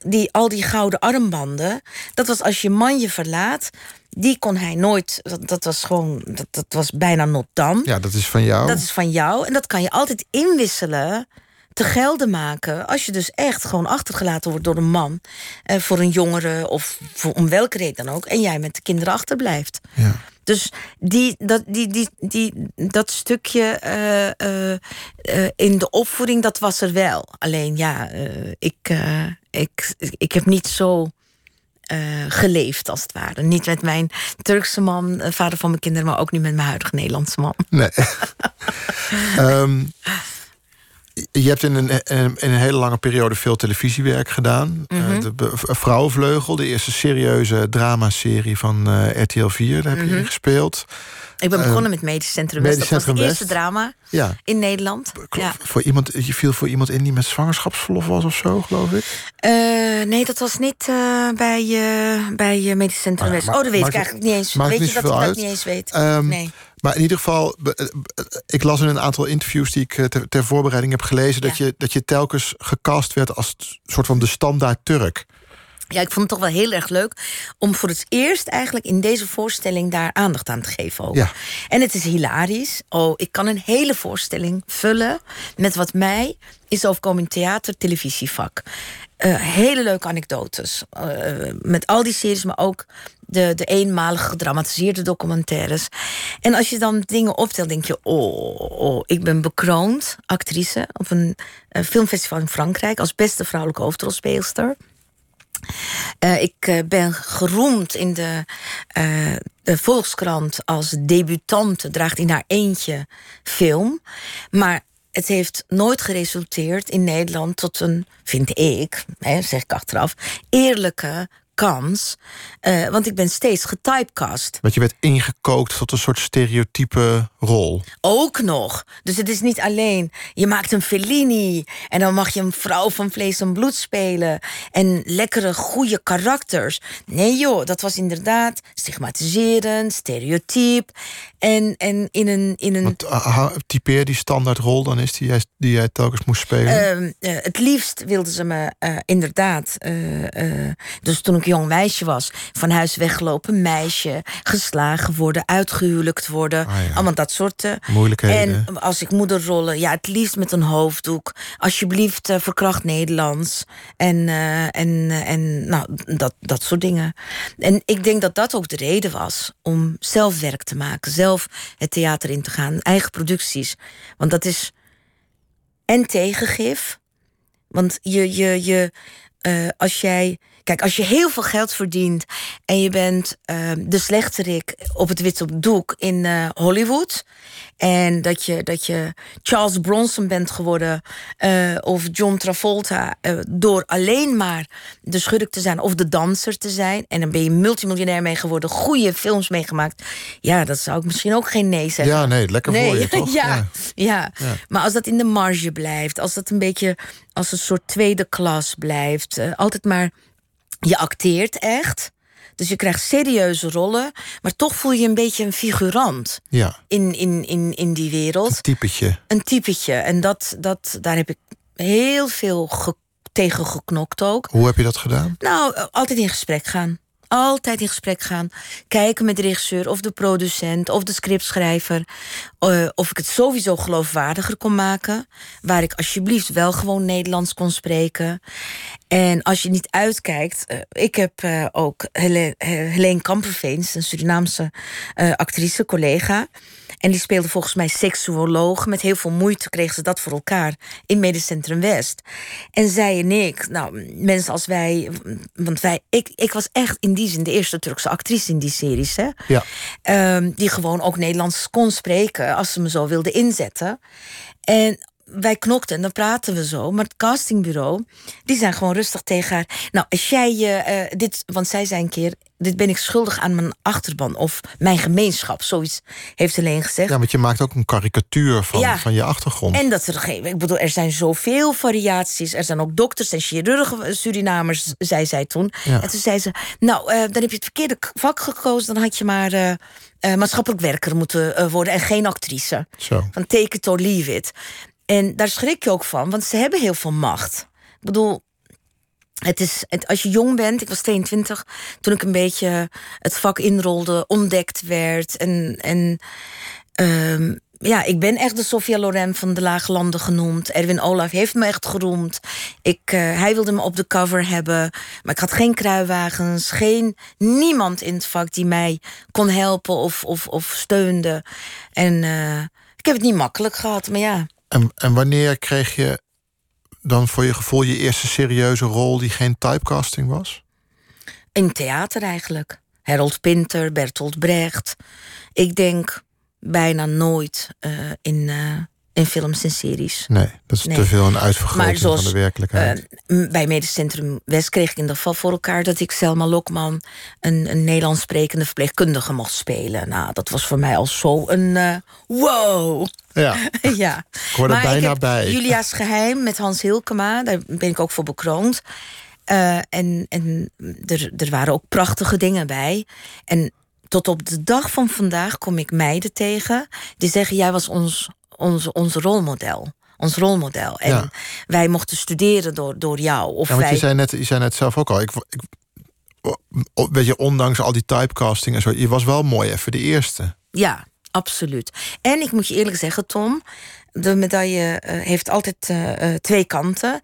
Die, 0.07 0.33
al 0.33 0.49
die 0.49 0.63
gouden 0.63 0.99
armbanden. 0.99 1.81
Dat 2.15 2.27
was 2.27 2.43
als 2.43 2.63
je 2.63 2.71
man 2.71 2.99
je 2.99 3.11
verlaat 3.11 3.71
die 4.19 4.39
kon 4.39 4.57
hij 4.57 4.75
nooit. 4.75 5.19
Dat, 5.23 5.49
dat 5.49 5.65
was 5.65 5.85
gewoon. 5.85 6.23
Dat, 6.25 6.47
dat 6.51 6.67
was 6.69 6.91
bijna 6.91 7.25
not 7.25 7.47
dan. 7.53 7.83
Ja, 7.85 7.99
dat 7.99 8.13
is 8.13 8.29
van 8.29 8.45
jou. 8.45 8.67
Dat 8.67 8.79
is 8.79 8.91
van 8.91 9.11
jou. 9.11 9.47
En 9.47 9.53
dat 9.53 9.67
kan 9.67 9.83
je 9.83 9.91
altijd 9.91 10.25
inwisselen. 10.31 11.29
Te 11.73 11.85
gelden 11.85 12.31
maken. 12.31 12.87
Als 12.87 13.07
je 13.07 13.13
dus 13.13 13.31
echt 13.31 13.65
gewoon 13.65 13.87
achtergelaten 13.87 14.51
wordt 14.51 14.65
door 14.65 14.77
een 14.77 14.91
man. 14.91 15.21
Eh, 15.63 15.79
voor 15.79 15.99
een 15.99 16.09
jongere 16.09 16.69
of 16.69 16.99
voor, 17.15 17.33
om 17.33 17.49
welke 17.49 17.79
reden 17.79 18.05
dan 18.05 18.15
ook. 18.15 18.27
En 18.27 18.41
jij 18.41 18.59
met 18.59 18.75
de 18.75 18.83
kinderen 18.83 19.13
achterblijft. 19.13 19.81
Ja. 19.95 20.13
Dus 20.45 20.73
die, 20.99 21.35
dat, 21.39 21.63
die, 21.67 21.89
die, 21.89 22.09
die, 22.19 22.53
dat 22.75 23.11
stukje 23.11 23.81
uh, 23.85 24.77
uh, 25.39 25.49
in 25.57 25.79
de 25.79 25.91
opvoeding, 25.91 26.43
dat 26.43 26.59
was 26.59 26.81
er 26.81 26.93
wel. 26.93 27.29
Alleen 27.39 27.77
ja, 27.77 28.11
ik, 28.59 28.99
ik, 29.51 29.95
ik 29.99 30.33
heb 30.33 30.47
niet 30.47 30.67
zo 30.67 31.07
uh, 31.93 31.99
geleefd, 32.29 32.89
als 32.89 33.03
het 33.03 33.13
ware. 33.13 33.43
Niet 33.43 33.67
met 33.67 33.83
mijn 33.83 34.11
Turkse 34.43 34.81
man, 34.81 35.21
vader 35.25 35.59
van 35.59 35.69
mijn 35.71 35.81
kinderen, 35.81 36.09
maar 36.09 36.19
ook 36.19 36.31
niet 36.31 36.43
met 36.43 36.55
mijn 36.55 36.69
huidige 36.69 36.95
Nederlandse 36.95 37.41
man. 37.41 37.55
Nee. 37.69 37.91
um, 39.39 39.93
je 41.33 41.49
hebt 41.49 41.63
in 41.63 41.75
een, 41.75 41.89
in 41.89 42.37
een 42.41 42.51
hele 42.51 42.79
lange 42.79 42.97
periode 42.97 43.35
veel 43.35 43.57
televisiewerk 43.57 44.29
gedaan. 44.29 44.69
Mm 44.89 45.01
-hmm. 45.01 45.37
de 45.37 45.51
Vrouwenvleugel, 45.55 46.57
de 46.57 46.67
eerste 46.67 46.93
serieuze 46.93 47.67
dramaserie 47.71 48.59
van 48.59 48.89
uh, 48.89 49.23
RTL 49.23 49.47
4, 49.47 49.83
daar 49.83 49.93
heb 49.93 50.01
mm 50.01 50.07
-hmm. 50.07 50.15
je 50.15 50.21
in 50.21 50.27
gespeeld. 50.27 50.85
Ik 51.39 51.51
ben 51.51 51.63
begonnen 51.63 51.91
met 51.91 52.03
Medisch 52.03 52.33
Centrum 52.33 52.63
West. 52.63 52.75
Medisch 52.75 52.91
dat 52.91 53.05
was 53.05 53.19
het 53.19 53.29
eerste 53.29 53.47
drama 53.47 53.93
ja. 54.09 54.37
in 54.45 54.59
Nederland. 54.59 55.13
Ja. 55.31 55.55
Voor 55.63 55.83
iemand, 55.83 56.11
je 56.13 56.35
viel 56.35 56.53
voor 56.53 56.69
iemand 56.69 56.91
in 56.91 57.03
die 57.03 57.13
met 57.13 57.25
zwangerschapsverlof 57.25 58.07
was 58.07 58.25
of 58.25 58.35
zo, 58.35 58.63
geloof 58.63 58.93
ik? 58.93 59.05
Uh, 59.47 59.51
nee, 60.07 60.25
dat 60.25 60.39
was 60.39 60.59
niet 60.59 60.89
bij, 61.35 61.79
bij 62.37 62.75
Medisch 62.75 63.01
Centrum 63.01 63.31
West. 63.31 63.49
oh, 63.49 63.55
dat 63.55 63.69
weet 63.71 63.87
ik 63.87 63.95
eigenlijk 63.95 64.25
niet 64.25 64.35
eens. 64.35 64.55
Weet 64.55 64.79
je 64.79 65.01
dat 65.01 65.05
ik 65.05 65.11
dat 65.11 65.37
niet 65.37 65.45
eens 65.45 65.65
weet? 65.65 65.97
Um, 65.97 66.29
nee. 66.29 66.51
Maar 66.87 66.97
in 66.97 67.03
ieder 67.03 67.17
geval, 67.17 67.57
ik 68.47 68.63
las 68.63 68.81
in 68.81 68.89
een 68.89 69.01
aantal 69.01 69.25
interviews 69.25 69.73
die 69.73 69.83
ik 69.83 70.09
ter, 70.09 70.29
ter 70.29 70.45
voorbereiding 70.45 70.93
heb 70.93 71.03
gelezen... 71.03 71.43
Ja. 71.43 71.49
Dat, 71.49 71.57
je, 71.57 71.75
dat 71.79 71.93
je 71.93 72.05
telkens 72.05 72.55
gecast 72.59 73.13
werd 73.13 73.37
als 73.37 73.57
soort 73.85 74.07
van 74.07 74.19
de 74.19 74.27
standaard 74.27 74.79
Turk. 74.83 75.27
Ja, 75.89 76.01
ik 76.01 76.13
vond 76.13 76.31
het 76.31 76.41
toch 76.41 76.49
wel 76.49 76.59
heel 76.59 76.73
erg 76.73 76.89
leuk 76.89 77.17
om 77.59 77.75
voor 77.75 77.89
het 77.89 78.07
eerst 78.09 78.49
eigenlijk 78.49 78.85
in 78.85 79.01
deze 79.01 79.27
voorstelling 79.27 79.91
daar 79.91 80.11
aandacht 80.13 80.49
aan 80.49 80.61
te 80.61 80.71
geven. 80.71 81.05
Ook. 81.05 81.15
Ja. 81.15 81.33
En 81.69 81.81
het 81.81 81.95
is 81.95 82.05
hilarisch. 82.05 82.83
Oh, 82.89 83.13
ik 83.17 83.33
kan 83.33 83.47
een 83.47 83.63
hele 83.65 83.95
voorstelling 83.95 84.63
vullen 84.67 85.21
met 85.57 85.75
wat 85.75 85.93
mij 85.93 86.37
is 86.69 86.87
overkomen 86.87 87.23
in 87.23 87.29
theater, 87.29 87.77
televisievak. 87.77 88.63
Uh, 89.19 89.37
hele 89.37 89.83
leuke 89.83 90.09
anekdotes. 90.09 90.83
Uh, 91.01 91.53
met 91.61 91.87
al 91.87 92.03
die 92.03 92.13
series, 92.13 92.45
maar 92.45 92.59
ook 92.59 92.87
de, 93.21 93.53
de 93.55 94.17
gedramatiseerde 94.17 95.03
documentaires. 95.03 95.89
En 96.41 96.55
als 96.55 96.71
je 96.71 96.79
dan 96.79 97.01
dingen 97.01 97.39
optelt, 97.39 97.69
denk 97.69 97.85
je: 97.85 97.99
oh, 98.03 98.61
oh 98.61 99.03
ik 99.07 99.25
ben 99.25 99.41
bekroond 99.41 100.17
actrice 100.27 100.89
op 100.93 101.11
een 101.11 101.37
uh, 101.73 101.83
filmfestival 101.83 102.39
in 102.39 102.49
Frankrijk 102.49 103.01
als 103.01 103.15
beste 103.15 103.45
vrouwelijke 103.45 103.83
hoofdrolspeelster. 103.83 104.77
Ik 106.41 106.85
ben 106.89 107.13
geroemd 107.13 107.95
in 107.95 108.15
de, 108.15 108.45
de, 109.63 109.79
Volkskrant 109.79 110.59
als 110.65 110.91
debutante, 110.91 111.91
draagt 111.91 112.19
in 112.19 112.31
haar 112.31 112.45
eentje 112.47 113.07
film. 113.43 114.01
Maar 114.51 114.85
het 115.17 115.29
heeft 115.29 115.65
nooit 115.69 116.01
geresulteerd 116.01 116.89
in 116.89 117.05
Nederland 117.05 117.57
tot 117.57 117.81
een, 117.81 118.07
vind 118.25 118.59
ik, 118.59 119.05
hè, 119.19 119.43
zeg 119.43 119.63
ik 119.63 119.73
achteraf, 119.73 120.15
eerlijke 120.49 121.29
kans. 121.55 122.17
Uh, 122.67 122.89
want 122.89 123.07
ik 123.07 123.15
ben 123.15 123.29
steeds 123.29 123.65
getypecast. 123.65 124.59
Want 124.61 124.75
je 124.75 124.81
werd 124.81 124.95
ingekookt 125.01 125.79
tot 125.79 125.93
een 125.93 125.99
soort 125.99 126.19
stereotype 126.19 127.29
rol. 127.39 127.83
Ook 128.01 128.43
nog. 128.43 128.85
Dus 129.03 129.17
het 129.17 129.29
is 129.29 129.41
niet 129.41 129.61
alleen, 129.61 130.11
je 130.35 130.47
maakt 130.47 130.73
een 130.73 130.83
Fellini... 130.83 131.65
en 131.89 132.01
dan 132.01 132.15
mag 132.15 132.29
je 132.29 132.41
een 132.41 132.53
vrouw 132.53 132.91
van 132.91 133.11
vlees 133.11 133.41
en 133.41 133.53
bloed 133.53 133.75
spelen... 133.75 134.39
en 134.71 135.03
lekkere, 135.05 135.55
goede 135.55 136.01
karakters. 136.03 136.81
Nee 137.05 137.37
joh, 137.37 137.65
dat 137.65 137.81
was 137.81 137.97
inderdaad 137.97 138.61
stigmatiserend, 138.75 139.93
stereotyp... 139.93 140.91
en, 141.39 141.75
en 141.77 142.09
in 142.11 142.29
een... 142.29 142.53
In 142.57 142.75
een 142.75 142.85
Want, 142.85 143.03
uh, 143.03 143.51
typeer 143.67 144.05
die 144.05 144.15
standaardrol 144.15 144.83
dan 144.83 144.99
is 144.99 145.13
die 145.13 145.29
jij, 145.29 145.43
die 145.57 145.73
jij 145.73 145.89
telkens 145.89 146.25
moest 146.25 146.41
spelen? 146.41 147.03
Uh, 147.21 147.35
het 147.43 147.59
liefst 147.59 148.05
wilden 148.05 148.33
ze 148.33 148.45
me 148.45 148.73
eh, 148.79 148.97
inderdaad... 149.05 149.77
dus 151.03 151.21
toen 151.21 151.37
ik 151.37 151.45
jong 151.45 151.67
meisje 151.67 152.05
was. 152.05 152.31
Van 152.57 152.71
huis 152.71 152.97
weggelopen 152.97 153.63
meisje. 153.63 154.25
Geslagen 154.43 155.15
worden, 155.15 155.43
uitgehuwelijkt 155.49 156.27
worden. 156.27 156.67
Ah, 156.67 156.75
ja. 156.87 156.95
Allemaal 156.95 157.15
dat 157.15 157.31
soort 157.31 157.65
uh, 157.65 157.73
moeilijkheden. 157.87 158.65
En 158.67 158.81
als 158.81 159.03
ik 159.03 159.11
moederrollen, 159.11 159.79
ja, 159.79 159.91
het 159.91 160.07
liefst 160.07 160.37
met 160.37 160.53
een 160.53 160.63
hoofddoek. 160.63 161.35
Alsjeblieft, 161.57 162.29
uh, 162.29 162.37
verkracht 162.39 162.85
Nederlands. 162.85 163.65
En, 163.97 164.17
uh, 164.17 164.65
en, 164.65 165.11
en 165.11 165.69
nou, 165.69 165.87
dat, 166.05 166.35
dat 166.41 166.63
soort 166.63 166.81
dingen. 166.81 167.15
En 167.59 167.83
ik 167.85 168.05
denk 168.05 168.21
dat 168.21 168.35
dat 168.35 168.55
ook 168.55 168.69
de 168.69 168.77
reden 168.77 169.11
was 169.11 169.53
om 169.63 169.97
zelf 169.99 170.41
werk 170.41 170.63
te 170.63 170.77
maken. 170.77 171.13
Zelf 171.13 171.47
het 171.79 171.91
theater 171.91 172.31
in 172.31 172.43
te 172.43 172.51
gaan. 172.51 172.81
Eigen 172.81 173.11
producties. 173.11 173.75
Want 174.17 174.31
dat 174.31 174.45
is. 174.45 174.73
En 175.85 176.07
tegengif. 176.07 176.99
Want 177.69 177.99
je, 178.03 178.37
je, 178.37 178.65
je, 178.65 178.93
als 179.77 180.01
jij 180.01 180.39
Kijk, 180.67 180.83
als 180.83 180.97
je 180.97 181.03
heel 181.03 181.29
veel 181.31 181.43
geld 181.43 181.73
verdient 181.73 182.25
en 182.65 182.83
je 182.83 182.91
bent 182.91 183.37
uh, 183.51 183.57
de 183.79 183.99
slechterik 183.99 184.75
op 184.95 185.09
het 185.09 185.21
witte 185.21 185.59
doek 185.59 185.95
in 185.99 186.25
uh, 186.25 186.49
Hollywood. 186.55 187.25
En 187.77 188.23
dat 188.23 188.45
je, 188.45 188.63
dat 188.63 188.87
je 188.87 189.15
Charles 189.43 189.79
Bronson 189.79 190.29
bent 190.29 190.51
geworden 190.51 191.03
uh, 191.45 191.77
of 191.81 192.05
John 192.13 192.37
Travolta 192.37 193.15
door 193.49 193.83
alleen 193.87 194.37
maar 194.37 194.67
de 195.01 195.19
schurk 195.19 195.51
te 195.51 195.61
zijn 195.61 195.81
of 195.81 195.95
de 195.95 196.09
danser 196.09 196.59
te 196.59 196.71
zijn. 196.71 197.05
En 197.09 197.21
dan 197.21 197.31
ben 197.31 197.45
je 197.45 197.51
multimiljonair 197.51 198.23
mee 198.23 198.37
geworden, 198.37 198.71
goede 198.71 199.15
films 199.15 199.49
meegemaakt. 199.49 200.03
Ja, 200.41 200.65
dat 200.65 200.79
zou 200.79 200.99
ik 200.99 201.05
misschien 201.05 201.35
ook 201.35 201.51
geen 201.51 201.69
nee 201.69 201.91
zeggen. 201.91 202.15
Ja, 202.15 202.27
nee, 202.27 202.49
lekker 202.49 202.73
nee. 202.73 202.89
voor 202.89 202.99
je 202.99 203.09
toch? 203.09 203.33
ja, 203.43 203.47
ja. 203.47 203.67
ja, 203.95 204.31
ja. 204.39 204.55
Maar 204.69 204.83
als 204.83 204.93
dat 204.93 205.07
in 205.07 205.19
de 205.19 205.25
marge 205.25 205.73
blijft, 205.73 206.21
als 206.21 206.35
dat 206.35 206.51
een 206.51 206.59
beetje 206.59 206.97
als 207.33 207.53
een 207.53 207.59
soort 207.59 207.83
tweede 207.87 208.25
klas 208.25 208.75
blijft, 208.79 209.41
altijd 209.57 209.85
maar 209.85 210.11
je 210.89 210.99
acteert 210.99 211.59
echt. 211.59 212.15
Dus 212.55 212.69
je 212.69 212.77
krijgt 212.77 213.03
serieuze 213.03 213.71
rollen, 213.71 214.13
maar 214.43 214.57
toch 214.57 214.75
voel 214.75 214.93
je 214.93 215.09
een 215.09 215.15
beetje 215.15 215.45
een 215.45 215.53
figurant 215.53 216.41
ja. 216.49 216.79
in, 216.89 217.13
in, 217.13 217.47
in, 217.47 217.75
in 217.75 217.95
die 217.95 218.11
wereld. 218.11 218.51
Een 218.51 218.63
typetje. 218.63 219.19
Een 219.27 219.43
typetje. 219.43 219.93
En 219.93 220.21
dat, 220.21 220.57
dat, 220.59 220.99
daar 221.01 221.17
heb 221.17 221.29
ik 221.29 221.39
heel 221.75 222.29
veel 222.29 222.67
ge 222.67 222.95
tegen 223.33 223.67
geknokt 223.67 224.23
ook. 224.23 224.49
Hoe 224.51 224.67
heb 224.67 224.77
je 224.77 224.83
dat 224.83 224.97
gedaan? 224.97 225.35
Nou, 225.39 225.89
altijd 225.91 226.19
in 226.19 226.29
gesprek 226.29 226.67
gaan. 226.67 226.99
Altijd 227.29 227.81
in 227.81 227.89
gesprek 227.89 228.21
gaan. 228.23 228.49
Kijken 228.89 229.25
met 229.25 229.37
de 229.37 229.43
regisseur 229.43 229.89
of 229.89 230.01
de 230.01 230.11
producent 230.11 230.89
of 230.89 231.03
de 231.03 231.13
scriptschrijver. 231.13 232.05
eh, 232.59 232.89
of 232.95 233.11
ik 233.11 233.17
het 233.17 233.27
sowieso 233.27 233.77
geloofwaardiger 233.77 234.57
kon 234.57 234.75
maken. 234.75 235.27
Waar 235.61 235.83
ik 235.83 235.93
alsjeblieft 235.93 236.49
wel 236.49 236.73
gewoon 236.73 237.05
Nederlands 237.05 237.55
kon 237.55 237.71
spreken. 237.71 238.41
En 239.09 239.43
als 239.43 239.63
je 239.63 239.71
niet 239.71 239.89
uitkijkt. 239.91 240.65
eh, 240.67 240.79
ik 240.89 241.15
heb 241.15 241.33
eh, 241.43 241.67
ook 241.73 242.07
Hele- 242.13 242.55
eh, 242.59 242.69
Helene 242.69 243.23
Kamperveens, 243.23 243.95
een 243.95 244.03
Surinaamse 244.03 244.71
actrice, 245.37 245.85
collega. 245.85 246.47
En 246.99 247.11
die 247.11 247.21
speelde 247.21 247.49
volgens 247.49 247.75
mij 247.75 247.89
seksuoloog. 247.89 248.87
Met 248.87 249.01
heel 249.01 249.17
veel 249.17 249.31
moeite 249.31 249.69
kreeg 249.69 249.95
ze 249.95 250.03
dat 250.03 250.21
voor 250.21 250.33
elkaar 250.33 250.75
in 251.07 251.19
Medisch 251.19 251.47
Centrum 251.47 251.81
West. 251.81 252.23
En 252.71 252.89
zij 252.89 253.19
en 253.19 253.33
ik, 253.33 253.69
nou, 253.69 254.15
mensen 254.15 254.53
als 254.53 254.67
wij. 254.67 255.11
Want 255.55 255.81
wij, 255.81 256.01
ik, 256.11 256.31
ik 256.35 256.53
was 256.53 256.69
echt 256.73 256.97
in 257.01 257.15
die 257.15 257.29
zin 257.29 257.43
de 257.43 257.53
eerste 257.53 257.79
Turkse 257.79 258.09
actrice 258.09 258.51
in 258.51 258.59
die 258.59 258.71
series. 258.71 259.17
Hè? 259.17 259.29
Ja. 259.47 259.65
Ehm, 260.03 260.51
die 260.55 260.69
gewoon 260.69 261.01
ook 261.01 261.17
Nederlands 261.17 261.71
kon 261.71 261.91
spreken 261.91 262.55
als 262.55 262.73
ze 262.73 262.81
me 262.81 262.91
zo 262.91 263.07
wilde 263.07 263.31
inzetten. 263.31 264.01
En 264.61 264.99
wij 265.31 265.57
knokten 265.57 265.97
en 265.97 266.03
dan 266.03 266.13
praten 266.13 266.55
we 266.55 266.67
zo. 266.67 266.91
Maar 266.91 267.05
het 267.05 267.17
castingbureau, 267.17 268.05
die 268.45 268.57
zijn 268.57 268.73
gewoon 268.73 268.93
rustig 268.95 269.21
tegen 269.23 269.55
haar. 269.55 269.89
Nou, 269.91 270.07
als 270.09 270.29
jij 270.29 270.55
je 270.55 270.67
eh, 270.73 271.19
dit, 271.19 271.43
want 271.47 271.69
zij 271.69 271.85
zei 271.85 272.03
een 272.03 272.09
keer: 272.09 272.35
Dit 272.59 272.77
ben 272.77 272.89
ik 272.89 272.97
schuldig 272.97 273.39
aan 273.39 273.55
mijn 273.55 273.75
achterban 273.83 274.37
of 274.37 274.61
mijn 274.79 274.99
gemeenschap. 274.99 275.63
Zoiets 275.63 276.01
heeft 276.35 276.57
Helene 276.57 276.83
gezegd. 276.83 277.09
Ja, 277.11 277.19
want 277.19 277.31
je 277.31 277.39
maakt 277.39 277.61
ook 277.61 277.75
een 277.75 277.85
karikatuur 277.85 278.63
van, 278.63 278.81
Ja. 278.81 278.99
van 278.99 279.13
je 279.13 279.23
achtergrond. 279.23 279.77
En 279.77 279.91
dat 279.91 280.07
er 280.07 280.15
geen. 280.15 280.45
Ik 280.47 280.59
bedoel, 280.59 280.79
er 280.79 280.89
zijn 280.89 281.13
zoveel 281.13 281.73
variaties. 281.73 282.55
Er 282.55 282.65
zijn 282.65 282.81
ook 282.81 282.97
dokters 282.97 283.33
en 283.33 283.41
chirurgen, 283.41 284.17
Surinamers, 284.17 284.95
zei 284.99 285.27
zij 285.27 285.45
toen. 285.45 285.73
Ja. 285.85 286.03
En 286.03 286.09
toen 286.09 286.21
zei 286.21 286.39
ze: 286.39 286.51
Nou, 286.79 287.13
eh, 287.13 287.19
dan 287.21 287.43
heb 287.43 287.51
je 287.51 287.57
het 287.57 287.65
verkeerde 287.65 287.97
vak 288.15 288.41
gekozen. 288.41 288.95
Dan 288.95 289.03
had 289.03 289.19
je 289.19 289.25
maar 289.25 289.53
eh, 289.53 289.71
eh, 289.71 290.35
maatschappelijk 290.35 290.81
werker 290.83 291.17
moeten 291.17 291.57
eh, 291.57 291.71
worden 291.71 291.93
en 291.93 292.01
geen 292.01 292.27
actrice. 292.27 292.87
Zo. 292.99 293.25
Van 293.31 293.47
take 293.47 293.77
it 293.77 293.87
or 293.87 293.99
leave 294.01 294.35
it. 294.35 294.51
En 295.07 295.37
daar 295.37 295.49
schrik 295.49 295.85
je 295.85 295.91
ook 295.91 296.05
van, 296.05 296.31
want 296.31 296.45
ze 296.45 296.57
hebben 296.57 296.81
heel 296.81 296.95
veel 296.95 297.13
macht. 297.13 297.69
Ik 297.77 298.07
bedoel, 298.07 298.43
het 299.35 299.61
is, 299.61 299.85
als 300.07 300.23
je 300.23 300.31
jong 300.31 300.57
bent, 300.57 300.83
ik 300.83 300.89
was 300.89 301.01
22, 301.01 301.67
toen 302.01 302.15
ik 302.15 302.23
een 302.23 302.33
beetje 302.33 302.91
het 303.19 303.37
vak 303.37 303.59
inrolde, 303.59 304.25
ontdekt 304.27 304.83
werd. 304.83 305.37
En, 305.37 305.79
en 305.81 306.19
ehm, 306.93 307.55
ja, 307.79 308.03
ik 308.03 308.19
ben 308.19 308.37
echt 308.37 308.57
de 308.57 308.63
Sofia 308.63 308.99
Loren 308.99 309.35
van 309.35 309.55
de 309.55 309.61
Lage 309.61 309.93
Landen 309.93 310.21
genoemd. 310.21 310.71
Erwin 310.71 311.01
Olaf 311.01 311.31
heeft 311.31 311.55
me 311.55 311.67
echt 311.67 311.87
geroemd. 311.87 312.41
Ik, 312.83 313.01
eh, 313.05 313.21
hij 313.21 313.55
wilde 313.55 313.73
me 313.73 313.83
op 313.83 313.97
de 313.97 314.07
cover 314.07 314.49
hebben. 314.49 314.91
Maar 315.23 315.35
ik 315.35 315.39
had 315.39 315.53
geen 315.53 315.75
kruiwagens, 315.75 316.71
geen, 316.71 317.17
niemand 317.39 318.01
in 318.01 318.15
het 318.15 318.27
vak 318.27 318.53
die 318.53 318.67
mij 318.67 319.01
kon 319.31 319.49
helpen 319.49 319.95
of, 319.95 320.25
of, 320.25 320.49
of 320.49 320.73
steunde. 320.77 321.45
En 321.93 322.25
eh, 322.25 322.61
ik 322.97 323.07
heb 323.07 323.15
het 323.15 323.25
niet 323.25 323.35
makkelijk 323.35 323.77
gehad, 323.77 324.09
maar 324.09 324.21
ja. 324.21 324.47
En, 324.69 324.91
en 324.95 325.15
wanneer 325.15 325.59
kreeg 325.59 325.95
je 325.95 326.21
dan 327.03 327.29
voor 327.29 327.45
je 327.45 327.55
gevoel 327.55 327.83
je 327.83 327.97
eerste 327.97 328.27
serieuze 328.27 328.85
rol 328.85 329.19
die 329.19 329.31
geen 329.31 329.57
typecasting 329.59 330.29
was? 330.29 330.65
In 331.53 331.73
theater 331.73 332.23
eigenlijk. 332.23 332.81
Harold 333.03 333.41
Pinter, 333.41 333.93
Bertolt 333.93 334.39
Brecht. 334.39 334.97
Ik 335.53 335.75
denk 335.75 336.23
bijna 336.61 337.07
nooit 337.07 337.69
eh, 337.79 337.91
in, 338.23 338.49
eh, 338.49 338.79
in 339.13 339.27
films 339.27 339.65
en 339.65 339.71
series. 339.71 340.25
Nee, 340.29 340.51
dat 340.67 340.79
is 340.79 340.85
Nee. 340.85 340.97
te 340.97 341.05
veel 341.05 341.27
een 341.27 341.39
uitvergroting 341.39 341.99
zoals, 341.99 342.23
van 342.23 342.33
de 342.33 342.39
werkelijkheid. 342.39 343.07
Eh, 343.27 343.49
bij 343.51 343.67
Medisch 343.67 343.93
Centrum 343.93 344.41
West 344.45 344.69
kreeg 344.69 344.91
ik 344.91 344.97
in 344.97 345.03
ieder 345.03 345.17
geval 345.17 345.35
voor 345.35 345.51
elkaar 345.51 345.83
dat 345.83 346.01
ik 346.01 346.11
Selma 346.11 346.47
Lokman, 346.47 347.03
een, 347.41 347.71
een 347.71 347.85
Nederlands 347.85 348.21
sprekende 348.21 348.65
verpleegkundige, 348.65 349.33
mocht 349.33 349.53
spelen. 349.53 350.09
Nou, 350.09 350.33
dat 350.33 350.49
was 350.49 350.67
voor 350.67 350.79
mij 350.79 350.97
al 350.97 351.07
zo 351.07 351.49
een 351.49 352.03
wow. 352.27 353.07
Ja, 353.41 353.57
ja. 354.05 354.25
ik 354.33 354.53
hoor 354.57 354.65
er 354.65 354.71
Maar 354.71 354.83
bijna 354.83 355.09
heb 355.09 355.19
bij. 355.19 355.51
Julia's 355.51 355.93
Geheim 355.93 356.43
met 356.43 356.59
Hans 356.59 356.83
Hilkema, 356.83 357.43
daar 357.43 357.59
ben 357.67 357.89
ik 357.89 358.01
ook 358.01 358.11
voor 358.11 358.25
bekroond. 358.25 358.83
Eh, 359.45 359.77
en 359.77 360.27
en 360.29 360.71
er, 361.05 361.33
er 361.37 361.51
waren 361.51 361.73
ook 361.73 361.83
prachtige 361.89 362.37
dingen 362.37 362.67
bij. 362.67 363.07
En 363.45 363.73
tot 364.09 364.29
op 364.29 364.45
de 364.45 364.63
dag 364.63 364.91
van 364.91 365.09
vandaag 365.09 365.59
kom 365.59 365.79
ik 365.79 365.91
meiden 365.91 366.33
tegen 366.33 366.89
die 367.17 367.31
zeggen: 367.31 367.57
Jij 367.57 367.73
was 367.73 367.89
ons, 367.89 368.29
ons, 368.57 368.93
ons 368.93 369.15
rolmodel. 369.15 369.93
Ons 370.17 370.37
rolmodel. 370.37 370.99
En 370.99 371.09
Ja. 371.11 371.31
wij 371.67 371.89
mochten 371.89 372.17
studeren 372.17 372.75
door, 372.75 372.99
door 372.99 373.19
jou. 373.19 373.55
Of 373.55 373.69
Ja, 373.69 373.75
want 373.75 373.87
wij, 373.87 373.93
je 373.93 373.99
zei, 373.99 374.15
net, 374.15 374.31
je 374.31 374.45
zei 374.45 374.61
net 374.61 374.75
zelf 374.75 374.99
ook 374.99 375.11
al. 375.11 375.21
Ik, 375.21 375.31
ik, 375.49 375.61
weet 377.11 377.27
je, 377.27 377.37
ondanks 377.37 377.81
al 377.81 377.93
die 377.93 378.05
typecasting 378.05 378.77
en 378.77 378.83
zo, 378.83 378.91
je 378.91 379.09
was 379.09 379.25
wel 379.25 379.43
mooi 379.43 379.71
even 379.71 379.93
de 379.93 379.99
eerste. 379.99 380.55
Ja, 380.71 381.07
absoluut. 381.37 381.93
En 382.21 382.41
ik 382.41 382.53
moet 382.53 382.67
je 382.67 382.75
eerlijk 382.75 382.97
zeggen, 382.97 383.27
Tom, 383.27 383.63
de 384.13 384.35
medaille 384.35 385.01
eh, 385.01 385.21
heeft 385.21 385.49
altijd 385.49 385.77
eh, 385.81 386.35
eh, 386.35 386.41
twee 386.41 386.65
kanten. 386.65 387.21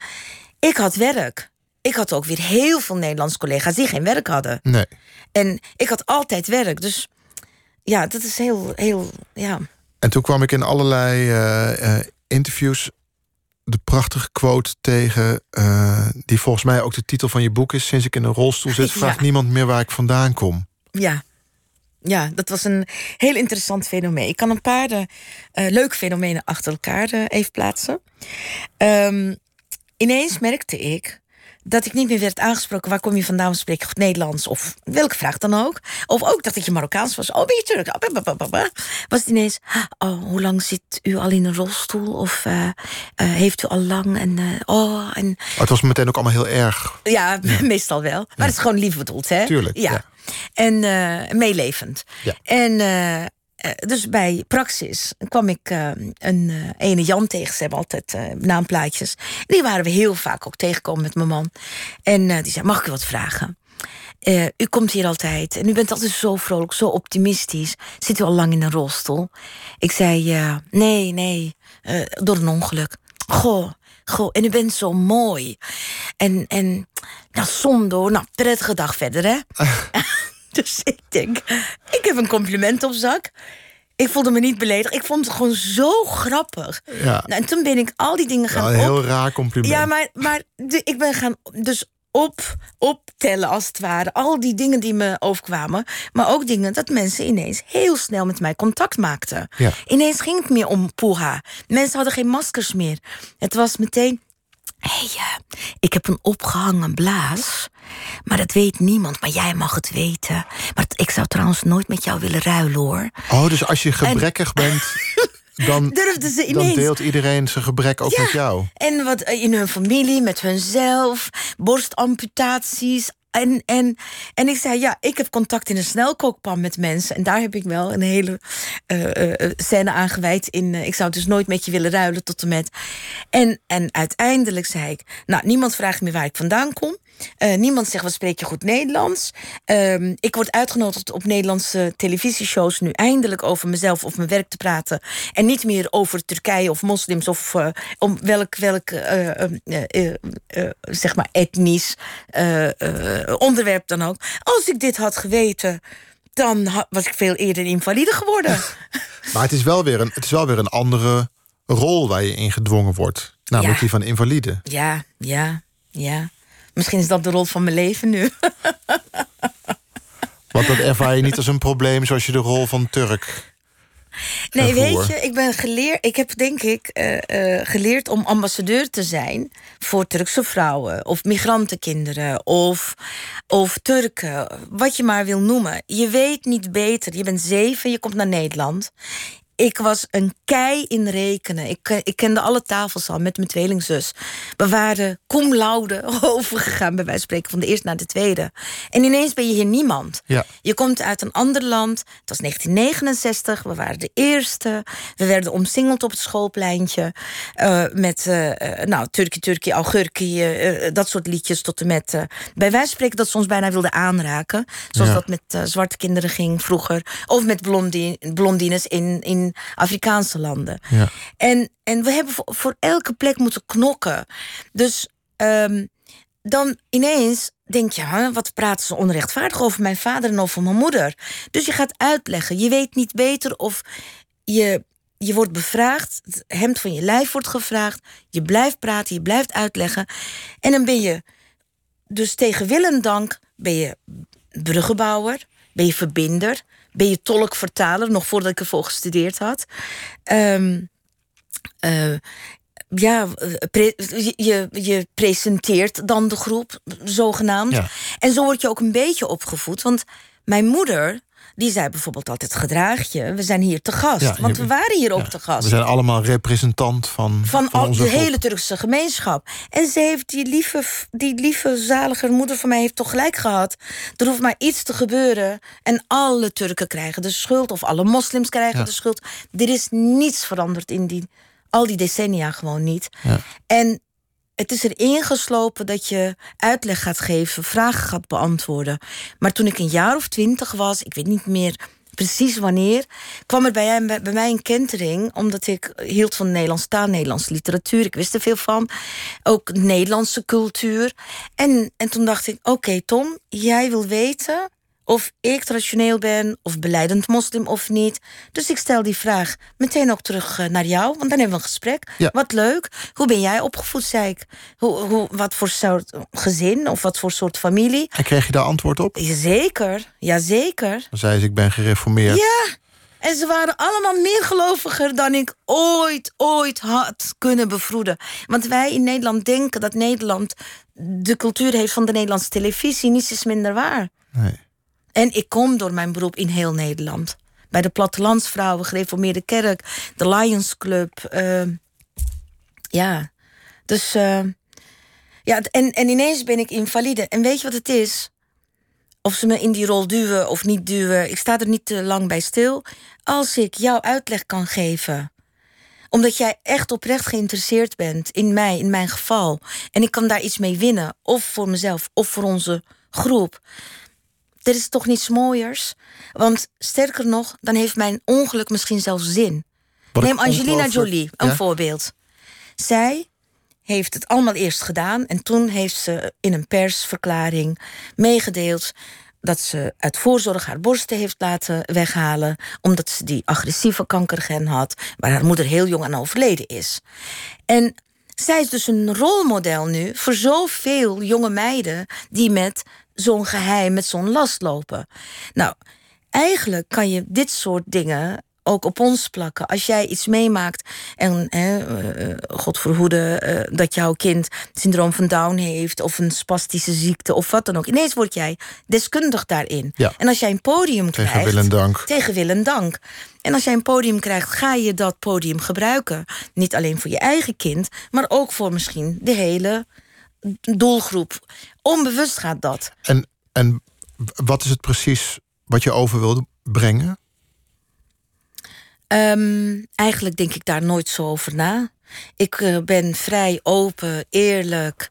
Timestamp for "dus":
6.81-7.09, 53.87-54.09, 80.63-80.81, 91.53-91.85, 113.49-113.67, 131.11-131.27, 224.73-225.09, 231.51-231.67, 242.09-242.35, 308.53-308.71, 343.85-344.17, 388.69-388.87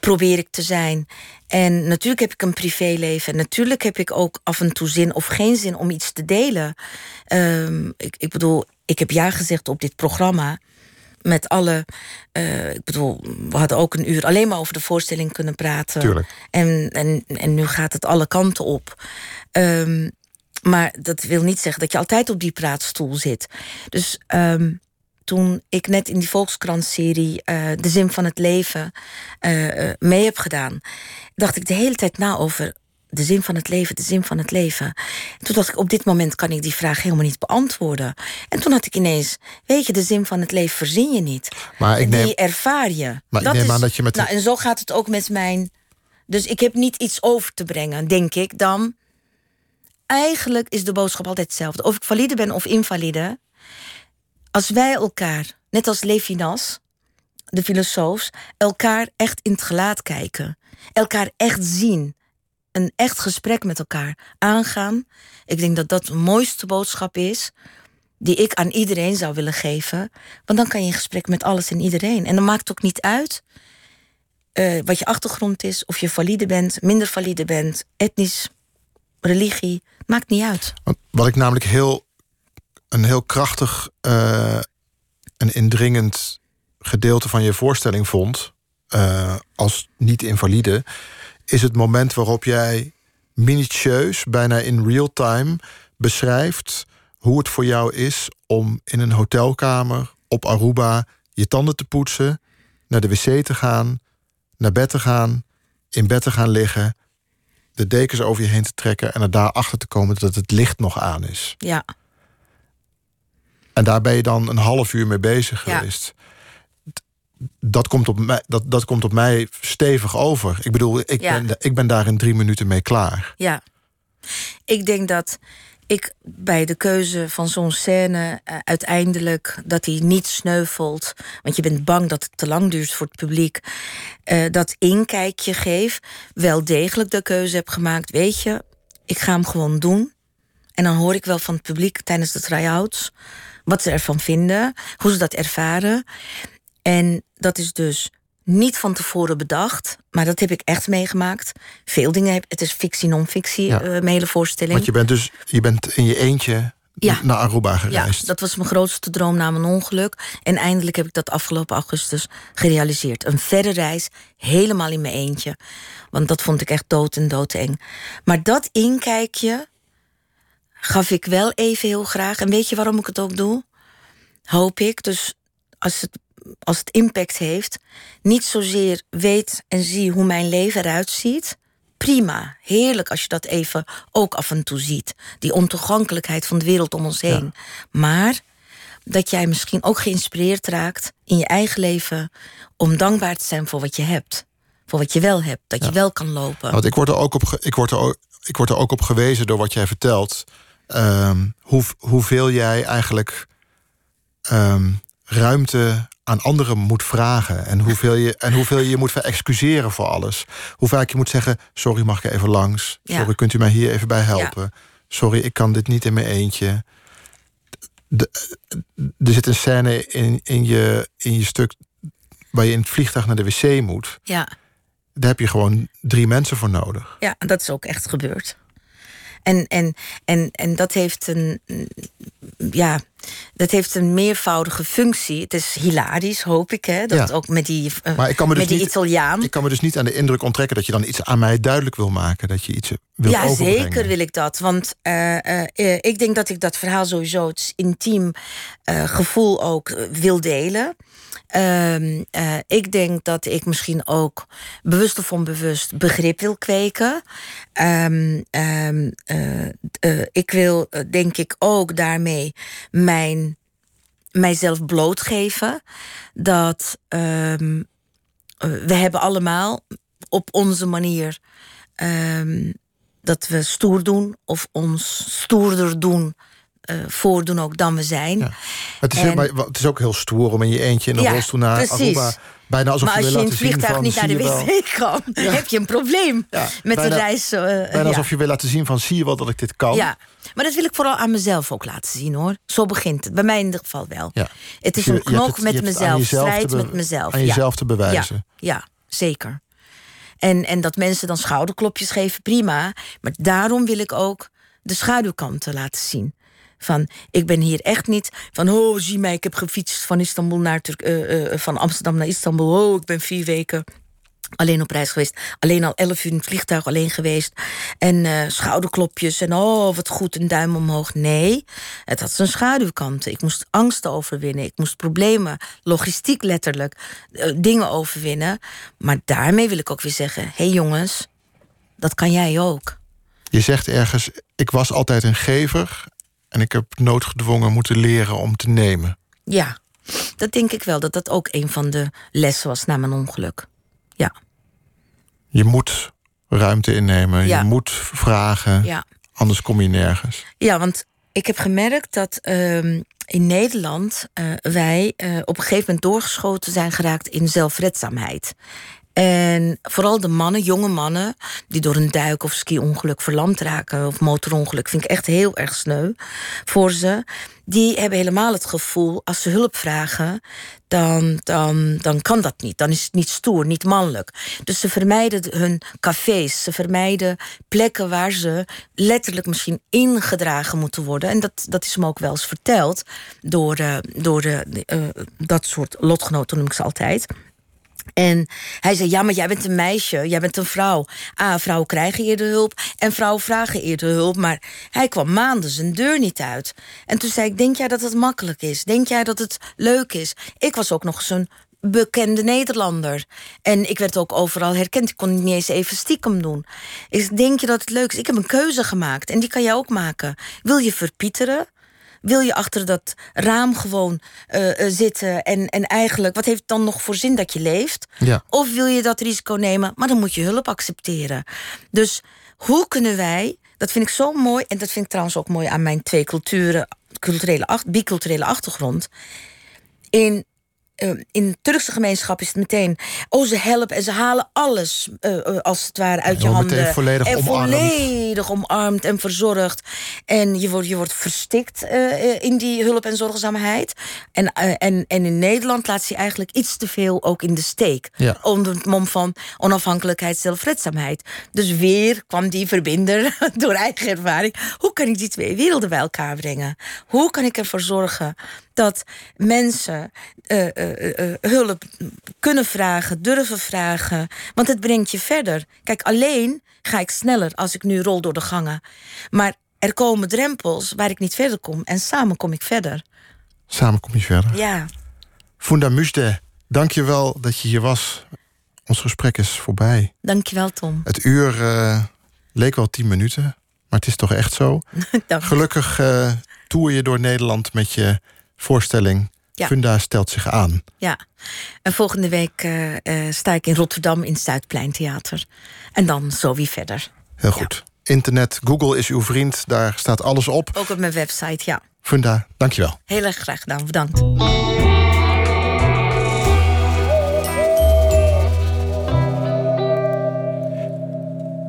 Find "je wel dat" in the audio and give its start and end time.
289.16-289.48, 476.90-477.58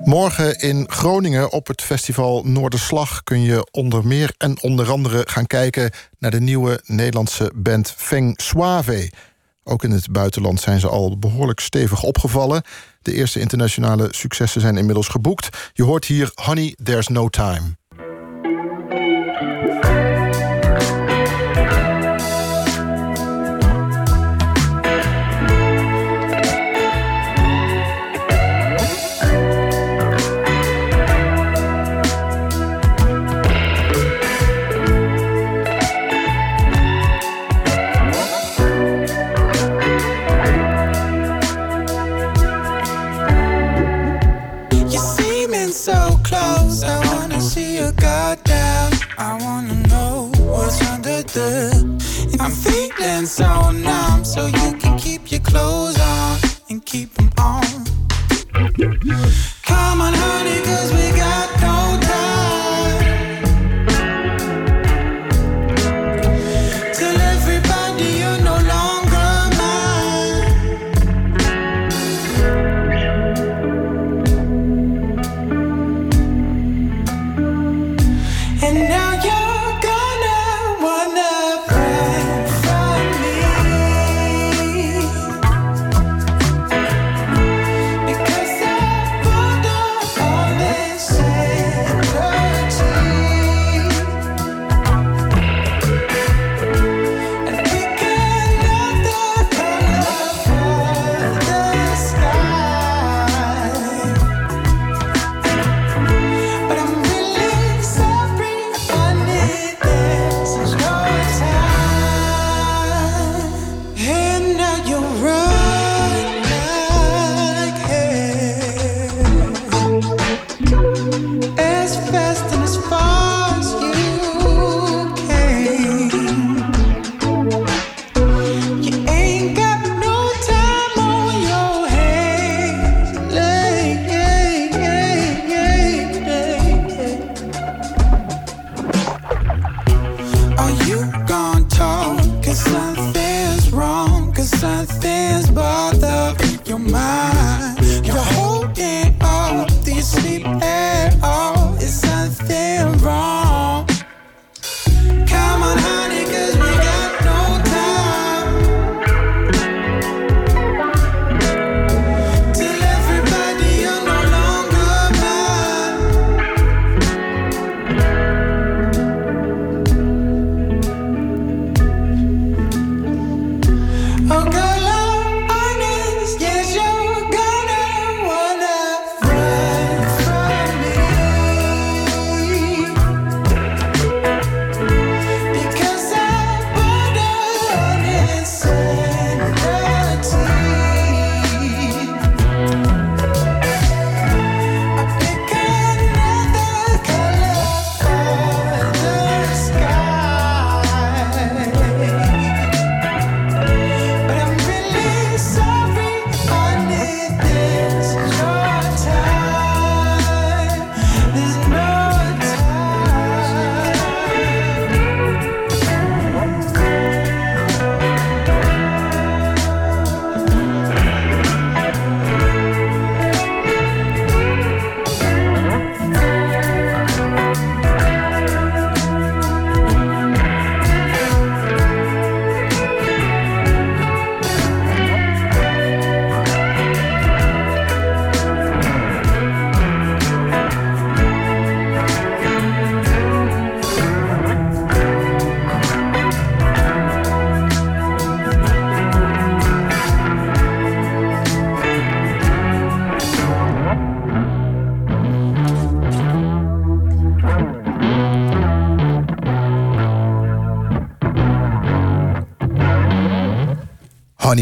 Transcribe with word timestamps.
Morgen 0.05 0.59
in 0.59 0.89
Groningen 0.89 1.51
op 1.51 1.67
het 1.67 1.81
festival 1.81 2.43
Noorderslag 2.43 3.23
kun 3.23 3.41
je 3.41 3.67
onder 3.71 4.07
meer 4.07 4.33
en 4.37 4.61
onder 4.61 4.91
andere 4.91 5.23
gaan 5.27 5.47
kijken 5.47 5.91
naar 6.19 6.31
de 6.31 6.39
nieuwe 6.39 6.81
Nederlandse 6.85 7.51
band 7.55 7.93
Feng 7.97 8.41
Suave. 8.41 9.11
Ook 9.63 9.83
in 9.83 9.91
het 9.91 10.11
buitenland 10.11 10.61
zijn 10.61 10.79
ze 10.79 10.87
al 10.87 11.19
behoorlijk 11.19 11.59
stevig 11.59 12.03
opgevallen. 12.03 12.63
De 13.01 13.13
eerste 13.13 13.39
internationale 13.39 14.07
successen 14.11 14.61
zijn 14.61 14.77
inmiddels 14.77 15.07
geboekt. 15.07 15.71
Je 15.73 15.83
hoort 15.83 16.05
hier 16.05 16.31
Honey, 16.35 16.75
There's 16.83 17.07
No 17.07 17.29
Time. 17.29 17.75
sound. 53.35 53.64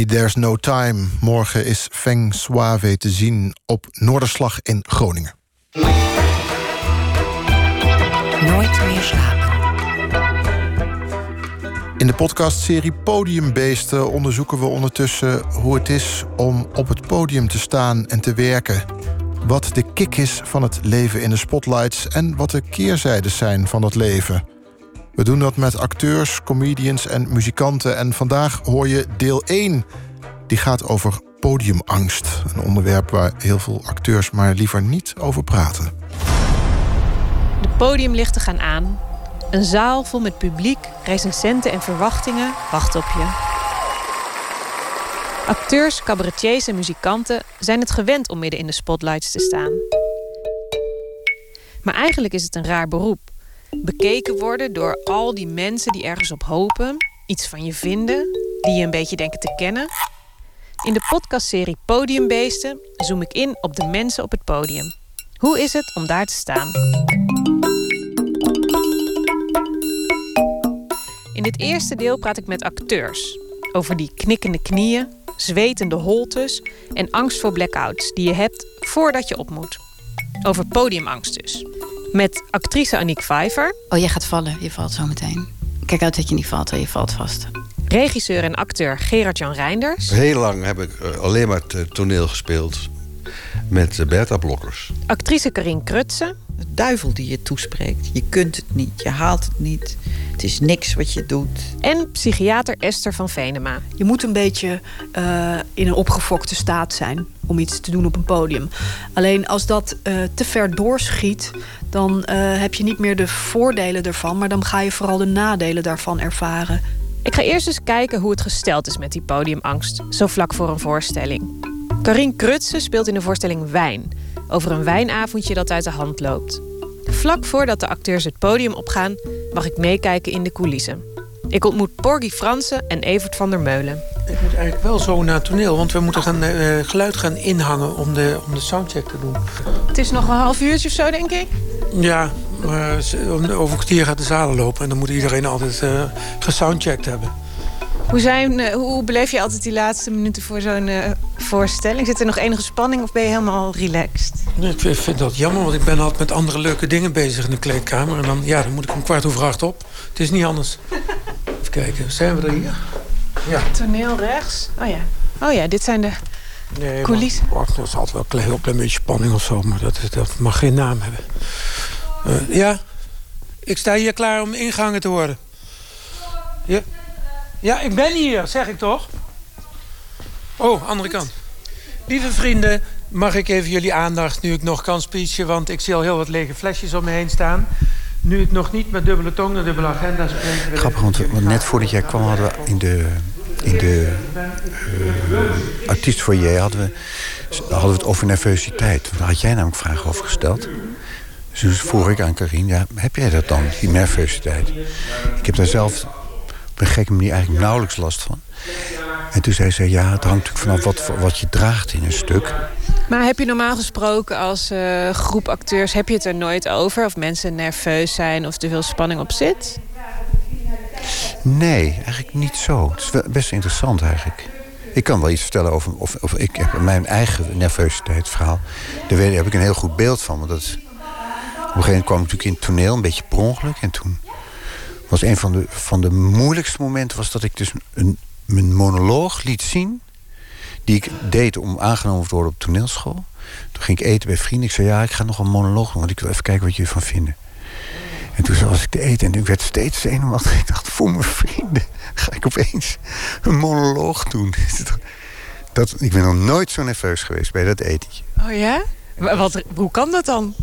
There's 0.06 0.36
No 0.36 0.56
Time. 0.56 1.08
Morgen 1.22 1.66
is 1.66 1.88
Feng 1.92 2.34
Suave 2.34 2.98
te 2.98 3.10
zien 3.10 3.56
op 3.66 3.86
Noorderslag 3.92 4.60
in 4.62 4.86
Groningen. 4.88 5.36
Nooit 8.42 8.86
meer 8.86 9.02
slapen. 9.02 9.44
In 11.98 12.08
de 12.08 12.14
podcastserie 12.16 12.94
Podiumbeesten 12.94 14.12
onderzoeken 14.12 14.60
we 14.60 14.66
ondertussen 14.66 15.42
hoe 15.50 15.76
het 15.76 15.90
is 15.90 16.24
om 16.38 16.68
op 16.74 16.88
het 16.88 17.08
podium 17.08 17.48
te 17.48 17.60
staan 17.60 18.06
en 18.06 18.20
te 18.20 18.34
werken. 18.34 18.84
Wat 19.48 19.70
de 19.74 19.94
kick 19.94 20.18
is 20.18 20.42
van 20.44 20.62
het 20.62 20.80
leven 20.82 21.22
in 21.22 21.30
de 21.30 21.38
spotlights 21.38 22.08
en 22.08 22.36
wat 22.36 22.52
de 22.52 22.62
keerzijdes 22.62 23.38
zijn 23.38 23.68
van 23.68 23.82
dat 23.82 23.96
leven. 23.96 24.53
We 25.14 25.24
doen 25.24 25.40
dat 25.40 25.56
met 25.56 25.78
acteurs, 25.78 26.44
comedians 26.44 27.08
en 27.08 27.34
muzikanten. 27.34 27.98
En 27.98 28.14
vandaag 28.14 28.60
hoor 28.64 28.88
je 28.88 29.06
deel 29.18 29.44
1. 29.44 29.86
Die 30.48 30.58
gaat 30.58 30.84
over 30.84 31.22
podiumangst. 31.40 32.44
Een 32.56 32.62
onderwerp 32.62 33.10
waar 33.10 33.32
heel 33.38 33.60
veel 33.60 33.82
acteurs 33.86 34.32
maar 34.32 34.54
liever 34.54 34.82
niet 34.82 35.14
over 35.20 35.44
praten. 35.44 35.92
De 37.62 37.70
podiumlichten 37.78 38.42
gaan 38.42 38.60
aan. 38.60 39.00
Een 39.52 39.64
zaal 39.64 40.04
vol 40.04 40.20
met 40.20 40.38
publiek, 40.38 40.78
recensenten 41.04 41.72
en 41.72 41.82
verwachtingen 41.82 42.54
wacht 42.72 42.96
op 42.96 43.06
je. 43.18 43.52
Acteurs, 45.48 46.04
cabaretiers 46.04 46.68
en 46.68 46.76
muzikanten 46.76 47.42
zijn 47.60 47.80
het 47.80 47.92
gewend 47.92 48.30
om 48.30 48.40
midden 48.40 48.60
in 48.60 48.66
de 48.66 48.74
spotlights 48.74 49.32
te 49.32 49.40
staan. 49.40 49.72
Maar 51.82 51.94
eigenlijk 51.94 52.34
is 52.34 52.44
het 52.44 52.56
een 52.56 52.66
raar 52.66 52.88
beroep. 52.88 53.33
Bekeken 53.86 54.40
worden 54.40 54.74
door 54.74 55.04
al 55.04 55.34
die 55.34 55.48
mensen 55.48 55.92
die 55.92 56.04
ergens 56.04 56.32
op 56.32 56.44
hopen, 56.44 56.98
iets 57.26 57.48
van 57.48 57.66
je 57.66 57.74
vinden, 57.74 58.32
die 58.62 58.74
je 58.74 58.84
een 58.84 58.92
beetje 58.92 59.16
denken 59.16 59.40
te 59.40 59.54
kennen. 59.56 59.88
In 60.86 60.94
de 60.94 61.06
podcastserie 61.10 61.78
Podiumbeesten 61.86 62.80
zoom 62.96 63.22
ik 63.22 63.34
in 63.34 63.58
op 63.62 63.76
de 63.76 63.86
mensen 63.86 64.24
op 64.24 64.32
het 64.32 64.44
podium. 64.44 64.86
Hoe 65.38 65.62
is 65.62 65.74
het 65.74 65.96
om 65.96 66.08
daar 66.08 66.26
te 66.26 66.34
staan? 66.34 66.72
In 71.34 71.44
dit 71.44 71.60
eerste 71.60 71.96
deel 71.96 72.18
praat 72.18 72.38
ik 72.38 72.48
met 72.48 72.64
acteurs 72.64 73.40
over 73.72 73.98
die 73.98 74.14
knikkende 74.14 74.62
knieën, 74.62 75.14
zwetende 75.36 75.96
holtes 75.96 76.62
en 76.94 77.10
angst 77.10 77.40
voor 77.40 77.52
blackouts 77.52 78.12
die 78.12 78.28
je 78.28 78.34
hebt 78.34 78.66
voordat 78.80 79.28
je 79.28 79.38
op 79.38 79.50
moet. 79.50 79.78
Over 80.44 80.66
podiumangst 80.68 81.42
dus. 81.42 81.66
Met 82.14 82.44
actrice 82.50 82.98
Aniek 82.98 83.22
Vijver, 83.22 83.76
Oh, 83.90 84.00
jij 84.00 84.08
gaat 84.08 84.26
vallen. 84.26 84.58
Je 84.60 84.72
valt 84.72 84.92
zo 84.92 85.06
meteen. 85.06 85.48
Kijk 85.86 86.02
uit 86.02 86.16
dat 86.16 86.30
je 86.30 86.36
niet 86.36 86.48
valt, 86.48 86.70
je 86.70 86.88
valt 86.88 87.12
vast. 87.12 87.48
regisseur 87.88 88.44
en 88.44 88.56
acteur 88.56 88.98
Gerard-Jan 89.00 89.52
Reinders, 89.54 90.10
Heel 90.10 90.40
lang 90.40 90.64
heb 90.64 90.80
ik 90.80 90.90
eh, 91.00 91.18
alleen 91.18 91.48
maar 91.48 91.62
t- 91.68 91.86
toneel 91.96 92.28
gespeeld 92.28 92.78
met 93.70 94.00
eh, 94.00 94.06
Bertha 94.06 94.38
Blokkers. 94.38 94.92
actrice 95.06 95.50
Karin 95.52 95.84
Krutse, 95.84 96.36
De 96.58 96.66
duivel 96.70 97.14
die 97.14 97.30
je 97.30 97.42
toespreekt. 97.42 98.10
Je 98.14 98.24
kunt 98.30 98.56
het 98.56 98.76
niet, 98.76 99.02
je 99.02 99.10
haalt 99.10 99.46
het 99.46 99.60
niet. 99.60 99.98
Het 100.32 100.44
is 100.44 100.60
niks 100.60 100.94
wat 100.94 101.14
je 101.14 101.26
doet. 101.26 101.60
en 101.80 102.12
psychiater 102.12 102.76
Esther 102.80 103.14
van 103.14 103.30
Venema. 103.30 103.82
Je 103.96 104.04
moet 104.04 104.24
een 104.24 104.34
beetje 104.34 104.82
eh, 105.12 105.56
in 105.74 105.88
een 105.88 105.94
opgefokte 105.94 106.56
staat 106.56 106.94
zijn 106.94 107.26
om 107.46 107.60
iets 107.60 107.80
te 107.80 107.92
doen 107.92 108.06
op 108.06 108.16
een 108.16 108.24
podium. 108.24 108.70
Alleen 109.14 109.48
als 109.48 109.66
dat 109.66 109.96
eh, 110.04 110.14
te 110.34 110.46
ver 110.46 110.76
doorschiet, 110.76 111.52
dan 111.90 112.24
eh, 112.24 112.60
heb 112.60 112.74
je 112.74 112.84
niet 112.84 113.00
meer 113.00 113.16
de 113.16 113.28
voordelen 113.28 114.04
ervan, 114.04 114.38
maar 114.38 114.50
dan 114.50 114.66
ga 114.66 114.82
je 114.82 114.92
vooral 114.92 115.18
de 115.18 115.26
nadelen 115.26 115.84
daarvan 115.84 116.20
ervaren. 116.20 116.82
Ik 117.24 117.36
ga 117.36 117.42
eerst 117.42 117.68
eens 117.68 117.84
kijken 117.84 118.20
hoe 118.20 118.32
het 118.32 118.42
gesteld 118.42 118.88
is 118.88 118.98
met 118.98 119.12
die 119.12 119.22
podiumangst, 119.22 120.02
zo 120.10 120.28
vlak 120.28 120.54
voor 120.54 120.70
een 120.70 120.80
voorstelling. 120.80 121.66
Karin 122.02 122.36
Krutse 122.36 122.80
speelt 122.80 123.08
in 123.08 123.14
de 123.14 123.22
voorstelling 123.22 123.72
Wijn, 123.72 124.12
over 124.48 124.72
een 124.72 124.84
wijnavondje 124.84 125.54
dat 125.54 125.72
uit 125.72 125.84
de 125.84 125.90
hand 125.90 126.20
loopt. 126.20 126.62
Vlak 127.04 127.46
voordat 127.46 127.80
de 127.80 127.88
acteurs 127.88 128.24
het 128.24 128.40
podium 128.40 128.74
opgaan, 128.74 129.16
mag 129.54 129.66
ik 129.66 129.78
meekijken 129.78 130.32
in 130.32 130.44
de 130.44 130.52
coulissen. 130.52 131.04
Ik 131.48 131.66
ontmoet 131.66 131.96
Porgy 131.96 132.30
Fransen 132.30 132.88
en 132.88 133.00
Evert 133.00 133.36
van 133.36 133.50
der 133.50 133.60
Meulen. 133.60 134.04
Ik 134.28 134.42
moet 134.42 134.54
eigenlijk 134.54 134.84
wel 134.84 135.00
zo 135.00 135.24
naar 135.24 135.36
het 135.36 135.46
toneel, 135.46 135.78
want 135.78 135.92
we 135.92 136.00
moeten 136.00 136.22
gaan, 136.22 136.44
eh, 136.44 136.80
geluid 136.82 137.18
gaan 137.18 137.36
inhangen 137.36 137.98
om 137.98 138.14
de, 138.14 138.40
om 138.48 138.54
de 138.54 138.60
soundcheck 138.60 139.08
te 139.08 139.20
doen. 139.22 139.36
Het 139.88 139.98
is 139.98 140.12
nog 140.12 140.28
een 140.28 140.36
half 140.36 140.62
uurtje 140.62 140.88
of 140.88 140.94
zo, 140.94 141.12
denk 141.12 141.32
ik. 141.32 141.48
Ja, 142.00 142.32
maar 142.66 142.98
over 142.98 143.52
een 143.52 143.68
kwartier 143.68 144.06
gaat 144.06 144.18
de 144.18 144.24
zalen 144.24 144.56
lopen 144.56 144.84
en 144.84 144.90
dan 144.90 144.98
moet 144.98 145.10
iedereen 145.10 145.46
altijd 145.46 145.82
eh 145.82 146.04
gesoundcheckt 146.40 147.06
hebben. 147.06 147.43
Hoe, 148.14 148.22
zijn, 148.22 148.60
eh, 148.60 148.74
hoe 148.74 149.04
beleef 149.04 149.32
je 149.32 149.42
altijd 149.42 149.64
die 149.64 149.72
laatste 149.74 150.12
minuten 150.12 150.42
voor 150.44 150.62
zo'n 150.62 150.88
eh, 150.88 151.12
voorstelling? 151.38 152.08
Zit 152.08 152.20
er 152.20 152.26
nog 152.26 152.38
enige 152.38 152.62
spanning 152.62 153.02
of 153.02 153.12
ben 153.12 153.22
je 153.22 153.28
helemaal 153.28 153.76
relaxed? 153.76 154.34
Nee, 154.56 154.74
Ik 154.76 154.96
vind- 154.96 155.18
dat 155.18 155.38
jammer, 155.38 155.62
want 155.64 155.74
ik 155.74 155.84
ben 155.84 156.00
altijd 156.00 156.20
met 156.20 156.32
andere 156.32 156.60
leuke 156.60 156.88
dingen 156.88 157.12
bezig 157.14 157.46
in 157.46 157.50
de 157.52 157.58
kleedkamer. 157.60 158.18
En 158.18 158.24
dan, 158.24 158.42
ja, 158.44 158.62
dan 158.64 158.72
moet 158.72 158.84
ik 158.84 158.94
om 158.94 159.04
kwart 159.04 159.26
over 159.26 159.44
acht 159.44 159.64
op. 159.64 159.86
Het 160.10 160.20
is 160.20 160.32
niet 160.32 160.46
anders. 160.46 160.78
Even 161.44 161.72
kijken, 161.72 162.12
zijn 162.12 162.36
we 162.40 162.48
er 162.48 162.54
hier? 162.54 162.76
Ja. 163.50 163.62
Toneel 163.72 164.18
rechts. 164.18 164.70
Oh 164.82 164.88
ja. 164.88 165.00
Oh 165.48 165.54
ja, 165.54 165.68
dit 165.68 165.84
zijn 165.84 166.02
de 166.02 166.10
Nee, 166.80 166.94
maar- 166.94 167.02
coulissen. 167.02 167.48
Wacht, 167.50 167.78
er 167.78 167.84
is 167.84 167.96
altijd 167.96 168.12
wel 168.12 168.22
een 168.22 168.28
klein, 168.28 168.46
heel 168.46 168.60
klein 168.62 168.78
beetje 168.78 169.00
spanning 169.02 169.34
of 169.34 169.44
zo, 169.44 169.62
maar 169.62 169.80
dat, 169.80 170.00
dat 170.10 170.40
mag 170.40 170.60
geen 170.60 170.74
naam 170.74 171.00
hebben. 171.02 171.20
Eh, 172.26 172.56
ja, 172.56 172.80
ik 173.60 173.78
sta 173.78 173.94
hier 173.96 174.14
klaar 174.14 174.42
om 174.42 174.54
ingehangen 174.54 175.00
te 175.00 175.08
worden. 175.10 175.38
Ja. 176.66 176.80
Ja, 177.64 177.82
ik 177.82 177.96
ben 177.96 178.14
hier, 178.14 178.48
zeg 178.48 178.68
ik 178.68 178.78
toch? 178.78 179.08
Oh, 180.56 180.90
andere 180.90 181.10
kant. 181.10 181.32
Lieve 182.06 182.32
vrienden, 182.32 182.82
mag 183.08 183.36
ik 183.36 183.48
even 183.48 183.70
jullie 183.70 183.94
aandacht 183.94 184.42
nu 184.42 184.54
ik 184.54 184.64
nog 184.64 184.82
kan 184.82 185.02
speechen... 185.02 185.48
want 185.48 185.70
ik 185.70 185.80
zie 185.80 185.96
al 185.96 186.02
heel 186.02 186.18
wat 186.18 186.28
lege 186.28 186.54
flesjes 186.54 186.94
om 186.94 187.04
me 187.04 187.12
heen 187.12 187.30
staan. 187.30 187.68
Nu 188.22 188.42
ik 188.42 188.52
nog 188.52 188.72
niet 188.72 188.92
met 188.92 189.06
dubbele 189.06 189.34
tong 189.34 189.58
en 189.58 189.64
dubbele 189.64 189.88
agenda 189.88 190.28
spreek... 190.28 190.78
Grappig, 190.80 191.02
want, 191.02 191.18
want 191.18 191.44
net 191.44 191.64
voordat 191.64 191.90
jij 191.90 192.02
kwam 192.02 192.22
hadden 192.22 192.46
we 192.46 192.52
in 192.66 192.78
de, 192.78 193.06
in 193.64 193.78
de 193.78 194.16
uh, 195.30 195.90
artiestfoyer 195.90 196.60
hadden 196.60 196.80
we, 196.80 196.92
hadden 197.70 197.90
we 197.90 197.96
het 197.96 198.04
over 198.04 198.26
nervositeit. 198.26 199.10
Daar 199.18 199.28
had 199.28 199.42
jij 199.42 199.54
namelijk 199.54 199.78
vragen 199.78 200.06
over 200.06 200.26
gesteld. 200.26 200.68
Dus 201.52 201.60
toen 201.60 201.72
vroeg 201.72 202.10
ik 202.10 202.22
aan 202.22 202.34
Karin, 202.34 202.68
ja, 202.68 202.86
heb 202.96 203.16
jij 203.16 203.30
dat 203.30 203.48
dan, 203.48 203.64
die 203.80 203.90
nervositeit? 203.90 204.70
Ik 205.38 205.46
heb 205.46 205.56
daar 205.56 205.66
zelf 205.66 206.06
op 206.74 206.82
een 206.82 206.88
gekke 206.88 207.12
manier 207.12 207.32
eigenlijk 207.32 207.62
nauwelijks 207.62 207.96
last 207.96 208.22
van. 208.22 208.42
En 209.32 209.42
toen 209.42 209.54
zei 209.54 209.72
ze, 209.72 209.90
ja, 209.90 210.12
het 210.12 210.24
hangt 210.24 210.50
natuurlijk 210.50 210.58
vanaf 210.58 210.84
wat, 210.84 211.20
wat 211.20 211.38
je 211.38 211.50
draagt 211.50 211.94
in 211.94 212.04
een 212.04 212.14
stuk. 212.14 212.54
Maar 213.10 213.24
heb 213.24 213.40
je 213.40 213.46
normaal 213.46 213.76
gesproken 213.76 214.38
als 214.38 214.72
uh, 214.72 215.10
groep 215.10 215.48
acteurs... 215.48 215.94
heb 215.94 216.08
je 216.08 216.14
het 216.14 216.26
er 216.26 216.36
nooit 216.36 216.70
over? 216.70 217.06
Of 217.06 217.16
mensen 217.16 217.56
nerveus 217.56 218.14
zijn 218.14 218.48
of 218.48 218.58
te 218.58 218.70
veel 218.70 218.82
spanning 218.82 219.20
op 219.20 219.32
zit? 219.32 219.80
Nee, 221.42 221.94
eigenlijk 222.06 222.34
niet 222.34 222.56
zo. 222.56 222.90
Het 222.92 223.00
is 223.00 223.12
wel 223.12 223.24
best 223.30 223.52
interessant 223.52 224.02
eigenlijk. 224.02 224.50
Ik 224.94 225.04
kan 225.04 225.22
wel 225.22 225.30
iets 225.30 225.42
vertellen 225.42 225.72
over... 225.72 225.94
Of, 225.98 226.16
of 226.20 226.34
ik 226.34 226.56
heb 226.56 226.82
mijn 226.82 227.06
eigen 227.06 227.58
nervositeitsverhaal. 227.58 228.60
Daar 229.08 229.20
heb 229.20 229.46
ik 229.46 229.54
een 229.54 229.62
heel 229.62 229.74
goed 229.74 229.96
beeld 229.96 230.22
van. 230.22 230.38
Want 230.38 230.50
dat, 230.50 230.60
op 230.60 231.80
een 231.80 231.84
gegeven 231.84 231.92
moment 231.92 232.06
kwam 232.06 232.22
ik 232.22 232.32
natuurlijk 232.32 232.44
in 232.44 232.52
het 232.52 232.62
toneel, 232.62 232.96
een 232.96 233.02
beetje 233.02 233.24
per 233.30 233.38
ongeluk. 233.38 233.78
En 233.82 233.90
toen 233.90 234.20
was 235.14 235.22
een 235.22 235.38
van 235.38 235.52
de, 235.52 235.66
van 235.68 236.02
de 236.02 236.12
moeilijkste 236.12 236.82
momenten... 236.82 237.18
was 237.18 237.32
dat 237.32 237.44
ik 237.44 237.58
dus 237.58 237.72
een, 237.94 238.18
mijn 238.46 238.76
monoloog 238.76 239.44
liet 239.44 239.62
zien... 239.62 240.02
die 240.84 240.96
ik 240.96 241.10
deed 241.30 241.58
om 241.58 241.80
aangenomen 241.80 242.28
te 242.28 242.36
worden 242.36 242.52
op 242.52 242.60
toneelschool. 242.60 243.26
Toen 243.72 243.84
ging 243.84 244.00
ik 244.00 244.06
eten 244.06 244.28
bij 244.28 244.38
vrienden. 244.38 244.68
Ik 244.68 244.74
zei, 244.74 244.88
ja, 244.88 245.04
ik 245.04 245.12
ga 245.12 245.24
nog 245.24 245.40
een 245.40 245.50
monoloog 245.50 245.92
doen... 245.92 246.00
want 246.00 246.12
ik 246.12 246.20
wil 246.20 246.30
even 246.30 246.44
kijken 246.44 246.64
wat 246.66 246.76
jullie 246.76 246.92
van 246.92 247.02
vinden. 247.02 247.36
En 248.36 248.44
toen 248.44 248.70
was 248.70 248.84
ik 248.84 248.90
te 248.90 249.00
eten 249.00 249.34
en 249.34 249.40
ik 249.40 249.48
werd 249.48 249.62
steeds 249.62 250.02
zenuwachtig. 250.02 250.58
Ik 250.60 250.68
dacht, 250.68 250.90
voor 250.90 251.12
mijn 251.12 251.24
vrienden 251.24 251.84
ga 252.14 252.32
ik 252.32 252.46
opeens 252.46 252.98
een 253.42 253.58
monoloog 253.58 254.24
doen. 254.24 254.54
Dat, 255.74 255.96
ik 256.02 256.12
ben 256.12 256.24
nog 256.24 256.36
nooit 256.36 256.72
zo 256.72 256.84
nerveus 256.84 257.24
geweest 257.24 257.52
bij 257.52 257.64
dat 257.64 257.80
etentje. 257.80 258.24
Oh 258.42 258.58
ja? 258.58 258.84
Wat, 259.16 259.64
hoe 259.76 259.92
kan 259.92 260.12
dat 260.12 260.26
dan? 260.26 260.56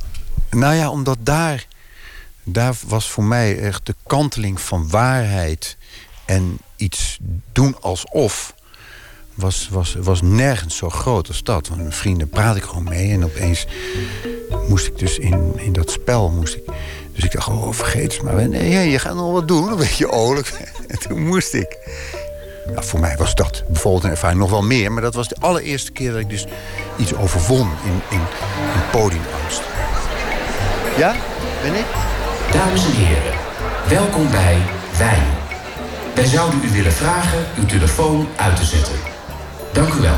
Nou 0.51 0.74
ja, 0.74 0.90
omdat 0.90 1.18
daar, 1.20 1.66
daar 2.45 2.74
was 2.86 3.11
voor 3.11 3.24
mij 3.24 3.59
echt 3.59 3.86
de 3.86 3.95
kanteling 4.07 4.61
van 4.61 4.88
waarheid 4.88 5.76
en 6.24 6.59
iets 6.76 7.18
doen 7.53 7.76
alsof. 7.80 8.55
Was, 9.34 9.68
was, 9.70 9.95
was 9.95 10.22
nergens 10.22 10.76
zo 10.76 10.91
groot 10.91 11.28
als 11.28 11.43
dat. 11.43 11.68
Want 11.68 11.80
mijn 11.80 11.93
vrienden 11.93 12.28
praat 12.28 12.57
ik 12.57 12.62
gewoon 12.62 12.84
mee. 12.84 13.12
En 13.12 13.24
opeens 13.24 13.66
moest 14.68 14.86
ik 14.86 14.99
dus 14.99 15.18
in, 15.18 15.53
in 15.57 15.72
dat 15.72 15.91
spel. 15.91 16.30
Moest 16.30 16.55
ik, 16.55 16.62
dus 17.12 17.24
ik 17.24 17.32
dacht, 17.32 17.49
oh, 17.49 17.72
vergeet 17.72 18.12
het 18.12 18.22
maar. 18.22 18.49
Je 18.62 18.99
gaat 18.99 19.14
nog 19.14 19.32
wat 19.32 19.49
doen, 19.49 19.70
een 19.70 19.76
beetje 19.76 20.11
oorlijk. 20.11 20.53
En 20.88 20.99
toen 20.99 21.26
moest 21.26 21.55
ik. 21.55 21.78
Nou, 22.66 22.84
voor 22.84 23.01
mij 23.01 23.16
was 23.16 23.34
dat 23.34 23.64
bijvoorbeeld 23.66 24.05
een 24.05 24.11
ervaring 24.11 24.41
nog 24.41 24.51
wel 24.51 24.62
meer. 24.62 24.93
Maar 24.93 25.03
dat 25.03 25.14
was 25.14 25.28
de 25.28 25.36
allereerste 25.38 25.93
keer 25.93 26.11
dat 26.11 26.20
ik 26.20 26.30
dus 26.30 26.47
iets 26.97 27.14
overwon 27.14 27.70
in, 27.84 28.01
in, 28.11 28.20
in 28.74 28.91
podiumangst. 28.91 29.62
Ja, 30.97 31.16
ben 31.62 31.74
ik? 31.74 31.84
Dames 32.53 32.84
en 32.84 32.92
heren, 32.92 33.38
welkom 33.88 34.30
bij 34.30 34.62
Wijn. 34.98 35.26
Wij 36.14 36.24
zouden 36.24 36.64
u 36.64 36.70
willen 36.70 36.92
vragen 36.92 37.46
uw 37.59 37.66
telefoon 37.66 38.28
uit 38.36 38.57
te 38.57 38.64
zetten. 38.64 38.94
Dank 39.72 39.94
u 39.94 40.01
wel. 40.01 40.16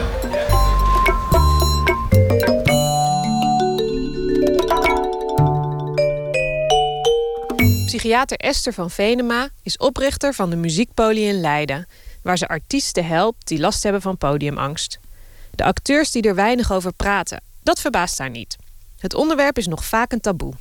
Psychiater 7.87 8.37
Esther 8.37 8.73
van 8.73 8.91
Venema 8.91 9.49
is 9.63 9.77
oprichter 9.77 10.35
van 10.35 10.51
de 10.51 10.57
Muziekpolie 10.57 11.25
in 11.25 11.41
Leiden, 11.41 11.87
waar 12.23 12.39
ze 12.39 12.49
artiesten 12.49 13.07
helpt 13.07 13.49
die 13.49 13.61
last 13.61 13.83
hebben 13.83 14.03
van 14.03 14.19
podiumangst. 14.19 14.99
De 15.51 15.65
acteurs 15.65 16.11
die 16.11 16.23
er 16.23 16.35
weinig 16.35 16.73
over 16.73 16.93
praten, 16.93 17.43
dat 17.63 17.81
verbaast 17.81 18.19
haar 18.19 18.31
niet. 18.31 18.57
Het 19.03 19.15
onderwerp 19.15 19.59
is 19.59 19.67
nog 19.67 19.85
vaak 19.85 20.13
een 20.13 20.21
taboe. 20.21 20.53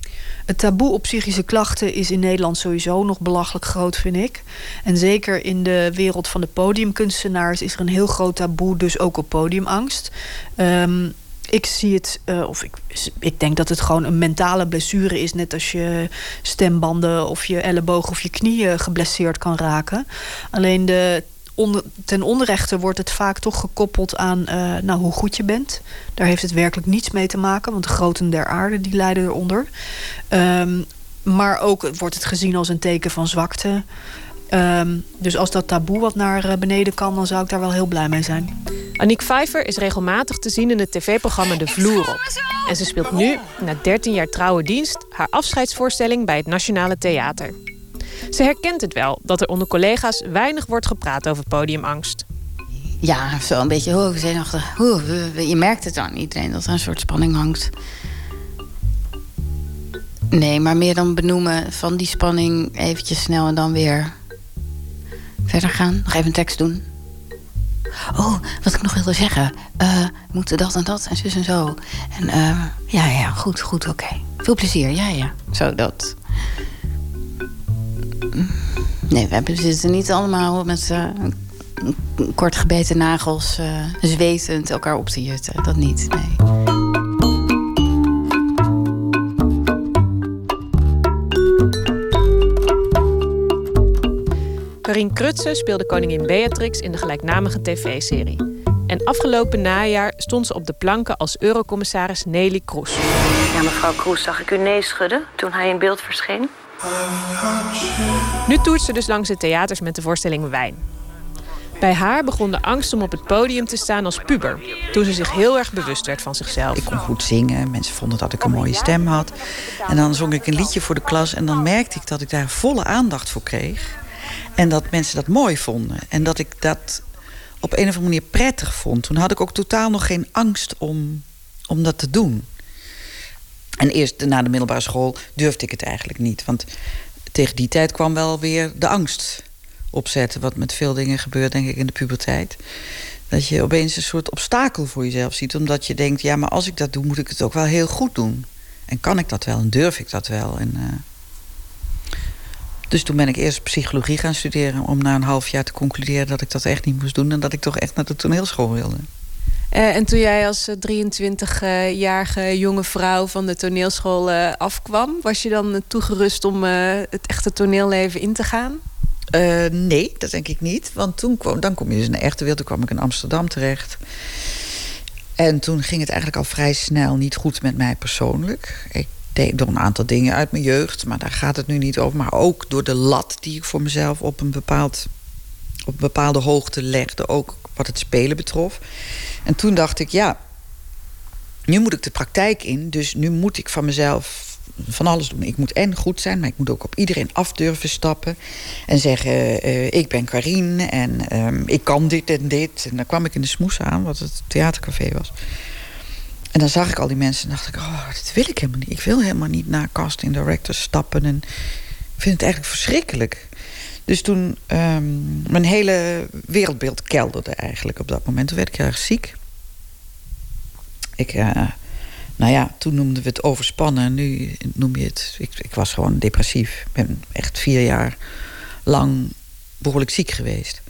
Het 0.46 0.58
taboe 0.58 0.92
op 0.92 1.02
psychische 1.02 1.44
klachten 1.44 1.94
is 1.94 2.12
in 2.12 2.20
Nederland 2.20 2.58
sowieso 2.58 3.04
nog 3.04 3.20
belachelijk 3.20 3.66
groot, 3.66 3.98
vind 3.98 4.16
ik. 4.16 4.44
En 4.84 4.98
zeker 4.98 5.46
in 5.46 5.64
de 5.64 5.92
wereld 5.94 6.28
van 6.28 6.42
de 6.42 6.48
podiumkunstenaars 6.48 7.62
is 7.62 7.74
er 7.74 7.80
een 7.80 7.88
heel 7.88 8.08
groot 8.08 8.36
taboe, 8.36 8.78
dus 8.78 9.00
ook 9.00 9.18
op 9.18 9.30
podiumangst. 9.30 10.12
Um, 10.56 11.14
ik 11.50 11.66
zie 11.66 11.94
het, 11.94 12.20
uh, 12.26 12.48
of 12.48 12.64
ik, 12.64 12.74
ik 13.20 13.40
denk 13.40 13.58
dat 13.58 13.70
het 13.70 13.82
gewoon 13.82 14.04
een 14.04 14.18
mentale 14.18 14.68
blessure 14.68 15.22
is. 15.22 15.34
Net 15.34 15.54
als 15.54 15.72
je 15.72 16.10
stembanden 16.42 17.28
of 17.28 17.46
je 17.46 17.62
elleboog 17.62 18.10
of 18.10 18.22
je 18.22 18.30
knieën 18.30 18.80
geblesseerd 18.80 19.38
kan 19.38 19.56
raken. 19.56 20.08
Alleen 20.52 20.86
de, 20.86 21.24
onder, 21.56 21.84
ten 22.06 22.22
onrechte 22.22 22.80
wordt 22.80 22.98
het 22.98 23.12
vaak 23.12 23.40
toch 23.40 23.60
gekoppeld 23.60 24.18
aan 24.18 24.40
uh, 24.40 24.78
nou, 24.78 25.00
hoe 25.00 25.12
goed 25.12 25.36
je 25.38 25.44
bent. 25.44 25.82
Daar 26.14 26.28
heeft 26.28 26.42
het 26.42 26.52
werkelijk 26.52 26.88
niets 26.88 27.12
mee 27.12 27.28
te 27.28 27.38
maken, 27.38 27.72
want 27.72 27.84
de 27.84 27.90
groten 27.90 28.30
der 28.30 28.46
aarde 28.46 28.82
die 28.82 28.96
lijden 28.96 29.24
eronder. 29.24 29.68
Um, 30.30 30.86
maar 31.24 31.60
ook 31.60 31.90
wordt 31.98 32.16
het 32.16 32.26
gezien 32.26 32.56
als 32.56 32.70
een 32.70 32.80
teken 32.80 33.12
van 33.12 33.28
zwakte. 33.28 33.84
Um, 34.54 35.06
dus 35.18 35.38
als 35.38 35.52
dat 35.52 35.68
taboe 35.68 36.00
wat 36.00 36.16
naar 36.16 36.50
eh, 36.50 36.58
beneden 36.58 36.94
kan, 36.94 37.16
dan 37.16 37.28
zou 37.28 37.44
ik 37.44 37.50
daar 37.50 37.60
wel 37.60 37.74
heel 37.74 37.86
blij 37.86 38.10
mee 38.10 38.22
zijn. 38.22 38.64
Aniek 38.96 39.18
Pfeiffer 39.18 39.68
is 39.68 39.78
regelmatig 39.78 40.38
te 40.38 40.50
zien 40.50 40.72
in 40.72 40.80
het 40.80 40.92
tv-programma 40.92 41.56
De 41.56 41.68
Vloer 41.68 42.10
op. 42.10 42.20
En 42.70 42.76
ze 42.76 42.86
speelt 42.86 43.12
nu, 43.12 43.38
na 43.60 43.76
13 43.82 44.14
jaar 44.14 44.30
trouwe 44.30 44.64
dienst, 44.64 45.06
haar 45.10 45.28
afscheidsvoorstelling 45.30 46.26
bij 46.26 46.38
het 46.38 46.48
Nationale 46.48 46.98
Theater. 46.98 47.54
Ze 48.30 48.44
herkent 48.44 48.82
het 48.82 48.94
wel 48.94 49.20
dat 49.24 49.42
er 49.42 49.48
onder 49.48 49.68
collega's 49.68 50.24
weinig 50.32 50.66
wordt 50.66 50.88
gepraat 50.88 51.30
over 51.30 51.44
podiumangst. 51.48 52.26
Ja, 53.00 53.40
zo 53.40 53.62
een 53.62 53.68
beetje 53.68 53.96
oh, 53.96 54.16
zenuwachtig. 54.16 54.78
Je 55.48 55.56
merkt 55.56 55.84
het 55.84 55.98
aan 55.98 56.16
iedereen 56.16 56.52
dat 56.52 56.66
er 56.66 56.72
een 56.72 56.80
soort 56.80 57.00
spanning 57.00 57.36
hangt. 57.36 57.70
Nee, 60.30 60.60
maar 60.60 60.78
meer 60.78 60.94
dan 60.94 61.16
benoemen 61.16 61.72
van 61.72 61.98
die 61.98 62.08
spanning 62.08 62.78
eventjes 62.78 63.22
snel 63.22 63.48
en 63.48 63.56
dan 63.56 63.72
weer 63.72 64.14
verder 65.46 65.70
gaan. 65.70 66.02
Nog 66.04 66.14
even 66.14 66.26
een 66.26 66.32
tekst 66.32 66.58
doen. 66.58 66.84
Oh, 68.18 68.36
wat 68.64 68.74
ik 68.74 68.82
nog 68.82 68.94
wilde 68.94 69.14
zeggen. 69.14 69.54
Uh, 69.82 70.06
moeten 70.32 70.58
dat 70.58 70.76
en 70.76 70.84
dat 70.84 71.08
en 71.10 71.18
zus 71.18 71.36
en 71.36 71.44
zo. 71.44 71.76
En 72.20 72.24
uh, 72.24 72.66
ja, 72.86 73.06
ja, 73.06 73.30
goed, 73.30 73.60
goed, 73.60 73.88
oké. 73.88 74.22
Veel 74.38 74.56
plezier, 74.56 74.90
ja, 74.90 75.08
ja. 75.08 75.32
Zo, 75.52 75.76
dat. 75.76 76.16
Nee, 79.10 79.28
we 79.28 79.34
hebben, 79.34 79.58
zitten 79.58 79.92
niet 79.92 80.12
allemaal 80.12 80.64
met 80.64 80.90
uh, 80.92 81.06
kort 82.36 82.56
gebeten 82.56 82.98
nagels... 82.98 83.60
zwetend 84.02 84.70
elkaar 84.70 84.96
op 84.96 85.10
te 85.10 85.24
jutten. 85.24 85.64
Dat 85.64 85.76
niet, 85.76 86.08
nee. 86.10 86.60
Karin 94.82 95.14
Krutse 95.14 95.56
speelde 95.56 95.86
koningin 95.86 96.26
Beatrix 96.26 96.80
in 96.80 96.92
de 96.92 96.98
gelijknamige 96.98 97.62
tv-serie. 97.62 98.38
En 98.88 99.04
afgelopen 99.04 99.62
najaar 99.62 100.14
stond 100.18 100.48
ze 100.48 100.54
op 100.54 100.66
de 100.66 100.74
planken 100.74 101.18
als 101.18 101.38
eurocommissaris 101.38 102.26
Nelly 102.26 102.62
Kroes. 102.66 102.96
Ja, 103.54 103.62
mevrouw 103.62 103.94
Kroes, 103.94 104.24
zag 104.24 104.42
ik 104.42 104.52
u 104.52 104.58
nee 104.58 104.82
schudden 104.82 105.24
toen 105.36 105.52
hij 105.52 105.70
in 105.70 105.80
beeld 105.80 106.02
verscheen? 106.02 106.50
Nu 108.48 108.58
toert 108.58 108.82
ze 108.82 108.94
dus 108.94 109.08
langs 109.08 109.28
de 109.28 109.38
theaters 109.38 109.80
met 109.80 109.96
de 109.96 110.02
voorstelling 110.02 110.50
Wijn. 110.50 110.76
Bij 111.80 111.94
haar 111.94 112.24
begon 112.24 112.52
de 112.52 112.62
angst 112.62 112.94
om 112.94 113.02
op 113.02 113.12
het 113.12 113.24
podium 113.24 113.66
te 113.66 113.78
staan 113.78 114.06
als 114.06 114.20
puber. 114.26 114.60
Toen 114.92 115.06
ze 115.06 115.14
zich 115.14 115.32
heel 115.32 115.58
erg 115.58 115.74
bewust 115.74 116.06
werd 116.06 116.22
van 116.22 116.36
zichzelf. 116.36 116.78
Ik 116.78 116.86
kon 116.86 116.98
goed 116.98 117.24
zingen. 117.24 117.72
Mensen 117.72 117.96
vonden 117.96 118.18
dat 118.18 118.34
ik 118.34 118.44
een 118.44 118.52
mooie 118.52 118.74
stem 118.74 119.08
had. 119.08 119.32
En 119.88 119.96
dan 119.96 120.16
zong 120.16 120.34
ik 120.34 120.48
een 120.48 120.56
liedje 120.56 120.82
voor 120.82 120.96
de 120.96 121.02
klas. 121.02 121.34
En 121.34 121.46
dan 121.46 121.64
merkte 121.64 121.98
ik 121.98 122.08
dat 122.08 122.22
ik 122.22 122.30
daar 122.30 122.50
volle 122.50 122.84
aandacht 122.84 123.30
voor 123.30 123.44
kreeg. 123.44 123.98
En 124.56 124.70
dat 124.70 124.84
mensen 124.92 125.16
dat 125.16 125.28
mooi 125.28 125.58
vonden. 125.58 125.98
En 126.10 126.24
dat 126.24 126.40
ik 126.40 126.62
dat 126.62 127.02
op 127.60 127.72
een 127.72 127.80
of 127.80 127.96
andere 127.96 128.04
manier 128.04 128.22
prettig 128.22 128.74
vond. 128.76 129.04
Toen 129.04 129.18
had 129.18 129.32
ik 129.32 129.42
ook 129.42 129.54
totaal 129.54 129.90
nog 129.90 130.06
geen 130.06 130.28
angst 130.32 130.76
om, 130.78 131.24
om 131.68 131.84
dat 131.84 131.98
te 131.98 132.10
doen. 132.10 132.46
En 133.82 133.90
eerst 133.90 134.26
na 134.26 134.42
de 134.42 134.50
middelbare 134.50 134.82
school 134.82 135.16
durfde 135.34 135.66
ik 135.66 135.72
het 135.72 135.84
eigenlijk 135.84 136.20
niet. 136.20 136.46
Want 136.46 136.66
tegen 137.32 137.56
die 137.56 137.68
tijd 137.68 137.92
kwam 137.92 138.14
wel 138.14 138.40
weer 138.40 138.72
de 138.76 138.88
angst 138.88 139.44
opzetten. 139.90 140.42
Wat 140.42 140.56
met 140.56 140.74
veel 140.74 140.94
dingen 140.94 141.20
gebeurt, 141.20 141.52
denk 141.52 141.68
ik, 141.68 141.76
in 141.76 141.86
de 141.86 141.92
puberteit. 141.92 142.58
Dat 143.28 143.48
je 143.48 143.62
opeens 143.62 143.96
een 143.96 144.02
soort 144.02 144.32
obstakel 144.32 144.86
voor 144.86 145.06
jezelf 145.06 145.34
ziet. 145.34 145.56
Omdat 145.56 145.86
je 145.86 145.96
denkt, 145.96 146.22
ja, 146.22 146.36
maar 146.36 146.50
als 146.50 146.68
ik 146.68 146.78
dat 146.78 146.94
doe, 146.94 147.06
moet 147.06 147.18
ik 147.18 147.28
het 147.28 147.42
ook 147.42 147.54
wel 147.54 147.64
heel 147.64 147.88
goed 147.88 148.16
doen. 148.16 148.46
En 148.86 149.00
kan 149.00 149.20
ik 149.20 149.30
dat 149.30 149.46
wel 149.46 149.60
en 149.60 149.70
durf 149.70 150.00
ik 150.00 150.10
dat 150.10 150.28
wel? 150.28 150.60
En, 150.60 150.74
uh, 150.78 150.84
dus 152.88 153.04
toen 153.04 153.16
ben 153.16 153.28
ik 153.28 153.36
eerst 153.36 153.64
psychologie 153.64 154.18
gaan 154.18 154.36
studeren... 154.36 154.86
om 154.86 154.98
na 154.98 155.16
een 155.16 155.24
half 155.24 155.48
jaar 155.48 155.64
te 155.64 155.72
concluderen 155.72 156.28
dat 156.28 156.42
ik 156.42 156.52
dat 156.52 156.66
echt 156.66 156.86
niet 156.86 157.02
moest 157.02 157.16
doen... 157.16 157.32
en 157.32 157.40
dat 157.40 157.54
ik 157.54 157.62
toch 157.62 157.78
echt 157.78 157.96
naar 157.96 158.06
de 158.06 158.16
toneelschool 158.16 158.72
wilde. 158.72 158.98
Eh, 159.72 159.96
en 159.96 160.06
toen 160.06 160.20
jij 160.20 160.48
als 160.48 160.70
23-jarige 160.80 162.58
jonge 162.58 162.84
vrouw 162.84 163.28
van 163.28 163.46
de 163.46 163.56
toneelschool 163.56 164.32
eh, 164.32 164.52
afkwam, 164.58 165.16
was 165.22 165.42
je 165.42 165.50
dan 165.50 165.82
toegerust 165.88 166.46
om 166.46 166.64
eh, 166.64 166.72
het 167.10 167.28
echte 167.28 167.54
toneelleven 167.54 168.22
in 168.22 168.34
te 168.34 168.44
gaan? 168.44 168.80
Eh, 169.32 169.66
nee, 169.72 170.14
dat 170.18 170.32
denk 170.32 170.48
ik 170.48 170.62
niet. 170.62 170.92
Want 170.94 171.18
toen 171.18 171.38
kwam, 171.38 171.60
dan 171.60 171.74
kom 171.74 171.92
je 171.92 171.98
dus 171.98 172.06
in 172.06 172.12
de 172.12 172.18
echte 172.18 172.38
wereld. 172.40 172.58
Toen 172.58 172.66
kwam 172.66 172.82
ik 172.82 172.90
in 172.90 173.00
Amsterdam 173.00 173.50
terecht. 173.50 173.98
En 175.36 175.60
toen 175.60 175.84
ging 175.84 176.02
het 176.02 176.10
eigenlijk 176.10 176.38
al 176.38 176.44
vrij 176.44 176.74
snel 176.74 177.16
niet 177.16 177.36
goed 177.36 177.62
met 177.62 177.78
mij 177.78 177.96
persoonlijk. 177.96 178.88
Ik 178.92 179.08
deed 179.34 179.58
door 179.58 179.68
een 179.68 179.80
aantal 179.80 180.06
dingen 180.06 180.36
uit 180.36 180.52
mijn 180.52 180.64
jeugd, 180.64 181.06
maar 181.06 181.18
daar 181.18 181.32
gaat 181.32 181.56
het 181.56 181.68
nu 181.68 181.78
niet 181.78 182.00
over. 182.00 182.18
Maar 182.18 182.34
ook 182.34 182.66
door 182.70 182.84
de 182.84 182.96
lat 182.96 183.38
die 183.40 183.56
ik 183.56 183.64
voor 183.64 183.82
mezelf 183.82 184.22
op 184.22 184.42
een, 184.42 184.52
bepaald, 184.52 185.06
op 185.86 185.94
een 185.94 186.00
bepaalde 186.00 186.40
hoogte 186.40 186.84
legde. 186.84 187.28
Ook 187.28 187.56
wat 187.74 187.88
het 187.88 188.00
spelen 188.00 188.38
betrof. 188.38 188.80
En 189.44 189.56
toen 189.56 189.74
dacht 189.74 190.00
ik, 190.00 190.10
ja, 190.10 190.40
nu 191.66 191.80
moet 191.80 191.94
ik 191.94 192.04
de 192.04 192.10
praktijk 192.10 192.64
in. 192.64 192.90
Dus 192.90 193.14
nu 193.14 193.30
moet 193.30 193.58
ik 193.58 193.70
van 193.70 193.86
mezelf 193.86 194.50
van 194.88 195.08
alles 195.08 195.30
doen. 195.30 195.44
Ik 195.44 195.58
moet 195.58 195.74
en 195.74 195.96
goed 195.96 196.22
zijn, 196.22 196.40
maar 196.40 196.50
ik 196.50 196.58
moet 196.58 196.70
ook 196.70 196.84
op 196.84 196.96
iedereen 196.96 197.30
af 197.34 197.52
durven 197.52 197.90
stappen. 197.90 198.38
En 198.88 199.00
zeggen, 199.00 199.62
eh, 199.62 199.92
ik 199.92 200.08
ben 200.08 200.26
Karin 200.26 200.80
en 200.80 201.30
ehm, 201.30 201.64
ik 201.66 201.84
kan 201.84 202.08
dit 202.08 202.30
en 202.30 202.48
dit. 202.48 202.88
En 202.90 202.96
dan 202.96 203.06
kwam 203.06 203.26
ik 203.26 203.36
in 203.36 203.42
de 203.42 203.48
smoes 203.48 203.80
aan, 203.80 204.04
wat 204.04 204.20
het 204.20 204.42
theatercafé 204.48 205.10
was. 205.18 205.32
En 206.52 206.60
dan 206.60 206.70
zag 206.70 206.90
ik 206.90 207.00
al 207.00 207.08
die 207.08 207.18
mensen 207.18 207.50
en 207.50 207.56
dacht 207.56 207.68
ik, 207.68 207.76
oh, 207.76 208.08
dit 208.14 208.32
wil 208.34 208.46
ik 208.48 208.58
helemaal 208.58 208.80
niet. 208.80 208.92
Ik 208.92 209.02
wil 209.02 209.22
helemaal 209.22 209.48
niet 209.48 209.68
naar 209.68 209.90
casting 209.92 210.34
directors 210.34 210.82
stappen. 210.82 211.26
En 211.26 211.36
ik 212.16 212.28
vind 212.28 212.34
het 212.34 212.44
eigenlijk 212.44 212.72
verschrikkelijk. 212.72 213.48
Dus 214.12 214.22
toen, 214.22 214.58
um, 214.68 215.44
mijn 215.50 215.64
hele 215.64 216.28
wereldbeeld 216.46 217.02
kelderde 217.02 217.52
eigenlijk 217.52 218.00
op 218.00 218.08
dat 218.08 218.26
moment. 218.26 218.48
Toen 218.48 218.58
werd 218.58 218.70
ik 218.70 218.78
erg 218.78 218.98
ziek. 218.98 219.36
Ik, 221.16 221.34
uh, 221.34 221.68
nou 222.36 222.52
ja, 222.52 222.76
toen 222.78 222.94
noemden 222.94 223.24
we 223.24 223.30
het 223.30 223.44
overspannen. 223.44 224.04
En 224.04 224.14
nu 224.14 224.56
noem 224.74 224.96
je 224.96 225.04
het... 225.04 225.36
Ik, 225.40 225.50
ik 225.58 225.74
was 225.74 225.94
gewoon 225.94 226.18
depressief. 226.18 226.84
Ik 226.86 226.92
ben 226.92 227.24
echt 227.32 227.60
vier 227.60 227.82
jaar 227.82 228.18
lang 228.84 229.34
behoorlijk 229.78 230.12
ziek 230.12 230.32
geweest. 230.32 230.82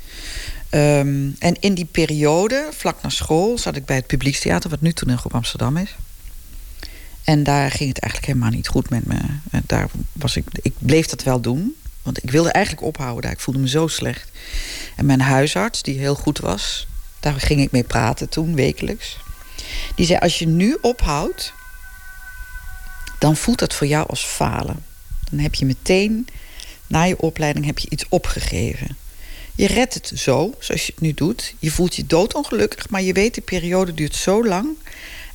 Um, 0.70 1.36
en 1.40 1.60
in 1.60 1.74
die 1.74 1.88
periode, 1.92 2.70
vlak 2.72 3.02
na 3.02 3.10
school, 3.10 3.58
zat 3.58 3.76
ik 3.76 3.86
bij 3.86 3.96
het 3.96 4.08
Publiekstheater... 4.08 4.70
wat 4.70 4.82
nu 4.82 4.94
toen 4.94 5.10
in 5.10 5.18
Groep 5.18 5.36
Amsterdam 5.36 5.78
is. 5.78 5.96
En 7.24 7.44
daar 7.44 7.72
ging 7.72 7.90
het 7.90 8.00
eigenlijk 8.00 8.34
helemaal 8.34 8.58
niet 8.58 8.68
goed 8.68 8.90
met 8.90 9.06
me. 9.06 9.18
Daar 9.66 9.90
was 10.12 10.36
ik, 10.36 10.46
ik 10.62 10.74
bleef 10.78 11.06
dat 11.06 11.24
wel 11.24 11.42
doen. 11.42 11.76
Want 12.04 12.24
ik 12.24 12.32
wilde 12.32 12.52
eigenlijk 12.52 12.86
ophouden 12.86 13.22
daar. 13.22 13.32
Ik 13.32 13.40
voelde 13.40 13.60
me 13.60 13.70
zo 13.70 13.88
slecht. 13.88 14.30
En 14.96 15.06
mijn 15.06 15.22
huisarts, 15.22 15.82
die 15.82 16.00
heel 16.00 16.16
goed 16.16 16.40
was... 16.40 16.88
daar 17.20 17.40
ging 17.40 17.62
ik 17.62 17.72
mee 17.72 17.84
praten 17.84 18.30
toen, 18.30 18.56
wekelijks. 18.56 19.18
Die 19.96 20.06
zei, 20.06 20.20
als 20.20 20.40
je 20.40 20.48
nu 20.48 20.78
ophoudt... 20.82 21.54
dan 23.20 23.36
voelt 23.36 23.60
dat 23.60 23.74
voor 23.74 23.88
jou 23.88 24.08
als 24.08 24.24
falen. 24.24 24.84
Dan 25.30 25.40
heb 25.40 25.56
je 25.56 25.66
meteen, 25.66 26.28
na 26.88 27.04
je 27.04 27.20
opleiding, 27.20 27.66
heb 27.66 27.80
je 27.80 27.90
iets 27.90 28.06
opgegeven. 28.10 28.98
Je 29.56 29.68
redt 29.68 29.94
het 29.94 30.12
zo, 30.16 30.54
zoals 30.60 30.86
je 30.86 30.92
het 30.92 31.02
nu 31.02 31.14
doet. 31.14 31.54
Je 31.60 31.72
voelt 31.72 31.96
je 31.96 32.06
doodongelukkig, 32.06 32.90
maar 32.90 33.02
je 33.02 33.14
weet, 33.14 33.36
de 33.36 33.42
periode 33.42 33.94
duurt 33.94 34.16
zo 34.16 34.46
lang... 34.46 34.70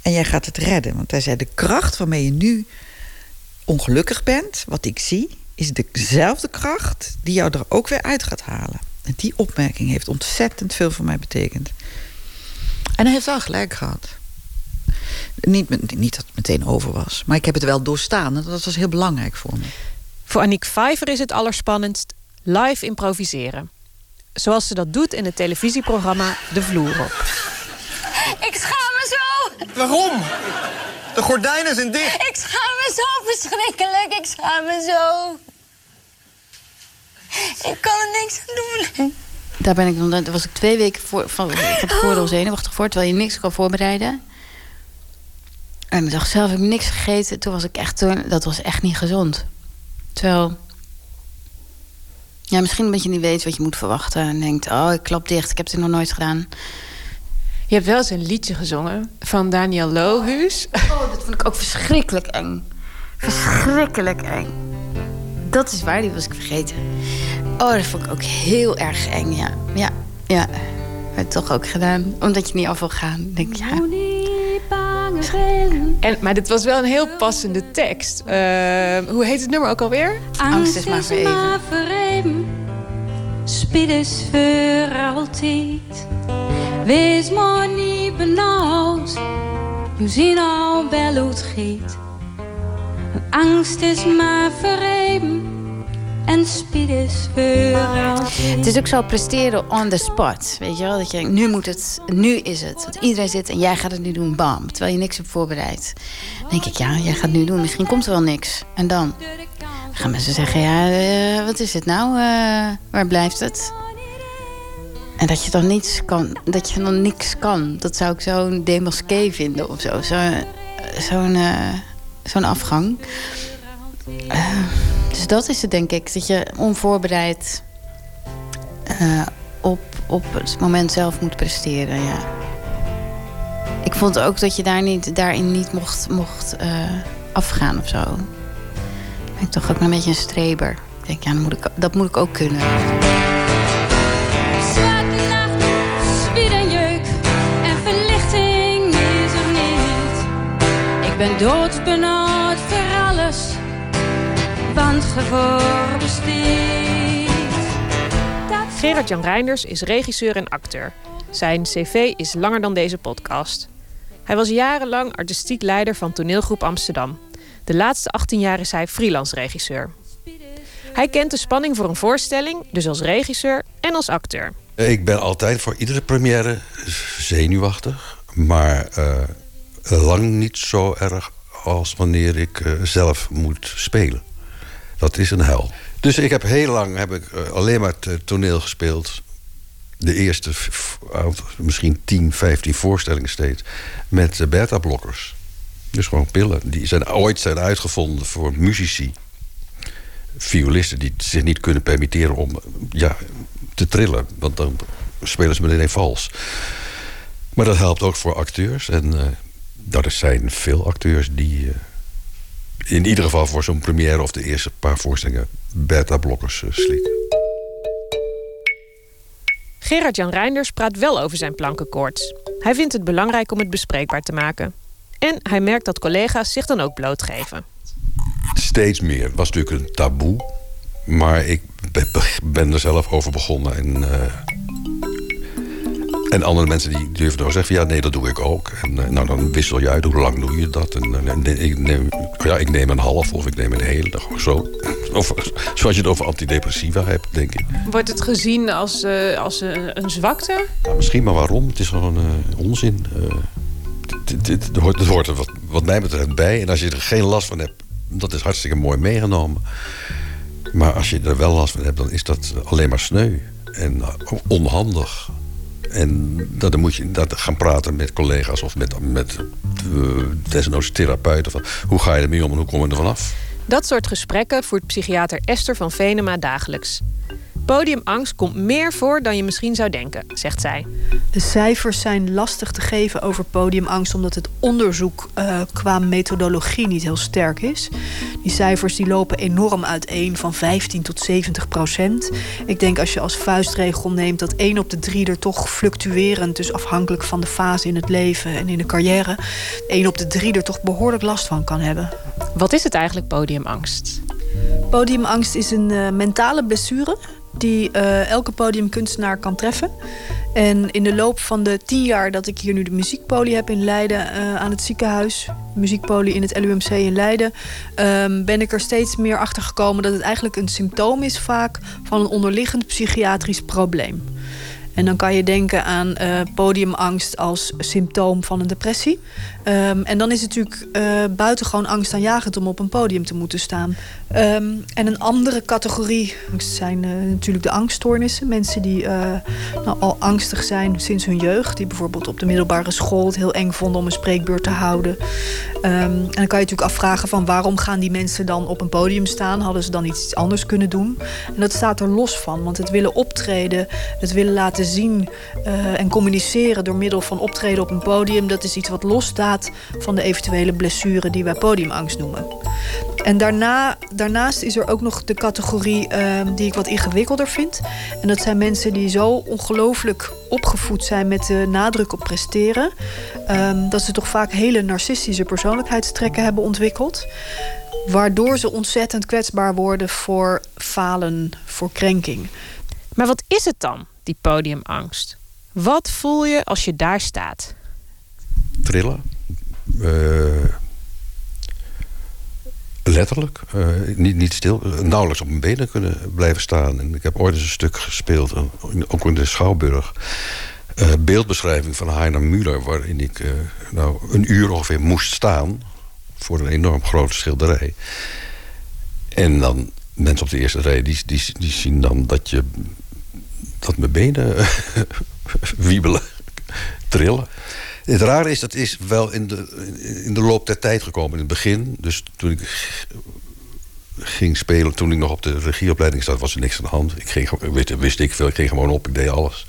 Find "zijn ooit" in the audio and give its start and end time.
196.87-197.41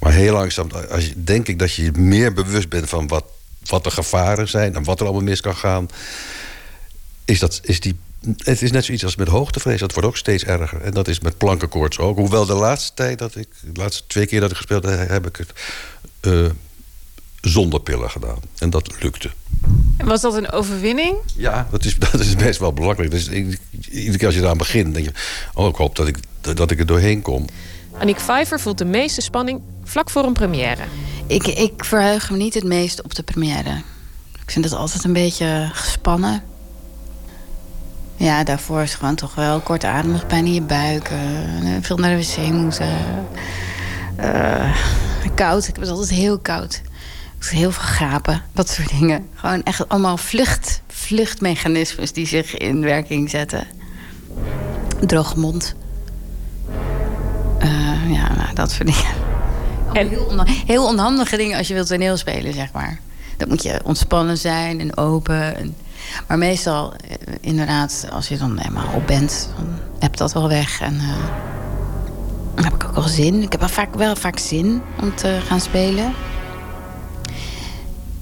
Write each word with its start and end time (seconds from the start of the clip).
Maar 0.00 0.12
heel 0.12 0.32
langzaam, 0.32 0.68
als 0.90 1.06
je, 1.06 1.24
denk 1.24 1.48
ik 1.48 1.58
dat 1.58 1.74
je 1.74 1.92
meer 1.92 2.32
bewust 2.32 2.68
bent... 2.68 2.88
van 2.88 3.08
wat, 3.08 3.24
wat 3.64 3.84
de 3.84 3.90
gevaren 3.90 4.48
zijn 4.48 4.74
en 4.74 4.84
wat 4.84 5.00
er 5.00 5.06
allemaal 5.06 5.24
mis 5.24 5.40
kan 5.40 5.56
gaan... 5.56 5.88
is, 7.24 7.38
dat, 7.38 7.60
is 7.62 7.80
die... 7.80 7.96
Het 8.36 8.62
is 8.62 8.70
net 8.70 8.84
zoiets 8.84 9.04
als 9.04 9.16
met 9.16 9.28
hoogtevrees. 9.28 9.80
Dat 9.80 9.92
wordt 9.92 10.08
ook 10.08 10.16
steeds 10.16 10.44
erger. 10.44 10.80
En 10.80 10.90
dat 10.90 11.08
is 11.08 11.20
met 11.20 11.38
plankenkoorts 11.38 11.98
ook. 11.98 12.16
Hoewel 12.16 12.46
de 12.46 12.54
laatste 12.54 12.94
tijd 12.94 13.18
dat 13.18 13.36
ik... 13.36 13.48
De 13.60 13.80
laatste 13.80 14.02
twee 14.06 14.26
keer 14.26 14.40
dat 14.40 14.50
ik 14.50 14.56
gespeeld 14.56 14.84
heb... 14.84 15.08
heb 15.08 15.26
ik 15.26 15.36
het 15.36 15.52
eh, 16.20 16.50
zonder 17.48 17.80
pillen 17.80 18.10
gedaan. 18.10 18.38
En 18.58 18.70
dat 18.70 19.02
lukte. 19.02 19.30
Was 20.04 20.20
dat 20.20 20.34
een 20.34 20.50
overwinning? 20.50 21.16
Ja, 21.36 21.66
dat 21.70 21.84
is, 21.84 21.96
dat 22.10 22.20
is 22.20 22.36
best 22.36 22.58
wel 22.58 22.72
belangrijk. 22.72 23.10
Dus 23.10 23.28
iedere 23.90 24.16
keer 24.16 24.26
als 24.26 24.34
je 24.34 24.40
eraan 24.40 24.58
begint, 24.58 24.94
denk 24.94 25.06
je... 25.06 25.12
oh, 25.54 25.68
ik 25.68 25.76
hoop 25.76 25.96
dat 25.96 26.08
ik, 26.08 26.18
dat 26.40 26.70
ik 26.70 26.78
er 26.78 26.86
doorheen 26.86 27.22
kom. 27.22 27.44
Aniek 27.98 28.20
Vijver 28.20 28.60
voelt 28.60 28.78
de 28.78 28.84
meeste 28.84 29.20
spanning 29.20 29.60
vlak 29.84 30.10
voor 30.10 30.24
een 30.24 30.32
première. 30.32 30.82
Ik, 31.26 31.46
ik 31.46 31.84
verheug 31.84 32.30
me 32.30 32.36
niet 32.36 32.54
het 32.54 32.64
meest 32.64 33.02
op 33.02 33.14
de 33.14 33.22
première. 33.22 33.82
Ik 34.42 34.50
vind 34.52 34.64
het 34.64 34.74
altijd 34.74 35.04
een 35.04 35.12
beetje 35.12 35.70
gespannen. 35.72 36.42
Ja, 38.16 38.44
daarvoor 38.44 38.82
is 38.82 38.90
het 38.90 38.98
gewoon 38.98 39.14
toch 39.14 39.34
wel 39.34 39.60
kortademig 39.60 40.26
pijn 40.26 40.46
in 40.46 40.54
je 40.54 40.62
buik. 40.62 41.08
eh, 41.08 41.18
veel 41.80 41.96
naar 41.96 42.16
de 42.16 42.26
wc 42.26 42.52
moeten. 42.52 42.88
Eh, 44.16 44.76
koud. 45.34 45.60
Ik 45.68 45.74
heb 45.74 45.80
het 45.80 45.90
altijd 45.90 46.10
heel 46.10 46.38
koud. 46.38 46.82
Heel 47.38 47.72
veel 47.72 47.82
gapen. 47.82 48.42
Dat 48.52 48.68
soort 48.68 48.88
dingen. 48.88 49.28
Gewoon 49.34 49.62
echt 49.62 49.88
allemaal 49.88 50.16
vlucht, 50.16 50.82
vluchtmechanismes 50.88 52.12
die 52.12 52.26
zich 52.26 52.56
in 52.56 52.80
werking 52.80 53.30
zetten. 53.30 53.66
Droge 55.00 55.38
mond. 55.38 55.74
Eh, 57.58 58.12
ja, 58.12 58.34
nou, 58.34 58.54
dat 58.54 58.70
soort 58.70 58.86
dingen. 58.86 59.24
En 59.92 60.08
heel, 60.08 60.44
heel 60.66 60.86
onhandige 60.86 61.36
dingen 61.36 61.58
als 61.58 61.68
je 61.68 61.74
wilt 61.74 61.86
toneel 61.86 62.16
spelen, 62.16 62.52
zeg 62.54 62.72
maar. 62.72 63.00
Dan 63.36 63.48
moet 63.48 63.62
je 63.62 63.80
ontspannen 63.84 64.38
zijn 64.38 64.80
en 64.80 64.96
open. 64.96 65.56
En, 65.56 65.76
maar 66.28 66.38
meestal, 66.38 66.92
eh, 66.92 67.34
inderdaad, 67.40 68.06
als 68.12 68.28
je 68.28 68.38
dan 68.38 68.58
helemaal 68.58 68.94
op 68.94 69.06
bent, 69.06 69.50
dan 69.56 69.66
heb 69.98 70.16
dat 70.16 70.32
wel 70.32 70.48
weg. 70.48 70.80
En 70.80 70.94
eh, 70.94 71.08
dan 72.54 72.64
heb 72.64 72.74
ik 72.74 72.84
ook 72.84 72.94
wel 72.94 73.08
zin. 73.08 73.42
Ik 73.42 73.52
heb 73.52 73.60
wel 73.60 73.68
vaak, 73.68 73.94
wel 73.94 74.16
vaak 74.16 74.38
zin 74.38 74.82
om 75.00 75.14
te 75.14 75.38
gaan 75.46 75.60
spelen. 75.60 76.12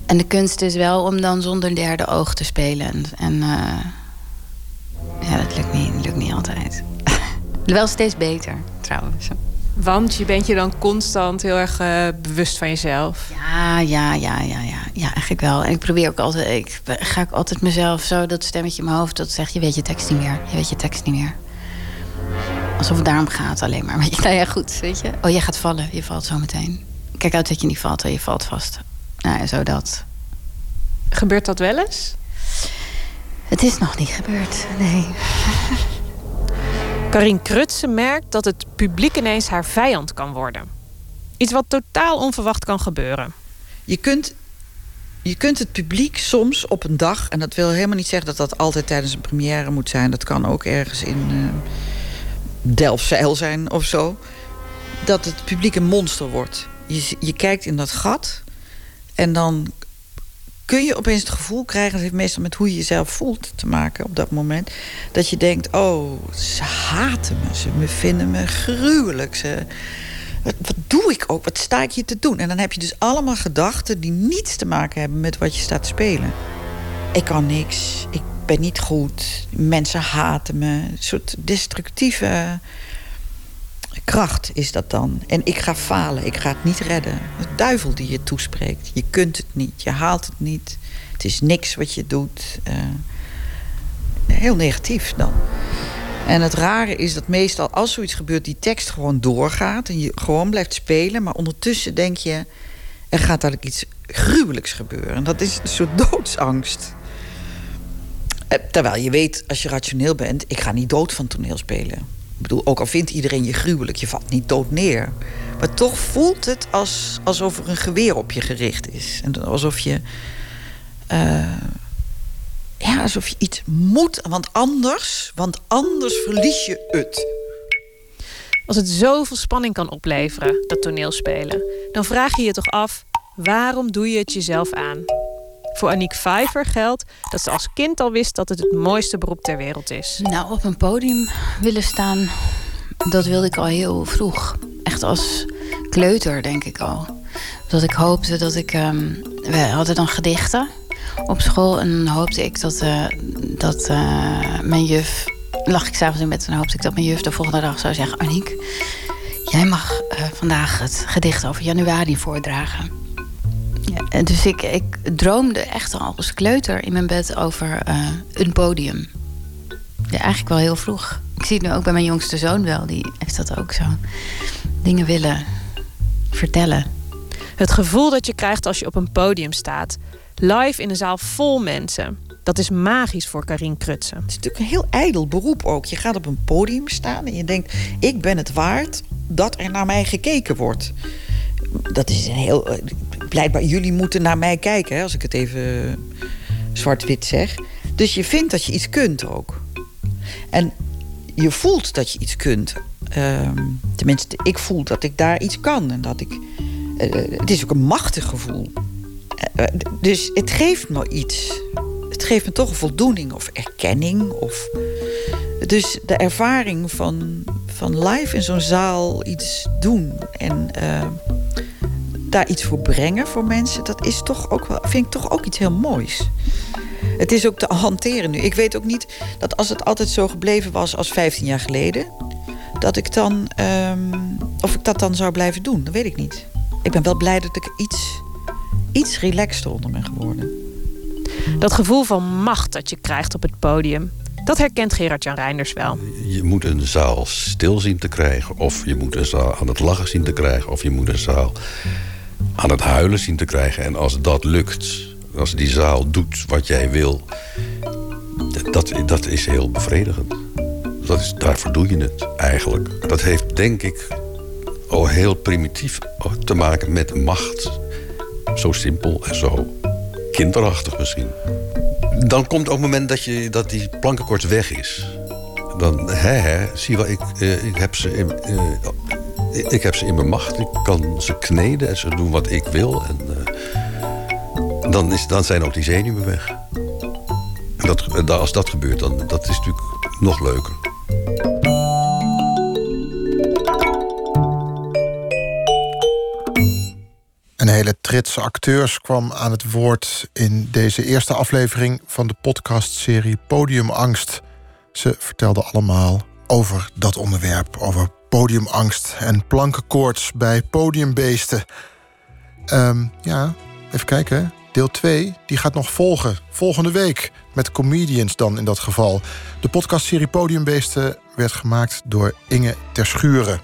En 0.07 0.17
de 0.17 0.25
kunst 0.25 0.63
is 0.63 0.75
wel 0.75 1.03
om 1.03 1.21
dan 1.21 1.43
zonder 1.43 1.75
derde 1.75 2.07
oog 2.07 2.35
te 2.35 2.45
spelen. 2.45 3.05
En, 3.17 3.43
eh, 3.43 5.29
ja, 5.29 5.37
dat 5.37 5.57
lukt 5.57 5.73
niet, 5.73 6.05
lukt 6.05 6.17
niet 6.17 6.33
altijd. 6.33 6.83
wel 7.65 7.87
steeds 7.87 8.17
beter, 8.17 8.57
trouwens. 8.81 9.29
Want 9.75 10.15
je 10.15 10.25
bent 10.25 10.47
je 10.47 10.55
dan 10.55 10.73
constant 10.79 11.43
heel 11.43 11.57
erg 11.57 11.79
eh, 11.79 12.09
bewust 12.23 12.59
van 12.59 12.69
jezelf. 12.69 13.31
Ja, 13.35 13.81
ja, 13.81 14.15
ja, 14.15 14.41
ja, 14.41 14.61
ja. 14.61 14.83
Ja, 14.93 15.13
eigenlijk 15.13 15.41
wel. 15.41 15.65
En 15.65 15.71
ik 15.71 15.79
probeer 15.79 16.09
ook 16.09 16.19
altijd... 16.19 16.49
Ik 16.49 16.81
ga 16.85 17.21
ook 17.21 17.31
altijd 17.31 17.61
mezelf 17.61 18.03
zo, 18.03 18.27
dat 18.27 18.45
stemmetje 18.45 18.79
in 18.79 18.85
mijn 18.85 18.97
hoofd... 18.97 19.17
dat 19.17 19.31
zegt, 19.31 19.53
je 19.53 19.61
weet 19.61 19.75
je 19.75 19.83
tekst 19.83 20.11
niet 20.11 20.19
meer. 20.19 20.41
Je 20.51 20.57
weet 20.57 20.69
je 20.69 20.77
tekst 20.77 21.05
niet 21.05 21.15
meer. 21.15 21.35
Alsof 22.79 22.97
het 22.97 23.07
daarom 23.07 23.29
gaat 23.29 23.63
alleen 23.63 23.85
maar. 23.85 23.99
Nou 23.99 24.35
ja, 24.35 24.45
goed, 24.45 24.79
weet 24.81 25.01
je. 25.01 25.11
Oh, 25.23 25.31
jij 25.31 25.41
gaat 25.41 25.57
vallen. 25.57 25.89
Je 25.93 26.03
valt 26.03 26.25
zo 26.25 26.39
meteen. 26.39 26.85
Kijk 27.19 27.35
uit 27.35 27.49
dat 27.49 27.61
je 27.61 27.67
niet 27.67 27.79
valt, 27.79 28.03
hè. 28.03 28.09
je 28.09 28.21
valt 28.21 28.45
vast. 28.45 28.79
Nou 29.25 29.39
ja, 29.39 29.47
zo 29.47 29.63
dat. 29.63 30.05
Gebeurt 31.09 31.45
dat 31.45 31.59
wel 31.59 31.79
eens? 31.79 32.15
Het 33.45 33.63
is 33.63 33.79
nog 33.79 33.99
niet 33.99 34.09
gebeurd, 34.09 34.67
nee. 34.79 35.07
Karin 37.11 37.43
Krutsen 37.43 37.95
merkt 37.95 38.33
dat 38.33 38.45
het 38.45 38.67
publiek 38.77 39.17
ineens 39.17 39.49
haar 39.49 39.65
vijand 39.65 40.15
kan 40.15 40.33
worden. 40.33 40.69
Iets 41.37 41.53
wat 41.53 41.65
totaal 41.69 42.19
onverwacht 42.19 42.65
kan 42.65 42.81
gebeuren. 42.81 43.33
Je 43.85 43.97
kunt, 43.97 44.35
je 45.23 45.35
kunt 45.35 45.59
het 45.59 45.73
publiek 45.73 46.17
soms 46.19 46.67
op 46.67 46.85
een 46.85 46.97
dag... 46.97 47.29
en 47.29 47.39
dat 47.39 47.55
wil 47.55 47.71
helemaal 47.71 47.97
niet 47.97 48.07
zeggen 48.09 48.27
dat 48.27 48.49
dat 48.49 48.59
altijd 48.59 48.87
tijdens 48.87 49.15
een 49.15 49.21
première 49.21 49.71
moet 49.71 49.89
zijn. 49.89 50.11
Dat 50.11 50.25
kan 50.25 50.47
ook 50.47 50.65
ergens 50.65 51.03
in 51.03 51.31
uh, 51.31 51.49
Delfzijl 52.63 53.37
zijn 53.37 53.71
of 53.71 53.85
zo. 53.85 54.19
Dat 55.05 55.25
het 55.25 55.45
publiek 55.45 55.75
een 55.75 55.87
monster 55.87 56.29
wordt. 56.29 56.69
Je, 56.87 57.17
je 57.19 57.33
kijkt 57.33 57.67
in 57.67 57.77
dat 57.77 57.91
gat 57.91 58.44
en 59.15 59.33
dan 59.33 59.73
kun 60.65 60.85
je 60.85 60.97
opeens 60.97 61.21
het 61.21 61.31
gevoel 61.31 61.65
krijgen... 61.65 61.93
dat 61.93 62.01
heeft 62.01 62.13
meestal 62.13 62.43
met 62.43 62.55
hoe 62.55 62.69
je 62.69 62.77
jezelf 62.77 63.11
voelt 63.11 63.53
te 63.55 63.67
maken 63.67 64.05
op 64.05 64.17
dat 64.17 64.31
moment... 64.31 64.71
dat 65.13 65.29
je 65.29 65.37
denkt, 65.37 65.73
oh, 65.73 66.35
ze 66.35 66.63
haten 66.63 67.37
me, 67.37 67.57
ze 67.57 67.69
vinden 67.85 68.31
me 68.31 68.47
gruwelijk. 68.47 69.35
Ze, 69.35 69.67
wat, 70.43 70.55
wat 70.59 70.77
doe 70.87 71.13
ik 71.13 71.25
ook? 71.27 71.45
Wat 71.45 71.59
sta 71.59 71.83
ik 71.83 71.93
hier 71.93 72.05
te 72.05 72.19
doen? 72.19 72.39
En 72.39 72.49
dan 72.49 72.59
heb 72.59 72.73
je 72.73 72.81
dus 72.81 72.99
allemaal 72.99 73.37
gedachten 73.37 74.01
die 74.01 74.11
niets 74.11 74.57
te 74.57 74.67
maken 74.67 75.01
hebben... 75.01 75.21
met 75.21 75.39
wat 75.39 75.57
je 75.57 75.63
staat 75.63 75.83
te 75.83 75.89
spelen. 75.89 76.33
Ik 77.13 77.25
kan 77.25 77.47
niks, 77.47 78.07
ik 78.11 78.23
ben 78.47 78.61
niet 78.61 78.79
goed, 78.79 79.47
mensen 79.51 80.01
haten 80.01 80.59
me. 80.59 80.67
Een 80.67 80.97
soort 80.99 81.35
destructieve 81.39 82.59
kracht 84.05 84.51
is 84.55 84.73
dat 84.73 84.91
dan. 84.91 85.23
En 85.27 85.41
ik 85.45 85.59
ga 85.59 85.75
falen, 85.75 86.27
ik 86.27 86.37
ga 86.37 86.49
het 86.49 86.65
niet 86.65 86.79
redden. 86.79 87.21
De 87.39 87.47
duivel 87.57 87.95
die 87.95 88.11
je 88.11 88.23
toespreekt. 88.23 88.91
Je 88.95 89.05
kunt 89.11 89.37
het 89.37 89.47
niet, 89.53 89.83
je 89.83 89.91
haalt 89.91 90.27
het 90.27 90.41
niet. 90.41 90.79
Het 91.13 91.25
is 91.25 91.41
niks 91.41 91.75
wat 91.75 91.95
je 91.95 92.07
doet. 92.07 92.59
Uh, 92.69 92.75
heel 94.27 94.57
negatief 94.57 95.13
dan. 95.17 95.33
En 96.27 96.41
het 96.41 96.55
rare 96.55 96.97
is 96.97 97.15
dat 97.15 97.29
meestal 97.29 97.71
als 97.71 97.93
zoiets 97.93 98.15
gebeurt... 98.15 98.45
die 98.45 98.57
tekst 98.59 98.91
gewoon 98.91 99.21
doorgaat 99.21 99.89
en 99.89 99.99
je 99.99 100.13
gewoon 100.15 100.51
blijft 100.51 100.75
spelen... 100.75 101.23
maar 101.23 101.35
ondertussen 101.35 101.95
denk 101.95 102.17
je... 102.17 102.47
er 103.09 103.19
gaat 103.19 103.43
eigenlijk 103.43 103.65
iets 103.65 103.85
gruwelijks 104.03 104.73
gebeuren. 104.73 105.15
En 105.15 105.25
dat 105.25 105.41
is 105.41 105.59
een 105.63 105.69
soort 105.69 105.99
doodsangst. 106.11 106.95
Terwijl 108.71 109.03
je 109.03 109.11
weet, 109.11 109.45
als 109.47 109.63
je 109.63 109.69
rationeel 109.69 110.15
bent... 110.15 110.45
ik 110.47 110.61
ga 110.61 110.73
niet 110.73 110.89
dood 110.89 111.13
van 111.13 111.27
toneel 111.27 111.57
spelen. 111.57 111.99
Ik 112.37 112.43
bedoel, 112.43 112.61
ook 112.65 112.81
al 112.81 112.87
vindt 112.87 113.11
iedereen 113.11 113.45
je 113.45 113.53
gruwelijk, 113.53 113.97
je 113.97 114.07
valt 114.07 114.31
niet 114.31 114.49
dood 114.49 114.71
neer. 114.71 115.13
Maar 115.59 115.75
toch 115.75 115.99
voelt 115.99 116.45
het 116.45 116.67
als, 116.71 117.19
alsof 117.25 117.59
er 117.59 117.69
een 117.69 117.77
geweer 117.77 118.17
op 118.17 118.33
je 118.33 118.41
gericht 118.41 118.93
is. 118.93 119.21
En 119.25 119.45
alsof 119.45 119.79
je. 119.79 120.01
Uh, 121.13 121.57
ja, 122.79 123.03
alsof 123.03 123.29
je 123.29 123.35
iets 123.39 123.63
moet. 123.65 124.21
Want 124.29 124.53
anders, 124.53 125.33
want 125.35 125.61
anders 125.67 126.15
verlies 126.25 126.67
je 126.67 126.87
het. 126.91 127.27
Als 128.67 128.77
het 128.77 128.89
zoveel 128.89 129.37
spanning 129.37 129.75
kan 129.75 129.91
opleveren, 129.91 130.65
dat 130.67 130.83
toneelspelen, 130.83 131.63
dan 131.93 132.05
vraag 132.05 132.37
je 132.37 132.43
je 132.43 132.53
toch 132.53 132.67
af: 132.67 133.05
waarom 133.37 133.93
doe 133.93 134.11
je 134.11 134.19
het 134.19 134.33
jezelf 134.33 134.73
aan? 134.73 135.05
Voor 135.75 135.91
Aniek 135.91 136.15
Vijver 136.15 136.67
geldt 136.67 137.05
dat 137.31 137.41
ze 137.41 137.51
als 137.51 137.69
kind 137.75 138.01
al 138.01 138.11
wist 138.11 138.35
dat 138.35 138.49
het 138.49 138.59
het 138.59 138.73
mooiste 138.73 139.19
beroep 139.19 139.41
ter 139.41 139.57
wereld 139.57 139.91
is. 139.91 140.21
Nou, 140.23 140.53
op 140.53 140.65
een 140.65 140.77
podium 140.77 141.29
willen 141.61 141.83
staan, 141.83 142.31
dat 143.11 143.27
wilde 143.27 143.47
ik 143.47 143.57
al 143.57 143.65
heel 143.65 144.05
vroeg. 144.05 144.57
Echt 144.83 145.03
als 145.03 145.45
kleuter, 145.89 146.43
denk 146.43 146.65
ik 146.65 146.79
al. 146.79 147.07
Dat 147.69 147.83
ik 147.83 147.93
hoopte 147.93 148.37
dat 148.37 148.55
ik. 148.55 148.75
Um, 148.75 149.23
we 149.43 149.57
hadden 149.57 149.95
dan 149.95 150.09
gedichten 150.09 150.69
op 151.27 151.41
school 151.41 151.81
en 151.81 152.07
hoopte 152.07 152.45
ik 152.45 152.61
dat, 152.61 152.83
uh, 152.83 153.07
dat 153.59 153.89
uh, 153.91 154.61
mijn 154.61 154.85
juf. 154.85 155.25
lag 155.65 155.87
ik 155.87 155.95
s'avonds 155.95 156.21
in 156.21 156.29
bed 156.29 156.47
en 156.47 156.55
hoopte 156.57 156.75
ik 156.75 156.83
dat 156.83 156.95
mijn 156.95 157.07
juf 157.07 157.21
de 157.21 157.33
volgende 157.33 157.61
dag 157.61 157.79
zou 157.79 157.95
zeggen: 157.95 158.21
Aniek, 158.21 158.57
jij 159.45 159.65
mag 159.65 160.01
uh, 160.01 160.25
vandaag 160.33 160.79
het 160.79 161.05
gedicht 161.07 161.47
over 161.47 161.63
januari 161.63 162.17
voordragen. 162.17 163.04
Ja, 163.85 164.23
dus 164.23 164.47
ik, 164.47 164.63
ik 164.63 164.99
droomde 165.17 165.61
echt 165.61 165.95
al 165.95 166.13
als 166.17 166.35
kleuter 166.35 166.85
in 166.85 166.93
mijn 166.93 167.07
bed 167.07 167.37
over 167.37 167.89
uh, 167.89 168.09
een 168.33 168.53
podium. 168.53 169.09
Ja, 170.11 170.19
eigenlijk 170.19 170.49
wel 170.49 170.59
heel 170.59 170.77
vroeg. 170.77 171.21
Ik 171.37 171.45
zie 171.45 171.57
het 171.57 171.67
nu 171.67 171.73
ook 171.73 171.85
bij 171.85 171.93
mijn 171.93 172.05
jongste 172.05 172.37
zoon 172.37 172.65
wel. 172.65 172.87
Die 172.87 173.13
heeft 173.19 173.37
dat 173.37 173.57
ook 173.57 173.73
zo. 173.73 173.85
Dingen 174.83 175.07
willen 175.07 175.45
vertellen. 176.31 176.87
Het 177.57 177.71
gevoel 177.71 178.11
dat 178.11 178.27
je 178.27 178.35
krijgt 178.35 178.67
als 178.67 178.79
je 178.79 178.87
op 178.87 178.95
een 178.95 179.13
podium 179.13 179.53
staat. 179.53 179.97
Live 180.35 180.83
in 180.83 180.91
een 180.91 180.97
zaal 180.97 181.19
vol 181.19 181.59
mensen. 181.59 182.19
Dat 182.43 182.59
is 182.59 182.71
magisch 182.71 183.29
voor 183.29 183.45
Karin 183.45 183.77
Krutsen. 183.77 184.17
Het 184.17 184.29
is 184.29 184.35
natuurlijk 184.35 184.63
een 184.65 184.71
heel 184.71 184.87
ijdel 184.91 185.27
beroep 185.27 185.65
ook. 185.65 185.85
Je 185.85 185.97
gaat 185.97 186.17
op 186.17 186.27
een 186.27 186.45
podium 186.45 186.89
staan 186.89 187.27
en 187.27 187.35
je 187.35 187.45
denkt... 187.45 187.73
ik 187.99 188.21
ben 188.21 188.37
het 188.37 188.53
waard 188.53 189.03
dat 189.27 189.61
er 189.61 189.71
naar 189.71 189.87
mij 189.87 190.05
gekeken 190.05 190.57
wordt. 190.57 190.93
Dat 191.93 192.11
is 192.11 192.27
een 192.27 192.35
heel 192.35 192.79
blijkbaar, 193.29 193.63
jullie 193.63 193.93
moeten 193.93 194.23
naar 194.23 194.39
mij 194.39 194.57
kijken, 194.57 195.03
als 195.03 195.15
ik 195.15 195.23
het 195.23 195.35
even 195.35 195.99
zwart-wit 196.73 197.25
zeg. 197.25 197.55
Dus 197.95 198.15
je 198.15 198.25
vindt 198.25 198.51
dat 198.51 198.65
je 198.65 198.73
iets 198.73 198.89
kunt 198.89 199.27
ook. 199.27 199.61
En 200.51 200.73
je 201.35 201.51
voelt 201.51 201.95
dat 201.95 202.13
je 202.13 202.19
iets 202.19 202.37
kunt. 202.37 202.75
Um, 203.17 203.81
tenminste, 203.97 204.37
ik 204.43 204.59
voel 204.59 204.85
dat 204.85 205.03
ik 205.03 205.19
daar 205.19 205.41
iets 205.41 205.61
kan. 205.61 205.91
En 205.91 206.01
dat 206.01 206.21
ik. 206.21 206.33
Uh, 206.33 207.39
het 207.39 207.51
is 207.51 207.63
ook 207.63 207.71
een 207.71 207.85
machtig 207.85 208.25
gevoel. 208.25 208.73
Uh, 209.57 209.65
dus 210.01 210.31
het 210.35 210.51
geeft 210.51 210.89
me 210.89 211.09
iets. 211.09 211.61
Het 212.09 212.25
geeft 212.25 212.47
me 212.47 212.53
toch 212.53 212.69
een 212.69 212.75
voldoening 212.75 213.33
of 213.33 213.51
erkenning. 213.53 214.31
Of... 214.31 214.69
Dus 215.67 215.99
de 216.07 216.17
ervaring 216.17 216.93
van, 216.93 217.45
van 217.67 218.09
live 218.09 218.37
in 218.37 218.43
zo'n 218.43 218.61
zaal 218.61 219.27
iets 219.27 219.69
doen. 219.81 220.13
En. 220.33 220.71
Daar 222.35 222.49
iets 222.49 222.65
voor 222.65 222.79
brengen 222.79 223.27
voor 223.27 223.45
mensen, 223.45 223.85
dat 223.85 224.07
is 224.07 224.23
toch 224.23 224.51
ook 224.51 224.67
wel, 224.67 224.79
vind 224.83 225.05
ik 225.05 225.11
toch 225.11 225.31
ook 225.31 225.45
iets 225.45 225.59
heel 225.59 225.71
moois. 225.71 226.31
Het 227.19 227.33
is 227.33 227.47
ook 227.47 227.59
te 227.59 227.75
hanteren 227.75 228.31
nu. 228.31 228.39
Ik 228.39 228.55
weet 228.55 228.77
ook 228.77 228.85
niet 228.85 229.07
dat 229.39 229.57
als 229.57 229.69
het 229.69 229.85
altijd 229.85 230.09
zo 230.09 230.29
gebleven 230.29 230.73
was 230.73 230.97
als 230.97 231.09
15 231.09 231.47
jaar 231.47 231.61
geleden, 231.61 232.07
dat 232.79 232.97
ik 232.97 233.13
dan, 233.13 233.51
um, 233.91 234.39
of 234.61 234.75
ik 234.75 234.85
dat 234.85 234.99
dan 234.99 235.15
zou 235.15 235.33
blijven 235.33 235.63
doen. 235.63 235.85
Dat 235.85 235.95
weet 235.95 236.05
ik 236.05 236.17
niet. 236.17 236.47
Ik 236.83 236.91
ben 236.91 237.03
wel 237.03 237.17
blij 237.17 237.41
dat 237.41 237.57
ik 237.57 237.73
iets, 237.77 238.21
iets 238.93 239.21
relaxter 239.21 239.71
onder 239.71 239.91
ben 239.91 240.05
geworden. 240.05 240.51
Dat 241.59 241.73
gevoel 241.73 242.03
van 242.03 242.43
macht 242.43 242.73
dat 242.73 242.91
je 242.91 242.97
krijgt 242.97 243.35
op 243.35 243.43
het 243.43 243.59
podium, 243.59 244.13
dat 244.45 244.59
herkent 244.59 244.93
Gerard-Jan 244.93 245.35
Reinders 245.35 245.73
wel. 245.73 245.99
Je 246.27 246.43
moet 246.43 246.65
een 246.65 246.87
zaal 246.87 247.27
stil 247.27 247.79
zien 247.79 247.99
te 247.99 248.09
krijgen, 248.09 248.59
of 248.59 248.87
je 248.87 248.97
moet 248.97 249.17
een 249.17 249.27
zaal 249.27 249.57
aan 249.57 249.69
het 249.69 249.81
lachen 249.81 250.09
zien 250.09 250.25
te 250.25 250.33
krijgen, 250.33 250.73
of 250.73 250.83
je 250.83 250.91
moet 250.91 251.09
een 251.09 251.19
zaal 251.19 251.53
aan 252.55 252.71
het 252.71 252.81
huilen 252.81 253.19
zien 253.19 253.37
te 253.37 253.45
krijgen. 253.45 253.85
En 253.85 253.97
als 253.97 254.21
dat 254.21 254.45
lukt, 254.45 254.87
als 255.37 255.55
die 255.55 255.69
zaal 255.69 256.11
doet 256.11 256.45
wat 256.47 256.67
jij 256.67 256.91
wil, 256.91 257.23
dat, 258.71 258.93
dat 259.07 259.27
is 259.27 259.47
heel 259.47 259.71
bevredigend. 259.71 260.35
Dat 261.07 261.21
is, 261.21 261.35
daarvoor 261.35 261.73
doe 261.73 261.89
je 261.89 261.97
het 261.97 262.29
eigenlijk. 262.37 263.09
Dat 263.09 263.23
heeft 263.23 263.57
denk 263.57 263.83
ik 263.83 264.07
al 264.89 265.07
heel 265.07 265.35
primitief 265.35 265.99
te 266.45 266.55
maken 266.55 266.93
met 266.93 267.15
macht. 267.15 267.71
Zo 268.55 268.73
simpel 268.73 269.25
en 269.27 269.35
zo 269.35 269.67
kinderachtig 270.33 270.99
misschien. 270.99 271.29
Dan 272.27 272.47
komt 272.47 272.69
ook 272.69 272.73
het 272.73 272.83
moment 272.83 273.09
dat, 273.09 273.23
je, 273.23 273.51
dat 273.51 273.71
die 273.71 273.89
plankenkoorts 274.01 274.45
weg 274.45 274.79
is. 274.79 275.07
Dan, 275.79 276.11
hè, 276.11 276.33
hè, 276.33 276.77
zie 276.77 276.97
wel, 276.97 277.07
ik, 277.07 277.21
uh, 277.39 277.65
ik 277.65 277.77
heb 277.77 277.95
ze 277.95 278.09
uh, 278.11 278.69
ik, 279.55 279.83
heb 279.83 279.95
ze 279.95 280.07
in 280.07 280.15
mijn 280.15 280.29
macht. 280.29 280.59
Ik 280.59 280.69
kan 280.83 281.23
ze 281.23 281.39
kneden 281.39 281.89
en 281.89 281.97
ze 281.97 282.09
doen 282.09 282.31
wat 282.31 282.51
ik 282.51 282.65
wil. 282.65 283.05
En 283.05 283.19
eh, 283.29 284.91
dan, 284.91 285.13
is, 285.13 285.27
dan 285.27 285.45
zijn 285.45 285.65
ook 285.65 285.75
die 285.75 285.83
zenuwen 285.83 286.25
weg. 286.25 286.49
En 287.77 287.87
dat, 287.87 288.07
eh, 288.27 288.39
als 288.39 288.53
dat 288.53 288.69
gebeurt, 288.69 288.99
dan 288.99 289.27
dat 289.27 289.49
is 289.49 289.57
natuurlijk 289.59 289.85
nog 290.21 290.41
leuker. 290.41 290.73
Een 297.57 297.69
hele 297.69 297.97
trits 298.01 298.39
acteurs 298.39 298.99
kwam 298.99 299.33
aan 299.33 299.51
het 299.51 299.71
woord 299.71 300.29
in 300.33 300.69
deze 300.71 301.05
eerste 301.05 301.35
aflevering 301.35 302.01
van 302.07 302.27
de 302.27 302.35
podcastserie 302.41 303.39
Podiumangst. 303.47 304.41
Ze 304.93 305.17
vertelden 305.19 305.65
allemaal 305.65 306.23
over 306.47 306.91
dat 306.95 307.17
onderwerp, 307.17 307.77
over 307.77 308.09
podiumangst 308.35 309.17
en 309.19 309.47
plankenkoorts 309.47 310.33
bij 310.33 310.63
podiumbeesten. 310.63 311.65
Ehm, 312.65 313.07
ja, 313.23 313.55
even 313.93 314.07
kijken. 314.07 314.53
Deel 314.73 314.89
2 314.89 315.35
die 315.47 315.57
gaat 315.57 315.75
nog 315.75 315.91
volgen. 315.91 316.37
Volgende 316.51 316.91
week. 316.91 317.33
Met 317.53 317.73
comedians 317.73 318.37
dan 318.37 318.59
in 318.59 318.65
dat 318.65 318.79
geval. 318.79 319.21
De 319.61 319.69
podcastserie 319.69 320.27
Podiumbeesten 320.27 321.17
werd 321.37 321.53
gemaakt 321.53 322.03
door 322.05 322.35
Inge 322.49 322.75
Terschuren. 322.93 323.61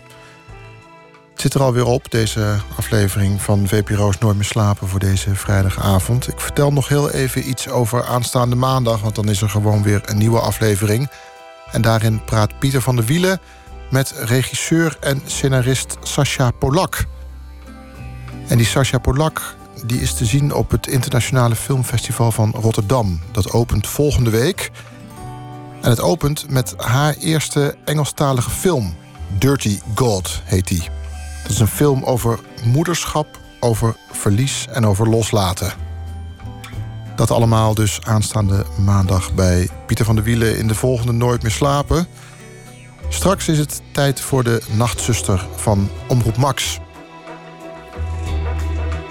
Het 1.30 1.40
zit 1.40 1.54
er 1.54 1.62
alweer 1.62 1.86
op, 1.86 2.10
deze 2.10 2.56
aflevering 2.76 3.42
van 3.42 3.68
VPRO's 3.68 4.18
Nooit 4.18 4.36
meer 4.36 4.44
slapen 4.44 4.88
voor 4.88 5.00
deze 5.00 5.34
vrijdagavond. 5.34 6.28
Ik 6.28 6.40
vertel 6.40 6.72
nog 6.72 6.88
heel 6.88 7.10
even 7.10 7.48
iets 7.48 7.68
over 7.68 8.04
aanstaande 8.04 8.56
maandag, 8.56 9.00
want 9.00 9.14
dan 9.14 9.28
is 9.28 9.42
er 9.42 9.50
gewoon 9.50 9.82
weer 9.82 10.00
een 10.04 10.18
nieuwe 10.18 10.40
aflevering. 10.40 11.10
En 11.72 11.82
daarin 11.82 12.24
praat 12.24 12.58
Pieter 12.58 12.82
van 12.82 12.96
der 12.96 13.04
Wielen 13.04 13.40
met 13.90 14.14
regisseur 14.16 14.96
en 15.00 15.22
scenarist 15.26 15.96
Sascha 16.02 16.50
Polak. 16.50 17.06
En 18.48 18.56
die 18.56 18.66
Sascha 18.66 18.98
Polak 18.98 19.56
die 19.86 20.00
is 20.00 20.14
te 20.14 20.24
zien 20.24 20.54
op 20.54 20.70
het 20.70 20.86
Internationale 20.86 21.56
Filmfestival 21.56 22.32
van 22.32 22.50
Rotterdam. 22.50 23.20
Dat 23.32 23.52
opent 23.52 23.86
volgende 23.86 24.30
week. 24.30 24.70
En 25.80 25.90
het 25.90 26.00
opent 26.00 26.50
met 26.50 26.74
haar 26.76 27.14
eerste 27.14 27.76
Engelstalige 27.84 28.50
film. 28.50 28.94
Dirty 29.38 29.80
God 29.94 30.40
heet 30.44 30.68
die. 30.68 30.88
Dat 31.42 31.50
is 31.50 31.58
een 31.58 31.66
film 31.66 32.04
over 32.04 32.38
moederschap, 32.64 33.38
over 33.60 33.96
verlies 34.12 34.66
en 34.72 34.86
over 34.86 35.08
loslaten. 35.08 35.72
Dat 37.16 37.30
allemaal 37.30 37.74
dus 37.74 37.98
aanstaande 38.02 38.64
maandag 38.78 39.34
bij 39.34 39.68
Pieter 39.86 40.04
van 40.04 40.14
der 40.14 40.24
Wielen 40.24 40.58
in 40.58 40.68
de 40.68 40.74
volgende 40.74 41.12
Nooit 41.12 41.42
meer 41.42 41.50
slapen. 41.50 42.06
Straks 43.12 43.48
is 43.48 43.58
het 43.58 43.82
tijd 43.90 44.20
voor 44.20 44.44
de 44.44 44.62
nachtzuster 44.76 45.46
van 45.56 45.90
Omroep 46.08 46.36
Max. 46.36 46.78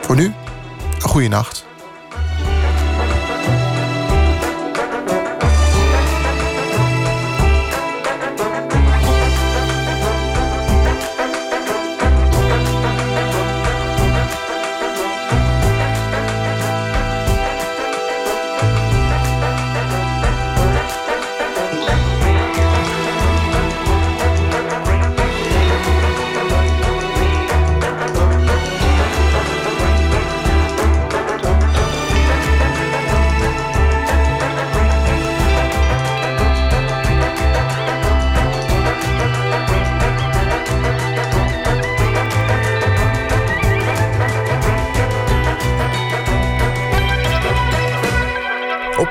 Voor 0.01 0.15
nu, 0.15 0.33
een 0.95 1.09
goede 1.09 1.27
nacht. 1.27 1.68